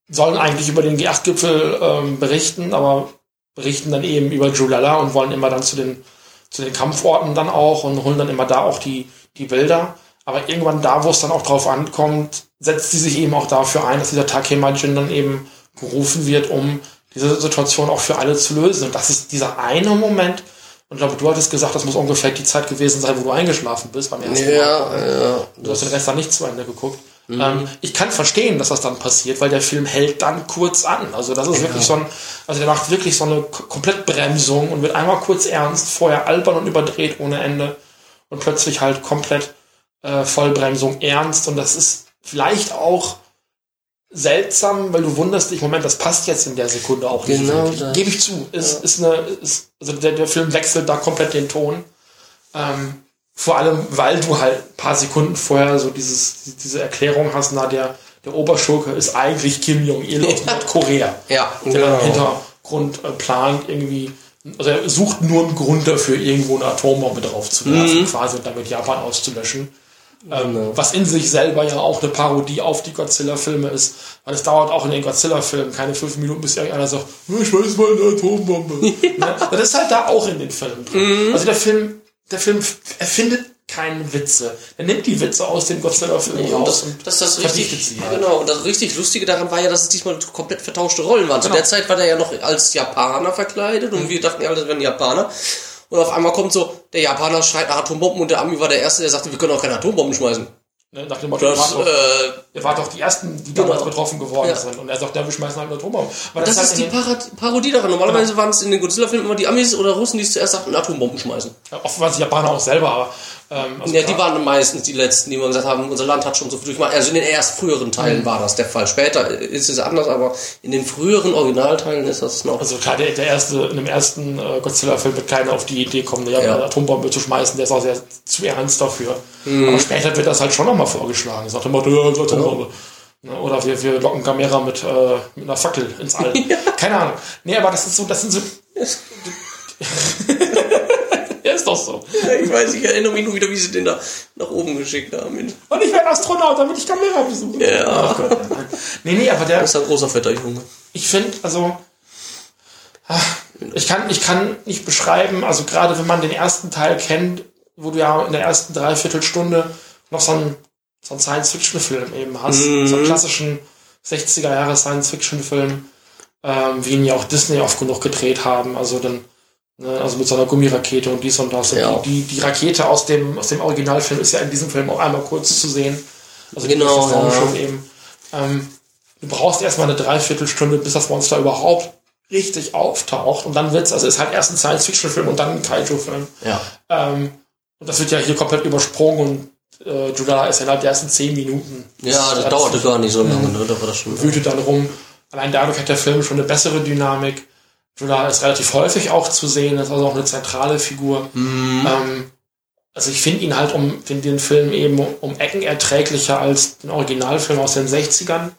[0.10, 3.10] sollen eigentlich über den G8-Gipfel ähm, berichten, aber
[3.56, 6.04] berichten dann eben über Julala und wollen immer dann zu den,
[6.50, 9.96] zu den Kampforten dann auch und holen dann immer da auch die, die Bilder.
[10.26, 13.88] Aber irgendwann da, wo es dann auch drauf ankommt, setzt sie sich eben auch dafür
[13.88, 16.80] ein, dass dieser Takemajin dann eben gerufen wird, um
[17.18, 18.86] diese Situation auch für alle zu lösen.
[18.86, 20.44] Und das ist dieser eine Moment,
[20.90, 23.32] und ich glaube, du hattest gesagt, das muss ungefähr die Zeit gewesen sein, wo du
[23.32, 24.54] eingeschlafen bist beim ersten Mal.
[24.54, 25.48] Ja, ja.
[25.58, 27.00] Du hast den Rest dann nicht zu Ende geguckt.
[27.30, 31.14] Ähm, ich kann verstehen, dass das dann passiert, weil der Film hält dann kurz an.
[31.14, 32.06] Also das ist wirklich so ein,
[32.48, 36.68] also der macht wirklich so eine Komplettbremsung und wird einmal kurz ernst, vorher albern und
[36.68, 37.76] überdreht ohne Ende
[38.30, 39.54] und plötzlich halt komplett
[40.04, 43.18] äh, Vollbremsung ernst und das ist vielleicht auch
[44.10, 47.42] seltsam, weil du wunderst dich, Moment, das passt jetzt in der Sekunde auch nicht.
[47.42, 47.70] Genau.
[47.94, 48.48] Gebe ich zu.
[48.52, 51.84] Ist, ist eine, ist, also der, der Film wechselt da komplett den Ton.
[52.54, 52.96] Ähm,
[53.34, 57.68] vor allem, weil du halt ein paar Sekunden vorher so dieses, diese Erklärung hast, na,
[57.68, 57.96] der,
[58.26, 61.14] der Oberschurke ist eigentlich Kim Jong-il aus Nordkorea.
[61.30, 62.42] Ja, Der dann im genau.
[62.64, 64.12] Hintergrund äh, plant irgendwie,
[64.58, 68.08] also er sucht nur einen Grund dafür, irgendwo eine Atombombe drauf zu werfen, Mhm.
[68.08, 69.68] quasi und damit Japan auszulöschen.
[70.32, 70.72] Ähm, Genau.
[70.76, 73.96] Was in sich selber ja auch eine Parodie auf die Godzilla-Filme ist.
[74.26, 77.54] Weil es dauert auch in den Godzilla-Filmen keine fünf Minuten, bis irgendeiner sagt, "Ja, ich
[77.54, 78.74] weiß mal eine Atombombe.
[79.18, 79.36] ne?
[79.52, 81.28] Das ist halt da auch in den Filmen drin.
[81.28, 81.34] Mhm.
[81.34, 82.02] Also der Film,
[82.32, 82.64] der Film
[83.00, 84.58] erfindet keine Witze.
[84.78, 87.74] Er nimmt die Witze aus den Godzilla-Filmen Ja, und raus das, und das, das verdichtet
[87.80, 88.20] richtig, sie halt.
[88.22, 88.38] genau.
[88.40, 91.42] Und das richtig Lustige daran war ja, dass es diesmal komplett vertauschte Rollen waren.
[91.42, 91.58] Zu Genau.
[91.58, 94.80] der Zeit war der ja noch als Japaner verkleidet und wir dachten ja, das wären
[94.82, 95.30] Japaner.
[95.90, 98.82] Und auf einmal kommt so, der Japaner schreit nach Atombomben und der Ami war der
[98.82, 100.48] Erste, der sagte, wir können auch keine Atombomben schmeißen.
[100.92, 101.90] Ne, nach dem Motto, Das, doch, äh,
[102.54, 103.90] ihr wart doch die Ersten, die damals Genau.
[103.90, 104.56] betroffen geworden Ja.
[104.56, 104.80] sind.
[104.80, 106.10] Und er sagt, ja, wir schmeißen halt eine Atombombe.
[106.34, 107.92] Aber das, halt ist die Parad Parodie daran.
[107.92, 110.74] Normalerweise waren es in den Godzilla-Filmen immer die Amis oder Russen, die es zuerst sagten,
[110.74, 111.54] Atombomben schmeißen.
[111.72, 113.14] Ja, Oft waren es die Japaner auch selber, aber
[113.50, 116.36] ähm, also Ja, die waren meistens die letzten, die immer gesagt haben, unser Land hat
[116.36, 116.94] schon so viel durchgemacht.
[116.94, 118.88] Also in den erst früheren Teilen war das der Fall.
[118.88, 122.60] Später ist es anders, aber in den früheren Originalteilen ist das noch.
[122.60, 126.04] Also klar, der, der erste, in dem ersten äh, Godzilla-Film wird keiner auf die Idee
[126.04, 126.56] kommen, eine Ja.
[126.56, 127.96] eine Atombombe zu schmeißen, der ist auch sehr
[128.26, 129.16] zu ernst dafür.
[129.46, 129.70] Mhm.
[129.70, 131.48] Aber später wird das halt schon nochmal vorgeschlagen.
[131.50, 132.68] Sagt immer, ja, so Atombombe.
[133.24, 134.88] Ne, Oder wir, wir locken Gamera mit, äh,
[135.36, 136.34] mit einer Fackel ins All.
[136.78, 137.14] Keine Ahnung.
[137.44, 138.42] Nee, aber das ist so, das sind so.
[141.86, 142.30] ja, doch so.
[142.44, 144.00] ich weiß, ich erinnere mich nur wieder, wie sie den da
[144.36, 145.38] nach oben geschickt haben.
[145.38, 147.64] Und ich werde Astronaut, damit ich Gamera besuche.
[147.64, 147.86] Ja.
[147.88, 148.38] Ach Gott.
[149.04, 150.62] Nee, nee, aber der, Das ist ein großer, fetter Junge.
[150.94, 151.78] ich finde, also
[153.08, 153.20] ah,
[153.74, 157.44] ich kann, ich kann nicht beschreiben, also gerade wenn man den ersten Teil kennt,
[157.76, 159.70] wo du ja in der ersten Dreiviertelstunde
[160.10, 160.56] noch so einen,
[161.02, 163.60] so einen Science-Fiction-Film eben hast, so einen klassischen
[164.06, 165.86] 60er Jahre Science-Fiction-Film,
[166.44, 169.24] ähm, wie ihn ja auch Disney oft genug gedreht haben, also dann
[169.84, 171.74] also mit so einer Gummirakete und dies und das.
[171.74, 171.98] Und Ja.
[172.00, 175.00] die, die, die Rakete aus dem, aus dem Originalfilm ist ja in diesem Film auch
[175.00, 175.98] einmal kurz zu sehen.
[176.56, 177.54] Also Genau, ja.
[177.60, 177.88] eben.
[178.34, 178.68] Ähm,
[179.22, 181.90] du brauchst erstmal eine Dreiviertelstunde, bis das Monster überhaupt
[182.32, 183.46] richtig auftaucht.
[183.46, 186.28] Und dann wird's, also ist halt erst ein Science-Fiction-Film und dann ein Kaiju-Film.
[186.44, 186.60] Ja.
[186.90, 187.32] Ähm,
[187.80, 189.20] und das wird ja hier komplett übersprungen
[189.80, 191.86] und äh, Judah ist innerhalb der ersten zehn Minuten.
[192.02, 193.64] Ja, das dauerte gar nicht so lange, ne?
[193.68, 194.20] Da war das schon.
[194.22, 194.90] wütet dann rum.
[195.32, 197.48] Allein dadurch hat der Film schon eine bessere Dynamik.
[197.98, 201.30] Judah ist relativ häufig auch zu sehen, ist also auch eine zentrale Figur.
[201.88, 202.32] Ähm,
[202.94, 206.90] also ich finde ihn halt um finde den Film eben um, Ecken erträglicher als den
[206.90, 208.52] Originalfilm aus den 60ern.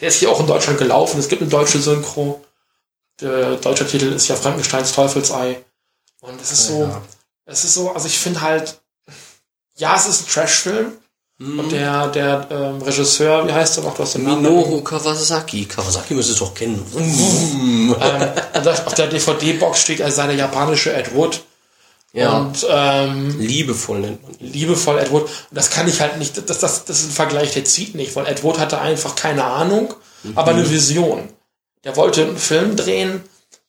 [0.00, 1.18] Der ist hier auch in Deutschland gelaufen.
[1.20, 2.44] Es gibt eine deutsche Synchro.
[3.20, 5.64] Der deutsche Titel ist ja Frankensteins Teufelsei.
[6.20, 6.90] Und es ist so,
[7.46, 8.80] es ist so, also ich finde halt,
[9.76, 10.92] ja, es ist ein Trash-Film.
[11.58, 13.94] Und der, der ähm, Regisseur, wie heißt er noch?
[13.94, 15.66] Du hast den Namen Minoru Kawasaki.
[15.66, 16.84] Kawasaki müsste es doch kennen.
[16.96, 17.94] ähm,
[18.86, 21.42] auf der DVD-Box steht er seine japanische Ed Wood.
[22.12, 22.38] Ja.
[22.38, 24.52] Und ähm, Liebevoll nennt man ihn.
[24.52, 25.22] liebevoll Ed Wood.
[25.22, 28.14] Und das kann ich halt nicht, das, das, das ist ein Vergleich, der zieht nicht,
[28.14, 29.92] weil Ed Wood hatte einfach keine Ahnung,
[30.36, 31.28] aber eine Vision.
[31.82, 33.24] Der wollte einen Film drehen,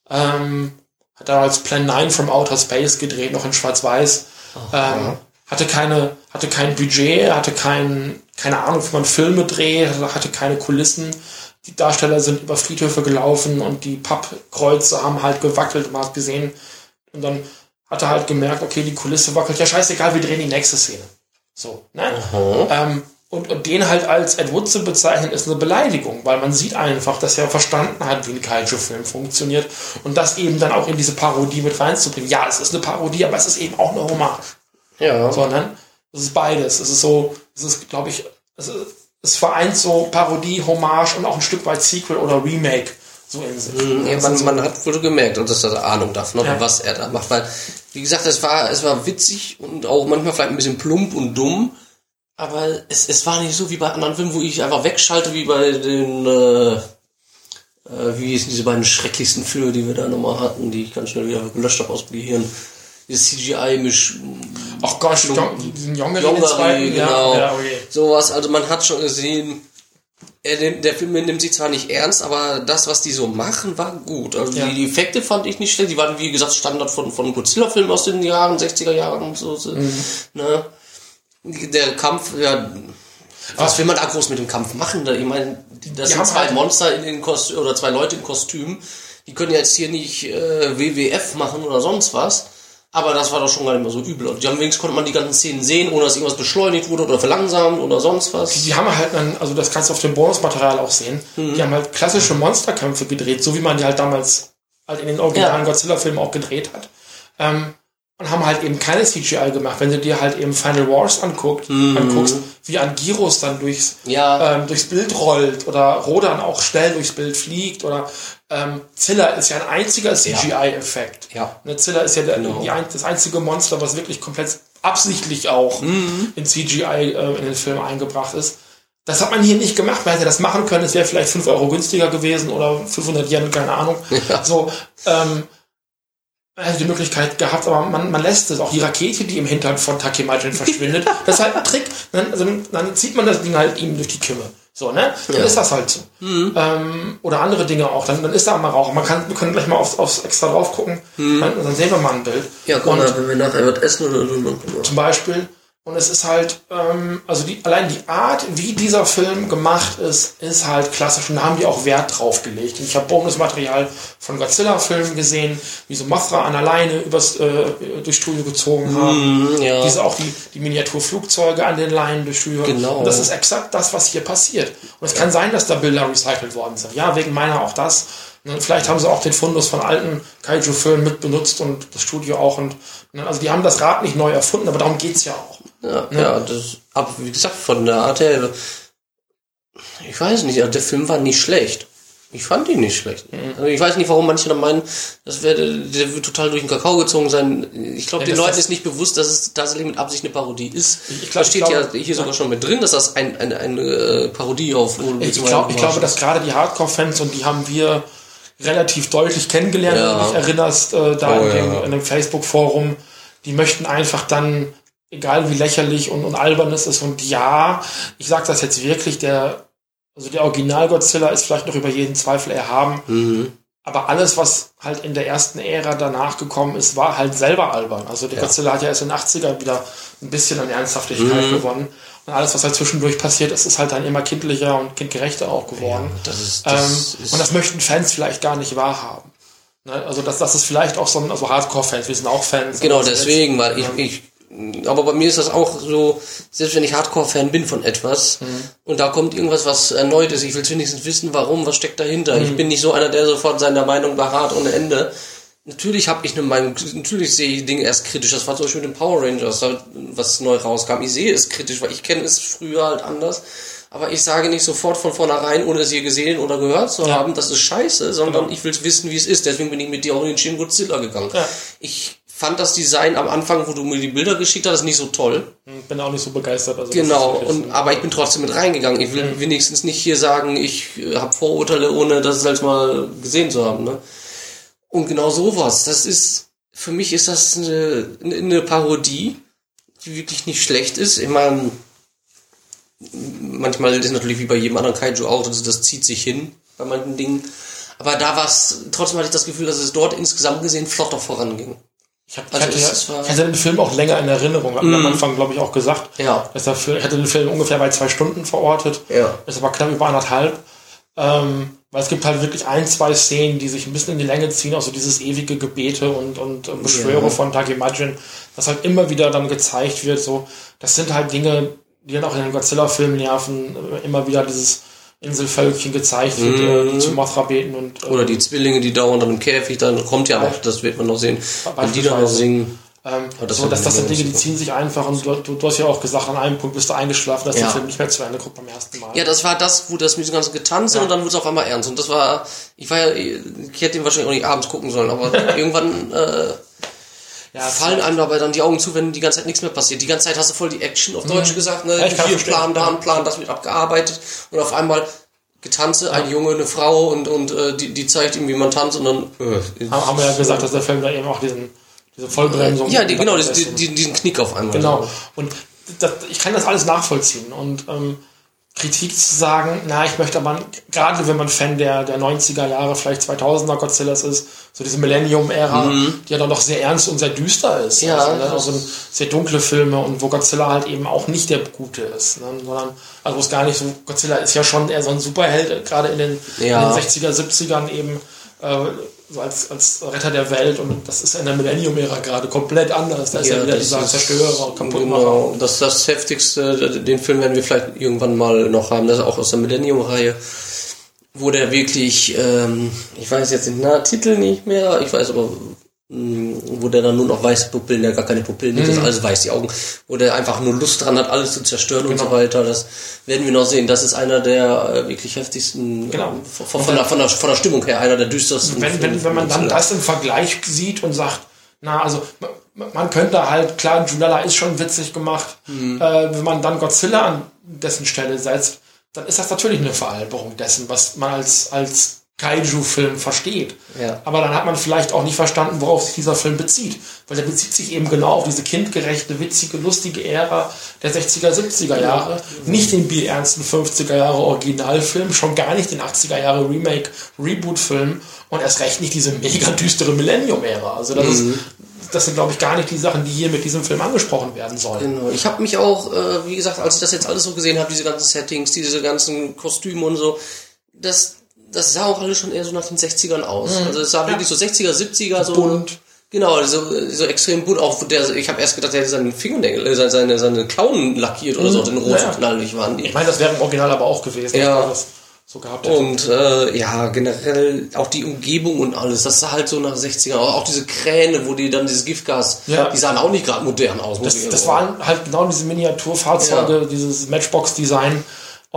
[0.09, 0.73] ähm,
[1.15, 4.25] hat damals Plan 9 from Outer Space gedreht, noch in Schwarz-Weiß.
[4.71, 10.29] Ähm, hatte keine, hatte kein Budget, hatte kein, keine Ahnung, wie man Filme dreht, hatte-
[10.29, 11.15] keine Kulissen.
[11.67, 16.51] Die Darsteller sind über Friedhöfe gelaufen und die Pappkreuze haben halt gewackelt, man hat gesehen.
[17.11, 17.39] Und dann
[17.89, 21.03] hat er halt gemerkt, okay, die Kulisse wackelt, ja scheißegal, wir drehen die nächste Szene.
[21.53, 22.03] So, ne?
[22.69, 26.53] Ähm, und, und den halt als Ed Wood zu bezeichnen, ist eine Beleidigung, weil man
[26.53, 29.67] sieht einfach, dass er verstanden hat, wie ein Kaiju-Film funktioniert
[30.03, 32.29] und das eben dann auch in diese Parodie mit reinzubringen.
[32.29, 34.41] Ja, es ist eine Parodie, aber es ist eben auch eine Hommage
[34.99, 35.31] Ja.
[35.31, 35.77] sondern
[36.11, 36.79] es ist beides.
[36.79, 38.23] Es ist so, es ist, glaube ich,
[38.57, 38.75] es, ist,
[39.21, 42.91] es vereint so Parodie, Hommage und auch ein Stück weit Sequel oder Remake
[43.27, 43.73] so in sich.
[44.07, 46.59] Ja, Das man, man hat wohl gemerkt, und dass er Ahnung davon hat, Ja.
[46.59, 47.29] was er da macht.
[47.29, 47.47] Weil,
[47.93, 51.33] wie gesagt, es war, es war witzig und auch manchmal vielleicht ein bisschen plump und
[51.33, 51.71] dumm.
[52.37, 55.45] Aber es, es war nicht so wie bei anderen Filmen, wo ich einfach wegschalte, wie
[55.45, 56.79] bei den, äh, äh,
[58.17, 61.27] wie hießen diese beiden schrecklichsten Filme, die wir da nochmal hatten, die ich ganz schnell
[61.27, 62.49] wieder gelöscht habe aus dem Gehirn.
[63.07, 64.15] Dieses CGI-Misch,
[64.81, 67.33] Ach Gott, Jong- diesen Jongari, zweiten, genau.
[67.33, 67.77] ja, ja, okay.
[67.89, 69.61] Sowas, also man hat schon gesehen,
[70.43, 73.95] er, der Film nimmt sich zwar nicht ernst, aber das, was die so machen, war
[74.05, 74.35] gut.
[74.35, 74.65] Also Ja.
[74.67, 75.89] die, Effekte fand ich nicht schlecht.
[75.91, 79.55] Die waren, wie gesagt, Standard von, von Godzilla-Filmen aus den Jahren, 60er Jahren und so.
[79.55, 80.03] so Mhm.
[80.33, 80.65] ne?
[81.43, 82.71] Der Kampf, ja,
[83.55, 85.07] was will man da groß mit dem Kampf machen?
[85.07, 85.63] Ich meine,
[85.95, 88.79] das Die sind zwei halt- Monster in den Kostüm, oder zwei Leute in Kostüm.
[89.27, 92.47] Die können jetzt hier nicht äh, WWF machen oder sonst was.
[92.95, 94.27] Aber das war doch schon gar nicht mehr so übel.
[94.27, 97.03] Und die haben wenigstens konnte man die ganzen Szenen sehen, ohne dass irgendwas beschleunigt wurde
[97.03, 98.63] oder verlangsamt oder sonst was.
[98.63, 101.53] Die haben halt dann, also das kannst du auf dem Bonusmaterial auch sehen, Mhm.
[101.55, 104.53] die haben halt klassische Monsterkämpfe gedreht, so wie man die halt damals
[104.87, 105.65] halt in den originalen Ja.
[105.65, 106.87] Godzilla-Filmen auch gedreht hat.
[107.37, 107.73] Ähm,
[108.17, 109.75] und haben halt eben keine CGI gemacht.
[109.79, 114.11] Wenn du dir halt eben Final Wars anguckt, anguckst, wie Angiros dann durchs, Mhm.
[114.11, 114.55] Ja.
[114.55, 118.09] ähm, durchs Bild rollt oder Rodan auch schnell durchs Bild fliegt oder
[118.55, 121.29] ähm, Zilla ist ja ein einziger CGI-Effekt.
[121.33, 121.59] Ja.
[121.63, 122.61] Ne, Zilla ist ja der, Genau.
[122.61, 126.33] die, das einzige Monster, was wirklich komplett absichtlich auch Mhm.
[126.35, 128.59] in CGI äh, in den Film eingebracht ist.
[129.05, 130.05] Das hat man hier nicht gemacht.
[130.05, 130.83] Man hätte das machen können.
[130.83, 133.97] Es wäre vielleicht 5 Euro günstiger gewesen oder 500 Yen, keine Ahnung.
[134.43, 134.71] So,
[135.05, 135.47] ähm,
[136.55, 138.59] man hätte die Möglichkeit gehabt, aber man, man lässt es.
[138.59, 141.83] Auch die Rakete, die im Hintern von Takemajin verschwindet, das ist halt ein Trick.
[142.13, 144.49] Dann, also, dann zieht man das Ding halt ihm durch die Kimme.
[144.77, 145.13] So, ne?
[145.27, 146.01] Dann ist das halt so.
[146.21, 148.05] Ähm, oder andere Dinge auch.
[148.05, 148.91] Dann, dann ist da mal Rauch.
[148.93, 151.01] Man kann, wir können gleich mal aufs, aufs extra drauf gucken.
[151.17, 152.43] Dann, dann sehen wir mal ein Bild.
[152.65, 155.47] Ja, Und- mal, wenn wir nachher was essen oder so, zum Beispiel,
[155.87, 160.41] Und es ist halt, ähm, also die, allein die Art, wie dieser Film gemacht ist,
[160.41, 161.29] ist halt klassisch.
[161.29, 162.79] Und da haben die auch Wert drauf gelegt.
[162.79, 163.87] Und ich habe Bonusmaterial
[164.17, 167.65] von Godzilla-Filmen gesehen, wie so Mothra an alleine übers, äh,
[168.03, 169.57] durch Studio gezogen haben.
[169.57, 169.83] Mhm, ja.
[169.83, 172.63] Diese auch die, die Miniaturflugzeuge an den Leinen durch Studio.
[172.63, 172.97] Genau.
[172.97, 174.71] Und das ist exakt das, was hier passiert.
[174.99, 176.95] Und es kann sein, dass da Bilder recycelt worden sind.
[176.95, 178.07] Ja, wegen meiner auch das.
[178.43, 182.37] Und vielleicht haben sie auch den Fundus von alten Kaiju-Filmen mit benutzt und das Studio
[182.37, 182.57] auch.
[182.57, 182.75] Und
[183.13, 185.54] ne, also die haben das Rad nicht neu erfunden, aber darum geht's ja auch.
[185.85, 188.49] Ja, ja, das, aber wie gesagt, von der Art her,
[190.09, 191.87] ich weiß nicht, also der Film war nicht schlecht.
[192.31, 193.25] Ich fand ihn nicht schlecht.
[193.55, 194.81] Also ich weiß nicht, warum manche da meinen,
[195.23, 197.67] das wäre, der wird total durch den Kakao gezogen sein.
[197.95, 200.67] Ich glaube, Ja, den Leuten ist nicht bewusst, dass es tatsächlich mit Absicht eine Parodie
[200.67, 200.99] ist.
[201.09, 203.37] Ich glaub- da steht ich ja glaube- hier sogar schon mit drin, dass das ein,
[203.37, 207.45] ein, eine äh, Parodie auf Ich, glaub, ich glaube, dass gerade die Hardcore-Fans, und die
[207.45, 208.03] haben wir
[208.59, 210.17] relativ deutlich kennengelernt, Ja.
[210.17, 211.79] wenn du dich erinnerst, äh, da Oh, in, dem, ja.
[211.83, 212.97] in dem Facebook-Forum,
[213.45, 214.67] die möchten einfach dann,
[215.15, 217.83] egal wie lächerlich und, und albern es ist, und ja,
[218.17, 219.65] ich sage das jetzt wirklich, der,
[220.15, 223.53] also der Original-Godzilla ist vielleicht noch über jeden Zweifel erhaben, Mhm.
[223.83, 228.05] aber alles, was halt in der ersten Ära danach gekommen ist, war halt selber albern.
[228.07, 229.83] Also der Godzilla hat ja erst in den 80ern wieder
[230.21, 231.51] ein bisschen an Ernsthaftigkeit Mhm.
[231.51, 231.87] gewonnen.
[232.27, 235.67] Und alles, was halt zwischendurch passiert ist, ist halt dann immer kindlicher und kindgerechter auch
[235.67, 236.09] geworden.
[236.23, 239.31] das ist, das ähm, ist und das möchten Fans vielleicht gar nicht wahrhaben.
[239.83, 239.93] Ne?
[239.93, 242.79] Also das, das ist vielleicht auch so ein, also Hardcore-Fans, wir sind auch Fans.
[242.79, 244.23] Genau, aber deswegen, weil ich, ich,
[244.85, 246.21] aber bei mir ist das auch so,
[246.51, 248.39] selbst wenn ich Hardcore-Fan bin von etwas
[248.83, 252.39] und da kommt irgendwas, was erneut ist, ich will wenigstens wissen, warum, was steckt dahinter.
[252.41, 255.11] Ich bin nicht so einer, der sofort seiner Meinung beharrt ohne Ende.
[255.67, 258.31] Natürlich habe ich eine Meinung, natürlich sehe ich Dinge erst kritisch.
[258.31, 261.01] Das war zum Beispiel mit den Power Rangers, was neu rauskam.
[261.01, 263.41] Ich sehe es kritisch, weil ich kenne es früher halt anders.
[263.89, 267.33] Aber ich sage nicht sofort von vornherein, ohne es je gesehen oder gehört zu haben,
[267.33, 269.45] das ist scheiße, sondern ich will wissen, wie es ist.
[269.45, 271.31] Deswegen bin ich mit dir auch in den Shin Godzilla gegangen.
[271.33, 271.47] Ja.
[271.79, 275.05] Ich fand das Design am Anfang, wo du mir die Bilder geschickt hast, nicht so
[275.05, 275.55] toll.
[275.65, 276.77] Ich bin auch nicht so begeistert.
[276.77, 278.99] Also Genau, und, aber ich bin trotzdem mit reingegangen.
[278.99, 283.51] Ich will wenigstens nicht hier sagen, ich äh, habe Vorurteile, ohne das selbst mal gesehen
[283.51, 283.85] zu haben.
[283.85, 283.99] Ne?
[284.89, 285.85] Und genau sowas.
[285.85, 289.37] Das ist, für mich ist das eine, eine Parodie,
[290.03, 291.17] die wirklich nicht schlecht ist.
[291.19, 291.71] Ich meine,
[293.39, 296.51] manchmal ist es natürlich wie bei jedem anderen Kaiju auch, das, das zieht sich hin
[296.77, 297.45] bei manchen Dingen.
[297.97, 301.17] Aber da war es, trotzdem hatte ich das Gefühl, dass es dort insgesamt gesehen flotter
[301.17, 301.77] voranging.
[302.27, 304.73] Ich, hab, ich, Also hatte, es war- ich hatte den Film auch länger in Erinnerung.
[304.73, 306.19] Mir am Anfang, glaube ich, auch gesagt.
[306.19, 306.49] Ja.
[306.53, 309.01] Dass der Film, ich hatte den Film ungefähr bei zwei Stunden verortet.
[309.09, 309.37] Ja.
[309.45, 310.57] Ist aber knapp über anderthalb.
[311.17, 314.25] Ähm, weil es gibt halt wirklich ein, zwei Szenen, die sich ein bisschen in die
[314.25, 317.29] Länge ziehen, auch so dieses ewige Gebete und, und äh, Beschwöre Ja.
[317.29, 318.17] von Takemajin,
[318.57, 320.19] das halt immer wieder dann gezeigt wird.
[320.19, 320.45] So,
[320.79, 321.69] das sind halt Dinge,
[322.03, 324.81] die dann auch in den Godzilla-Filmen nerven, immer wieder dieses
[325.21, 329.23] Inselvölkchen gezeigt wird, äh, die zu Mothra beten und äh, Oder die Zwillinge, die dauernd
[329.23, 331.37] an einem Käfig, dann kommt ja noch, das wird man noch sehen,
[331.75, 332.35] wenn die dann noch Beispielsweise.
[332.35, 332.79] singen.
[333.07, 335.67] Ähm, das so, dass das sind Dinge, die ziehen sich einfach und du, du, du
[335.67, 337.61] hast ja auch gesagt, an einem Punkt bist du eingeschlafen, dass Ja.
[337.67, 339.11] der Film nicht mehr zu Ende guckt beim ersten Mal.
[339.15, 341.03] Ja, das war das, wo das mit dem ganzen Getanze Ja.
[341.03, 341.87] und dann wurde es auf einmal ernst.
[341.87, 342.45] Und das war,
[342.77, 346.47] ich war ja, ich hätte ihn wahrscheinlich auch nicht abends gucken sollen, aber irgendwann äh,
[347.55, 350.01] ja, fallen einem dabei dann die Augen zu, wenn die ganze Zeit nichts mehr passiert.
[350.01, 351.95] Die ganze Zeit hast du voll die Action auf Deutsch gesagt, ne?
[351.95, 352.01] Mhm.
[352.01, 352.37] Ja, Hier.
[352.37, 354.19] Plan, da ein Plan, das wird abgearbeitet
[354.51, 355.07] und auf einmal
[355.61, 358.99] Getanze, ein Junge, eine Frau und, und äh, die, die zeigt ihm, wie man tanzt
[358.99, 361.69] und dann äh, haben, wir ja gesagt, dass der Film da eben auch diesen,
[362.15, 362.89] diese Vollbremsung.
[362.89, 364.73] Ja, die, genau, das die, die, diesen Knick auf einmal.
[364.73, 365.09] Genau.
[365.35, 365.51] Und
[365.99, 367.51] das, ich kann das alles nachvollziehen.
[367.51, 368.17] Und ähm,
[368.77, 370.59] Kritik zu sagen, na, ich möchte aber,
[370.91, 375.89] gerade wenn man Fan der, der 90er Jahre, vielleicht 2000er Godzillas ist, so diese Millennium-Ära,
[375.89, 378.01] die ja dann doch sehr ernst und sehr düster ist.
[378.01, 378.09] Mhm.
[378.09, 378.81] Ja, also, ne, also
[379.11, 382.89] sehr dunkle Filme und wo Godzilla halt eben auch nicht der Gute ist, ne, sondern,
[383.23, 386.09] also wo es gar nicht so, Godzilla ist ja schon eher so ein Superheld, gerade
[386.09, 386.89] in den, Ja.
[386.89, 388.19] in den 60er, 70ern eben,
[388.61, 388.77] äh,
[389.29, 393.31] so als, als Retter der Welt und das ist in der Millennium-Ära gerade komplett anders.
[393.31, 395.21] Da ist ja, Ja, wieder dieser ist- Zerstörer und Kaputtmacher.
[395.23, 399.23] Genau, das das heftigste, den Film werden wir vielleicht irgendwann mal noch haben, das ist
[399.23, 400.35] auch aus der Millennium-Reihe,
[401.33, 405.49] wo der wirklich, ähm, ich weiß jetzt den Titel nicht mehr, ich weiß aber,
[406.07, 409.41] wo der dann nur noch weiße Pupillen, der gar keine Pupillen, das ist alles weiß,
[409.41, 409.67] die Augen,
[410.07, 412.85] wo der einfach nur Lust dran hat, alles zu zerstören und so weiter, das
[413.25, 416.33] werden wir noch sehen, das ist einer der äh, wirklich heftigsten, Genau.
[416.33, 418.79] äh, von, von, der, von, der, von der Stimmung her, einer der düstersten.
[418.81, 421.39] wenn, wenn, wenn man dann das im Vergleich sieht und sagt,
[421.81, 422.21] na, also
[422.75, 425.99] man, man könnte halt, klar, Julala ist schon witzig gemacht, Mhm.
[425.99, 428.79] äh, wenn man dann Godzilla an dessen Stelle setzt,
[429.13, 433.75] dann ist das natürlich eine Veralberung dessen, was man als, als Kaiju-Film versteht.
[433.99, 434.21] Ja.
[434.25, 436.99] Aber dann hat man vielleicht auch nicht verstanden, worauf sich dieser Film bezieht.
[437.27, 440.69] Weil der bezieht sich eben genau auf diese kindgerechte, witzige, lustige Ära
[441.01, 442.41] der 60er, 70er Jahre.
[442.65, 447.09] Nicht den bierernsten 50er Jahre Originalfilm, schon gar nicht den 80er Jahre Remake,
[447.39, 450.97] Reboot-Film und erst recht nicht diese mega düstere Millennium-Ära.
[450.97, 451.43] Also das ist
[452.11, 454.77] das sind, glaube ich, gar nicht die Sachen, die hier mit diesem Film angesprochen werden
[454.77, 455.15] sollen.
[455.15, 455.29] Genau.
[455.31, 457.91] Ich habe mich auch, äh, wie gesagt, als ich das jetzt alles so gesehen habe,
[457.91, 460.39] diese ganzen Settings, diese ganzen Kostüme und so,
[460.93, 461.37] das,
[461.75, 463.71] das sah auch alles schon eher so nach den 60ern aus.
[463.85, 465.99] Also es sah wirklich so 60er, 70er, so Bunt.
[466.31, 467.79] Genau, so, so extrem bunt.
[467.79, 471.15] Auch der, ich habe erst gedacht, er hätte seinen Fingernägel, äh, seine, seine, seine Klauen
[471.15, 472.27] lackiert oder so, den rot Ja.
[472.29, 473.05] und knallig waren die.
[473.05, 474.91] Ich meine, das wäre im Original aber auch gewesen, Ja.
[475.45, 475.95] so gehabt hätte.
[475.97, 480.35] Und äh, ja, generell auch die Umgebung und alles, das sah halt so nach 60er.
[480.35, 482.89] Auch, auch diese Kräne, wo die dann dieses Giftgas, Ja.
[482.89, 484.19] die sahen auch nicht gerade modern aus.
[484.21, 488.23] Das, das waren halt genau diese Miniaturfahrzeuge, dieses Matchbox-Design.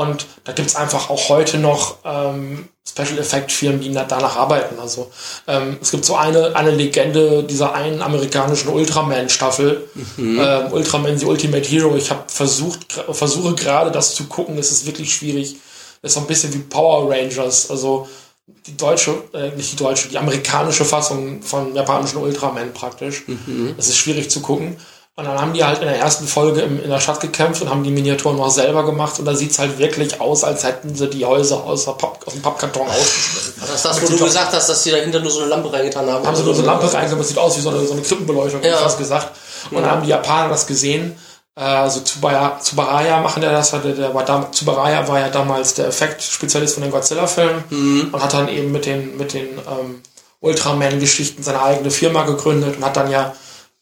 [0.02, 4.78] Und da gibt's einfach auch heute noch ähm, Special Effect Firmen, die na- danach arbeiten.
[4.80, 5.10] Also
[5.48, 9.88] ähm, es gibt so eine, eine Legende dieser einen amerikanischen Ultraman-Staffel,
[10.18, 11.96] ähm, Ultraman The Ultimate Hero.
[11.96, 14.56] Ich habe versucht, versuche gerade das zu gucken.
[14.58, 15.56] Es ist wirklich schwierig.
[16.00, 17.68] Das ist so ein bisschen wie Power Rangers.
[17.70, 18.08] Also
[18.66, 23.24] die deutsche, äh, nicht die deutsche, die amerikanische Fassung von japanischen Ultraman praktisch.
[23.76, 24.76] Das ist schwierig zu gucken.
[25.18, 27.82] Und dann haben die halt in der ersten Folge in der Stadt gekämpft und haben
[27.82, 29.18] die Miniaturen noch selber gemacht.
[29.18, 32.40] Und da sieht's halt wirklich aus, als hätten sie die Häuser aus, Papp, aus dem
[32.40, 33.54] Pappkarton ausgeschnitten.
[33.62, 36.08] Das ist das, wo du gesagt hast, dass die dahinter nur so eine Lampe reingetan
[36.08, 36.24] haben.
[36.24, 38.62] haben sie nur so eine Lampe reingemacht, sieht aus wie so eine, so eine Krippenbeleuchtung,
[38.62, 38.70] Ja.
[38.70, 38.76] ja.
[38.76, 39.32] fast gesagt.
[39.72, 41.18] Und dann haben die Japaner das gesehen.
[41.56, 45.74] Äh, Also Tsubaya, Tsubaraya machen der das, der, der war da, Tsubaraya war ja damals
[45.74, 50.00] der Effektspezialist von den Godzilla-Filmen und hat dann eben mit den, mit den ähm,
[50.38, 53.34] Ultraman-Geschichten seine eigene Firma gegründet und hat dann ja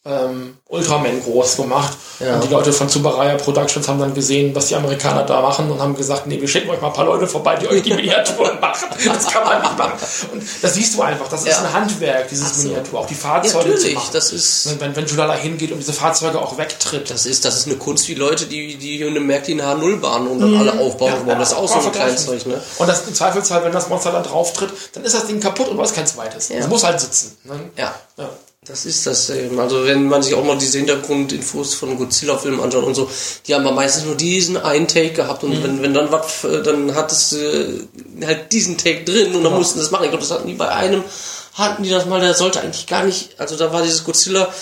[0.07, 1.97] ähm, Ultraman groß gemacht.
[2.21, 2.35] Ja.
[2.35, 5.81] Und die Leute von Tsubaraya Productions haben dann gesehen, was die Amerikaner da machen und
[5.81, 8.59] haben gesagt, nee, wir schicken euch mal ein paar Leute vorbei, die euch die Miniaturen
[8.61, 8.89] machen.
[9.05, 9.93] Das kann man nicht machen.
[10.33, 11.59] Und das siehst du einfach, das ist Ja.
[11.63, 13.01] ein Handwerk, dieses Miniatur.
[13.01, 14.11] Auch die Fahrzeuge Ja, zu natürlich, machen.
[14.13, 17.11] das ist- wenn, wenn Julala hingeht und diese Fahrzeuge auch wegtritt.
[17.11, 19.65] Das ist, das ist eine Kunst wie Leute, die, die hier in Merk die eine
[19.65, 21.39] H0-Bahn und dann alle aufbauen wollen.
[21.39, 22.53] Das ist auch so ein kann man kleines vergleichen.
[22.53, 22.63] Zeug, ne?
[22.79, 25.69] Und das im Zweifelsfall, wenn das Monster dann drauf tritt, dann ist das Ding kaputt
[25.69, 26.51] und du hast kein zweites.
[26.51, 27.37] Es muss halt sitzen.
[27.45, 27.59] Ne?
[27.77, 27.95] Ja.
[28.67, 28.73] Ja.
[28.73, 29.59] Das ist das eben.
[29.61, 33.09] Also wenn man sich auch mal diese Hintergrundinfos von Godzilla-Filmen anschaut und so,
[33.47, 36.63] die haben ja meistens nur diesen einen Take gehabt und wenn, wenn dann was, äh,
[36.63, 37.81] dann hat es äh,
[38.25, 40.05] halt diesen Take drin und dann mussten sie das machen.
[40.05, 41.05] Ich glaube, das hatten die bei einem,
[41.55, 44.53] hatten die das mal, der sollte eigentlich gar nicht, also da war dieses Godzilla,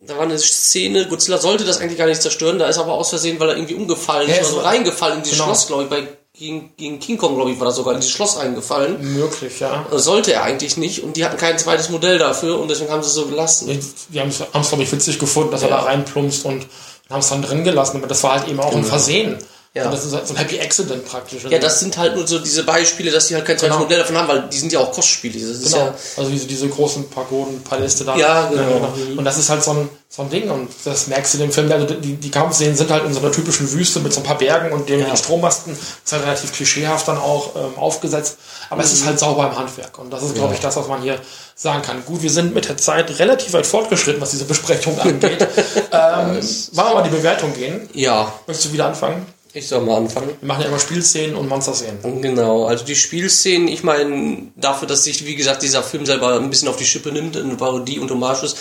[0.00, 3.10] da war eine Szene, Godzilla sollte das eigentlich gar nicht zerstören, da ist aber aus
[3.10, 5.48] Versehen, weil er irgendwie umgefallen Ja, ist, so reingefallen in dieses genau.
[5.48, 6.06] Schloss, glaube ich, bei
[6.38, 9.14] gegen, gegen King Kong, glaube ich, war das sogar in dieses Schloss reingefallen.
[9.14, 9.84] Möglich, ja.
[9.92, 13.08] Sollte er eigentlich nicht und die hatten kein zweites Modell dafür und deswegen haben sie
[13.08, 13.66] es so gelassen.
[13.68, 13.80] Die,
[14.12, 14.38] die haben es,
[14.68, 15.78] glaube ich, witzig gefunden, dass er Ja.
[15.78, 16.66] da reinplumpst und
[17.10, 17.96] haben es dann drin gelassen.
[17.98, 19.38] Aber das war halt eben auch ein Versehen.
[19.78, 19.84] Ja.
[19.86, 21.44] Und das ist halt so ein Happy Accident praktisch.
[21.48, 23.84] Ja, das sind halt nur so diese Beispiele, dass die halt kein zweites Genau.
[23.84, 25.38] Modell davon haben, weil die sind ja auch Kostspiele.
[25.38, 25.76] Genau.
[25.76, 28.16] ja, also diese, diese großen Pagoden, Paläste da.
[28.16, 28.88] Ja, genau.
[29.16, 30.50] Und das ist halt so ein, so ein Ding.
[30.50, 31.70] Und das merkst du in dem Film.
[31.70, 34.38] Also die, die Kampfszenen sind halt in so einer typischen Wüste mit so ein paar
[34.38, 35.06] Bergen und den, Ja.
[35.06, 35.72] den Strommasten.
[36.04, 38.38] ist halt relativ klischeehaft dann auch ähm, aufgesetzt.
[38.70, 39.98] Aber es ist halt sauber im Handwerk.
[39.98, 41.18] Und das ist, glaube ich, das, was man hier
[41.54, 42.04] sagen kann.
[42.04, 45.40] Gut, wir sind mit der Zeit relativ weit fortgeschritten, was diese Besprechung angeht.
[45.92, 46.40] ähm, wollen
[46.88, 47.88] wir mal die Bewertung gehen?
[47.94, 49.26] ja, Möchtest du wieder anfangen?
[49.58, 50.30] Ich soll mal anfangen.
[50.40, 52.22] Wir machen ja immer Spielszenen und Monster-Szenen.
[52.22, 56.50] Genau, also die Spielszenen, ich meine, dafür, dass sich, wie gesagt, dieser Film selber ein
[56.50, 58.56] bisschen auf die Schippe nimmt, eine Parodie und Hommage ist,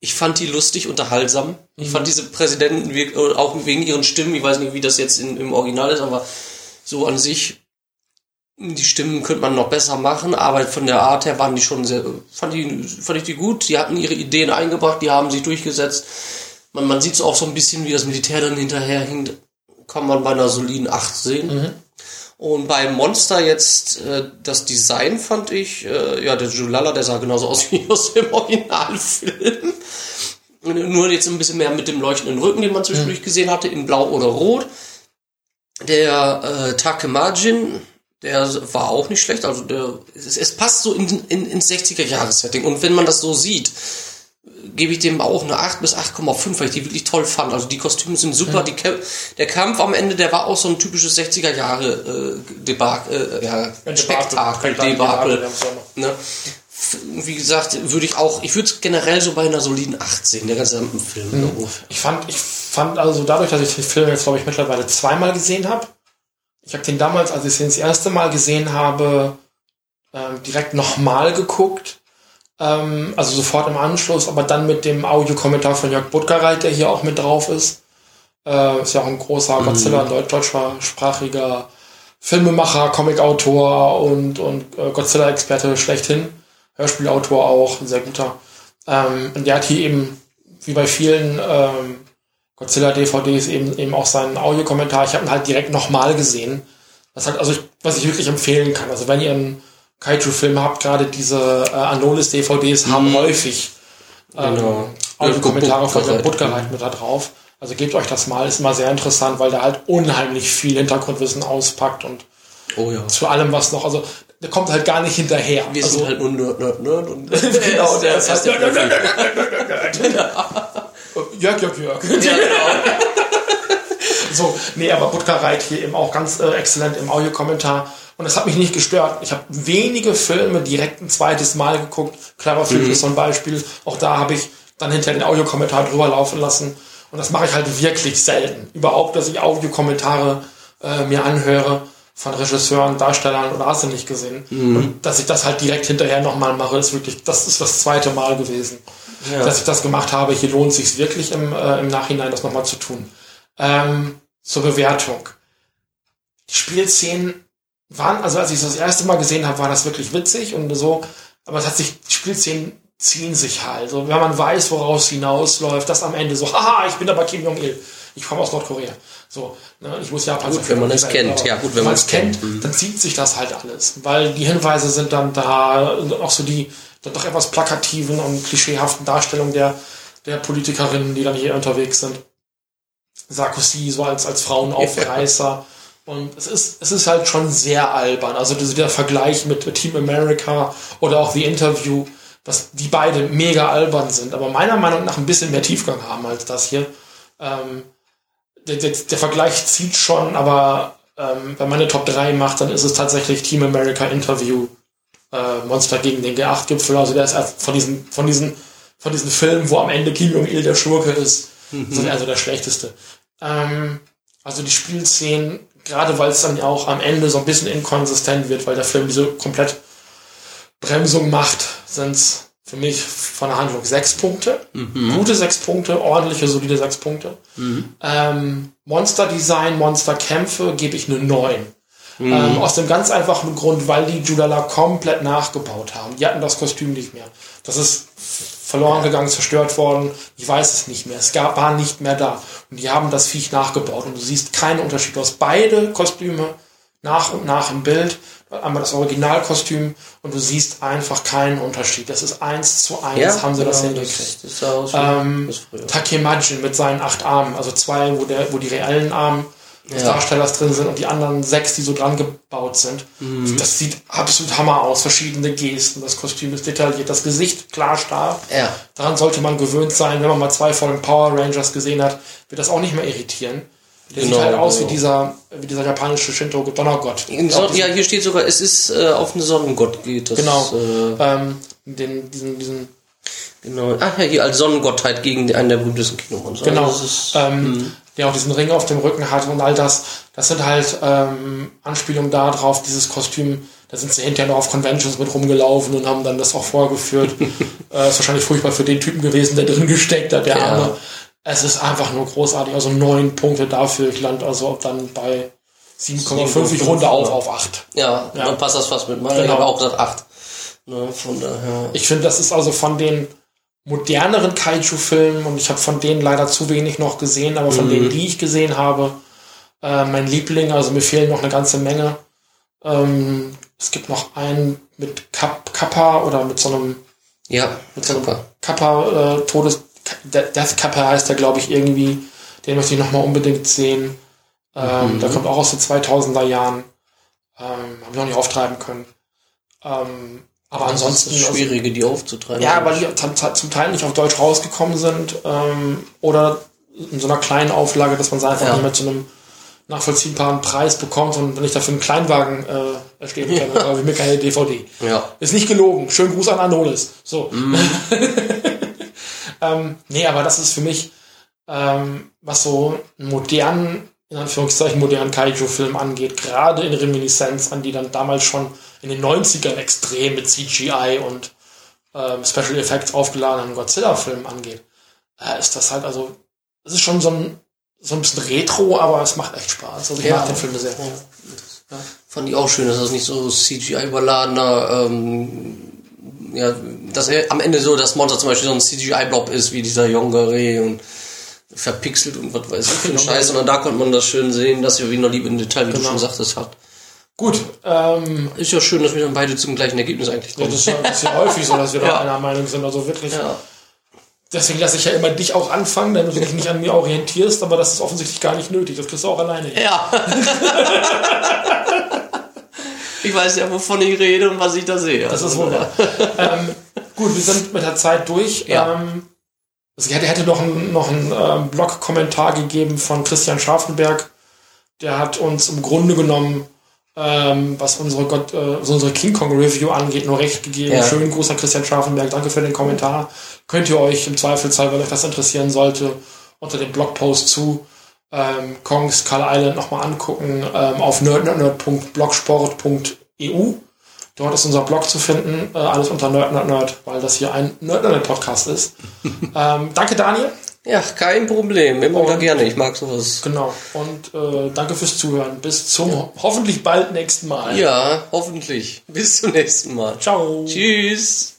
[0.00, 1.56] ich fand die lustig, unterhaltsam.
[1.76, 5.18] Ich fand diese Präsidenten äh, auch wegen ihren Stimmen, ich weiß nicht, wie das jetzt
[5.18, 6.24] in, im Original ist, aber
[6.84, 7.60] so an sich,
[8.56, 11.84] die Stimmen könnte man noch besser machen, aber von der Art her waren die schon
[11.84, 15.42] sehr, fand, die, fand ich die gut, die hatten ihre Ideen eingebracht, die haben sich
[15.42, 16.06] durchgesetzt.
[16.72, 19.32] Man, man sieht so auch so ein bisschen, wie das Militär dann hinterher hinkt,
[19.88, 21.74] kann man bei einer soliden 8 sehen.
[22.38, 27.18] Und bei Monster jetzt, äh, das Design fand ich, äh, ja, der Julala, der sah
[27.18, 29.72] genauso aus wie aus dem Originalfilm.
[30.62, 33.86] Nur jetzt ein bisschen mehr mit dem leuchtenden Rücken, den man zwischendurch gesehen hatte, in
[33.86, 34.66] blau oder rot.
[35.82, 37.80] Der äh, Takemajin,
[38.22, 39.44] der war auch nicht schlecht.
[39.44, 42.64] Also der, es, es passt so in, in, ins 60er-Jahres-Setting.
[42.64, 43.72] Und wenn man das so sieht,
[44.76, 47.52] gebe ich dem auch eine 8 bis 8,5, weil ich die wirklich toll fand.
[47.52, 48.62] Also die Kostüme sind super.
[48.62, 48.96] Die, Kä-
[49.36, 51.86] der Kampf am Ende, der war auch so ein typisches 60er Jahre
[52.38, 55.48] äh, Debakel, äh, ja, Spektakel, Debakel.
[55.96, 56.14] Ne?
[57.24, 60.46] Wie gesagt, würde ich auch, ich würde es generell so bei einer soliden 8 sehen,
[60.46, 61.30] der gesamte Film.
[61.42, 61.66] Mhm.
[61.88, 65.32] Ich fand, ich fand also dadurch, dass ich den Film jetzt, glaube ich, mittlerweile zweimal
[65.32, 65.86] gesehen habe,
[66.62, 69.36] ich habe den damals, als ich den das erste Mal gesehen habe,
[70.14, 71.97] ähm, direkt nochmal geguckt.
[72.60, 76.88] Ähm, also sofort im Anschluss, aber dann mit dem Audiokommentar von Jörg Buttgereit, der hier
[76.90, 77.82] auch mit drauf ist.
[78.46, 81.68] Äh, ist ja auch ein großer Godzilla, ein deut- deutschsprachiger
[82.20, 86.28] Filmemacher, Comicautor und, und äh, Godzilla-Experte schlechthin.
[86.74, 88.36] Hörspielautor auch, ein sehr guter.
[88.86, 90.20] Ähm, und der hat hier eben,
[90.64, 92.00] wie bei vielen ähm,
[92.56, 95.04] Godzilla-DVDs, eben, eben auch seinen Audiokommentar.
[95.04, 96.62] Ich habe ihn halt direkt nochmal gesehen.
[97.14, 98.90] Das hat, also ich, was ich wirklich empfehlen kann.
[98.90, 99.62] Also wenn ihr einen
[100.00, 103.70] Kaiju-Film habt, gerade diese äh, Anolis-DVDs haben häufig
[104.32, 104.48] Genau.
[104.48, 104.84] ähm,
[105.18, 106.22] Audiokommentare Ja, von der Butgereit.
[106.24, 107.30] Butgereit mit da drauf.
[107.60, 111.42] Also gebt euch das mal, ist mal sehr interessant, weil der halt unheimlich viel Hintergrundwissen
[111.42, 112.24] auspackt und
[112.76, 113.06] Oh ja.
[113.08, 114.04] zu allem, was noch, also
[114.40, 115.64] der kommt halt gar nicht hinterher.
[115.72, 117.28] Wir also, sind halt nur Nerd, Nerd, Nerd und
[117.70, 118.44] genau, der ist halt,
[121.40, 122.04] Jörg, Jörg, Jörg.
[122.04, 123.17] Ja, genau.
[124.34, 127.92] So, nee, aber Butgereit hier eben auch ganz äh, exzellent im Audiokommentar.
[128.16, 129.18] Und das hat mich nicht gestört.
[129.22, 132.16] Ich habe wenige Filme direkt ein zweites Mal geguckt.
[132.36, 133.62] Klarer Film ist so ein Beispiel.
[133.84, 134.48] Auch da habe ich
[134.78, 136.76] dann hinterher den Audiokommentar drüber laufen lassen.
[137.12, 138.68] Und das mache ich halt wirklich selten.
[138.74, 140.42] Überhaupt, dass ich Audiokommentare
[140.82, 141.82] äh, mir anhöre
[142.14, 144.44] von Regisseuren, Darstellern oder hast du nicht gesehen.
[144.50, 148.10] Und dass ich das halt direkt hinterher nochmal mache, ist wirklich, das ist das zweite
[148.10, 148.78] Mal gewesen,
[149.32, 149.44] Ja.
[149.44, 150.32] dass ich das gemacht habe.
[150.32, 153.08] Hier lohnt es sich wirklich im, äh, im Nachhinein, das nochmal zu tun.
[153.58, 155.28] Ähm, zur Bewertung.
[156.48, 157.44] Die Spielszenen
[157.90, 160.74] waren, also als ich das, das erste Mal gesehen habe, war das wirklich witzig und
[160.74, 161.02] so,
[161.44, 163.82] aber es hat sich, die Spielszenen ziehen sich halt.
[163.82, 167.24] Also, wenn man weiß, woraus es hinausläuft, das am Ende so, haha, ich bin aber
[167.24, 167.78] Kim Jong-il.
[168.14, 168.90] Ich komme aus Nordkorea.
[169.28, 171.44] So, ne, ich muss Japan Gut, wenn man es kennt.
[171.44, 172.40] Ja, gut, wenn man es kennt.
[172.40, 174.00] kennt, dann zieht sich das halt alles.
[174.02, 176.72] Weil die Hinweise sind dann da, auch so die
[177.02, 179.74] dann doch etwas plakativen und klischeehaften Darstellungen der,
[180.26, 182.18] der Politikerinnen, die dann hier unterwegs sind.
[183.28, 185.64] Sarkozy so als, als Frauenaufreißer.
[186.06, 188.36] Und es ist, es ist halt schon sehr albern.
[188.36, 192.06] Also dieser der Vergleich mit Team America oder auch The Interview,
[192.44, 196.24] dass die beide mega albern sind, aber meiner Meinung nach ein bisschen mehr Tiefgang haben
[196.24, 196.86] als das hier.
[197.38, 197.82] Ähm,
[198.66, 202.70] der, der, der Vergleich zieht schon, aber ähm, wenn man eine Top 3 macht, dann
[202.70, 204.68] ist es tatsächlich Team America Interview
[205.32, 206.96] äh, Monster gegen den G8-Gipfel.
[206.96, 208.54] Also der ist erst von diesen, von diesen,
[208.98, 211.50] von diesen Filmen, wo am Ende Kim Jong-il der Schurke ist,
[211.90, 212.94] so also der schlechteste.
[213.40, 214.00] Ähm,
[214.44, 218.48] also die Spielszenen, gerade weil es dann ja auch am Ende so ein bisschen inkonsistent
[218.48, 219.76] wird, weil der Film diese komplett
[220.80, 224.60] Bremsung macht, sind es für mich von der Handlung sechs Punkte.
[225.16, 227.36] Gute sechs Punkte, ordentliche, solide sechs Punkte.
[228.02, 231.66] Ähm, Monster-Design, Monsterkämpfe gebe ich eine neun.
[232.20, 236.16] Ähm, aus dem ganz einfachen Grund, weil die Judala komplett nachgebaut haben.
[236.16, 237.26] Die hatten das Kostüm nicht mehr.
[237.62, 238.07] Das ist
[238.68, 240.10] verloren gegangen, zerstört worden.
[240.36, 241.18] Ich weiß es nicht mehr.
[241.18, 242.42] Es gab, war nicht mehr da.
[242.70, 244.04] Und die haben das Viech nachgebaut.
[244.04, 245.16] Und du siehst keinen Unterschied.
[245.16, 246.54] Du hast beide Kostüme
[247.00, 248.18] nach und nach im Bild.
[248.50, 252.10] Einmal das Originalkostüm und du siehst einfach keinen Unterschied.
[252.10, 254.44] Das ist eins zu eins, haben sie das genau, hingekriegt.
[254.44, 255.86] Das, wie Ähm.
[255.86, 259.57] Takemajin mit seinen acht Armen, also zwei, wo, der, wo die reellen Arme des
[259.90, 260.02] Ja.
[260.02, 263.04] Darstellers drin sind und die anderen sechs, die so dran gebaut sind.
[263.20, 263.56] Mhm.
[263.56, 265.02] Das sieht absolut Hammer aus.
[265.02, 268.38] Verschiedene Gesten, das Kostüm ist detailliert, das Gesicht klar starr.
[268.54, 268.74] Ja.
[268.94, 270.20] Daran sollte man gewöhnt sein.
[270.20, 272.18] Wenn man mal zwei von den Power Rangers gesehen hat,
[272.50, 273.62] wird das auch nicht mehr irritieren.
[274.14, 274.88] Der Genau, sieht halt aus genau.
[274.88, 277.28] wie dieser, wie dieser japanische Shinto-Donnergott.
[277.28, 280.30] In Son ja, hier steht sogar, es ist äh, auf einen Sonnengott geht.
[280.30, 280.72] Das, Genau.
[280.72, 282.88] Äh, Ähm, den, diesen, diesen
[283.62, 283.96] genau.
[284.00, 286.70] Ach ja, hier als Sonnengottheit gegen einen der berühmtesten Kinomonster.
[286.70, 290.02] Genau, Also ist, ähm, der auch diesen Ring auf dem Rücken hat und all das.
[290.34, 293.66] Das sind halt ähm, Anspielungen darauf, dieses Kostüm.
[293.90, 297.30] Da sind sie hinterher noch auf Conventions mit rumgelaufen und haben dann das auch vorgeführt.
[297.40, 300.64] äh, ist wahrscheinlich furchtbar für den Typen gewesen, der drin gesteckt hat, der Ja.
[300.66, 300.96] Arme.
[301.44, 302.74] Es ist einfach nur großartig.
[302.74, 304.10] Also neun Punkte dafür.
[304.10, 305.50] Ich lande also dann bei
[305.98, 306.74] 7,5.
[306.74, 307.86] Ich runde auf auf 8.
[307.94, 308.44] ja, Ja.
[308.44, 309.36] dann passt das fast mit meiner.
[309.36, 309.54] Ich Genau.
[309.54, 310.24] habe auch gesagt 8.
[310.86, 311.90] Ne, von daher.
[311.92, 313.28] Ich finde, das ist also von den
[313.88, 318.10] moderneren Kaiju-Filmen und ich habe von denen leider zu wenig noch gesehen, aber von denen,
[318.10, 319.12] die ich gesehen habe,
[319.82, 322.16] äh, mein Liebling, also mir fehlen noch eine ganze Menge.
[322.84, 326.96] Ähm, es gibt noch einen mit Kap Kappa oder mit so einem
[327.48, 328.26] Ja, mit so einem.
[328.60, 329.80] Kappa äh, Todes
[330.24, 332.18] De- Death Kappa heißt der glaube ich irgendwie.
[332.66, 334.16] Den möchte ich noch mal unbedingt sehen.
[334.74, 336.84] Ähm, Der kommt auch aus den 2000er Jahren.
[337.58, 337.66] Ähm,
[338.02, 339.06] Habe ich noch nicht auftreiben können.
[339.82, 342.62] Ähm, aber Das ansonsten das also- Schwierige, die aufzutreiben.
[342.62, 346.60] ja, weil die zum Teil- nicht auf Deutsch rausgekommen sind ähm, oder
[347.12, 348.72] in so einer kleinen Auflage, dass man sie einfach Ja.
[348.74, 349.26] nicht mehr zu einem
[349.86, 354.12] nachvollziehbaren Preis bekommt und wenn ich dafür einen Kleinwagen äh, erstehen kann, habe ich mir
[354.12, 354.84] keine DVD.
[355.00, 355.32] Ja.
[355.40, 356.10] Ist nicht gelogen.
[356.10, 357.12] Schönen Gruß an Anolis.
[357.24, 357.50] So.
[359.60, 361.12] ähm, nee, aber das ist für mich,
[361.68, 368.12] ähm, was so modernen, in Anführungszeichen modernen Kaiju-Film angeht, gerade in Reminiszenz an die dann
[368.12, 368.66] damals schon
[369.00, 371.52] in den 90ern extrem mit CGI und
[372.14, 374.82] ähm, Special Effects aufgeladenen Godzilla-Filmen angeht,
[375.40, 376.36] äh, ist das halt also,
[376.84, 377.58] es ist schon so ein,
[378.00, 380.10] so ein bisschen Retro, aber es macht echt Spaß.
[380.10, 380.36] Also ich Ja.
[380.36, 380.94] mag den Film sehr.
[382.28, 385.76] Fand ich auch schön, dass das nicht so CGI-überladener, ähm,
[386.52, 386.74] ja,
[387.14, 390.06] dass er am Ende so das Monster zum Beispiel so ein CGI-Blob ist, wie dieser
[390.06, 391.00] Yongare und
[391.74, 393.50] verpixelt und was weiß ich für ein Scheiß.
[393.50, 395.98] Und da konnte man das schön sehen, dass wie noch lieb im Detail, wie du
[395.98, 396.10] Genau.
[396.10, 396.70] schon sagtest, hat.
[397.36, 400.70] Gut, ähm, Ist ja schön, dass wir dann beide zum gleichen Ergebnis eigentlich Ja, kommen.
[400.72, 402.20] das ist ja, das ist ja häufig so, dass wir da Ja.
[402.20, 402.84] einer Meinung sind.
[402.84, 403.54] Also wirklich, Ja.
[404.50, 407.62] Deswegen lasse ich ja immer dich auch anfangen, damit du dich nicht an mir orientierst,
[407.62, 408.96] aber das ist offensichtlich gar nicht nötig.
[408.96, 409.82] Das kriegst du auch alleine hin.
[409.82, 410.10] Ja.
[413.22, 415.28] ich weiß ja, wovon ich rede und was ich da sehe.
[415.28, 415.90] Das ist wahr.
[416.38, 416.74] ähm,
[417.14, 418.64] gut, wir sind mit der Zeit durch.
[418.68, 418.94] Ja.
[418.94, 419.26] Ähm,
[419.98, 424.30] es hätte, hätte noch einen noch einen, ähm, Blog-Kommentar gegeben von Christian Scharfenberg.
[425.00, 426.68] Der hat uns im Grunde genommen,
[427.16, 430.94] ähm, was unsere, Gott, äh, was unsere King Kong Review angeht, nur recht gegeben.
[430.94, 431.02] Ja.
[431.02, 432.30] Schönen Gruß an Christian Scharfenberg.
[432.30, 433.28] Danke für den Kommentar.
[433.66, 436.12] Könnt ihr euch im Zweifelsfall, wenn euch das interessieren sollte,
[436.60, 437.84] unter dem Blogpost zu
[438.30, 443.72] ähm, Kong Skull Island nochmal angucken ähm, auf nerdnerdnerd.blogsport.eu.
[444.38, 447.52] Dort ist unser Blog zu finden, äh, alles unter Nerd Nerd Nerd, weil das hier
[447.52, 448.94] ein Nerd Nerd Nerd Podcast ist.
[449.54, 450.50] ähm, danke Daniel,
[450.86, 452.02] Ja, kein Problem.
[452.02, 452.62] Immer wieder gerne.
[452.64, 453.40] Ich mag sowas.
[453.42, 455.58] genau, und äh, danke fürs Zuhören.
[455.60, 457.76] Bis zum ho hoffentlich bald nächsten Mal.
[457.78, 459.02] Ja, hoffentlich.
[459.08, 460.18] Bis zum nächsten Mal.
[460.20, 460.64] Ciao.
[460.66, 461.57] Tschüss.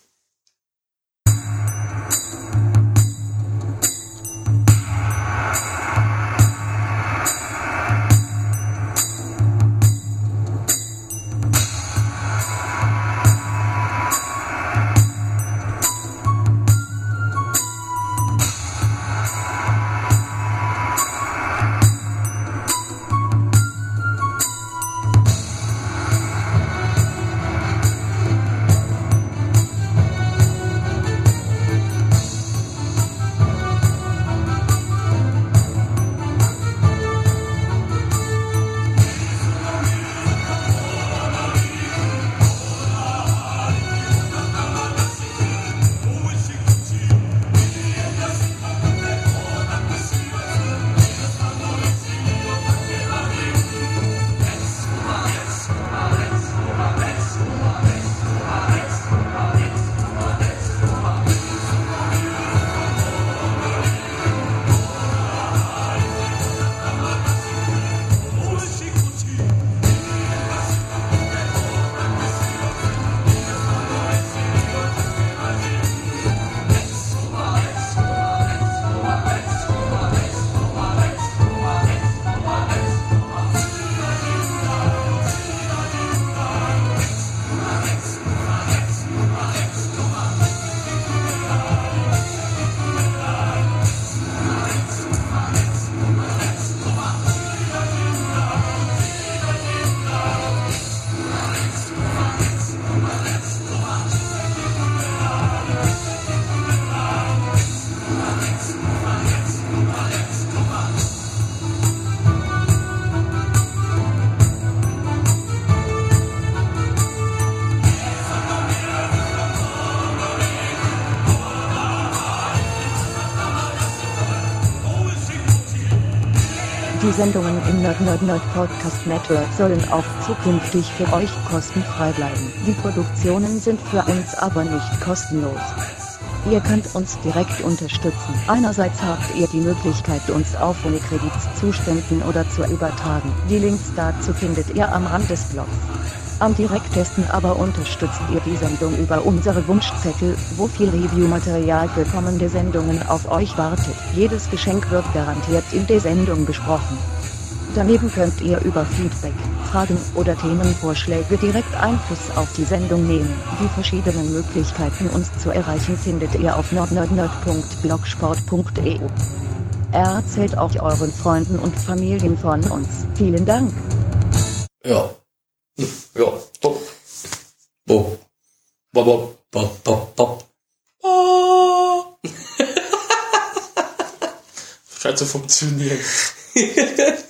[127.19, 132.53] Sendungen im Nerd Nerd Nerd Podcast Network sollen auch zukünftig für euch kostenfrei bleiben.
[132.65, 135.59] Die Produktionen sind für uns aber nicht kostenlos.
[136.49, 138.33] Ihr könnt uns direkt unterstützen.
[138.47, 143.33] Einerseits habt ihr die Möglichkeit, uns auf Kredits zu spenden oder zu übertragen.
[143.49, 145.88] Die Links dazu findet ihr am Rand des Blogs.
[146.39, 152.47] Am direktesten aber unterstützt ihr die Sendung über unsere Wunschzettel, wo viel Review-Material für kommende
[152.47, 153.95] Sendungen auf euch wartet.
[154.15, 156.97] Jedes Geschenk wird garantiert in der Sendung besprochen.
[157.75, 159.33] Daneben könnt ihr über Feedback,
[159.69, 163.33] Fragen oder Themenvorschläge direkt Einfluss auf die Sendung nehmen.
[163.61, 169.07] Die verschiedenen Möglichkeiten uns zu erreichen findet ihr auf nordnordnerd.blogsport.eu.
[169.91, 173.05] Erzählt auch euren Freunden und Familien von uns.
[173.15, 173.73] Vielen Dank.
[174.85, 175.09] Ja.
[179.09, 180.45] Bob, bob, bob, bob,
[181.01, 182.19] bob.
[185.01, 185.99] Scheint zu funktionieren.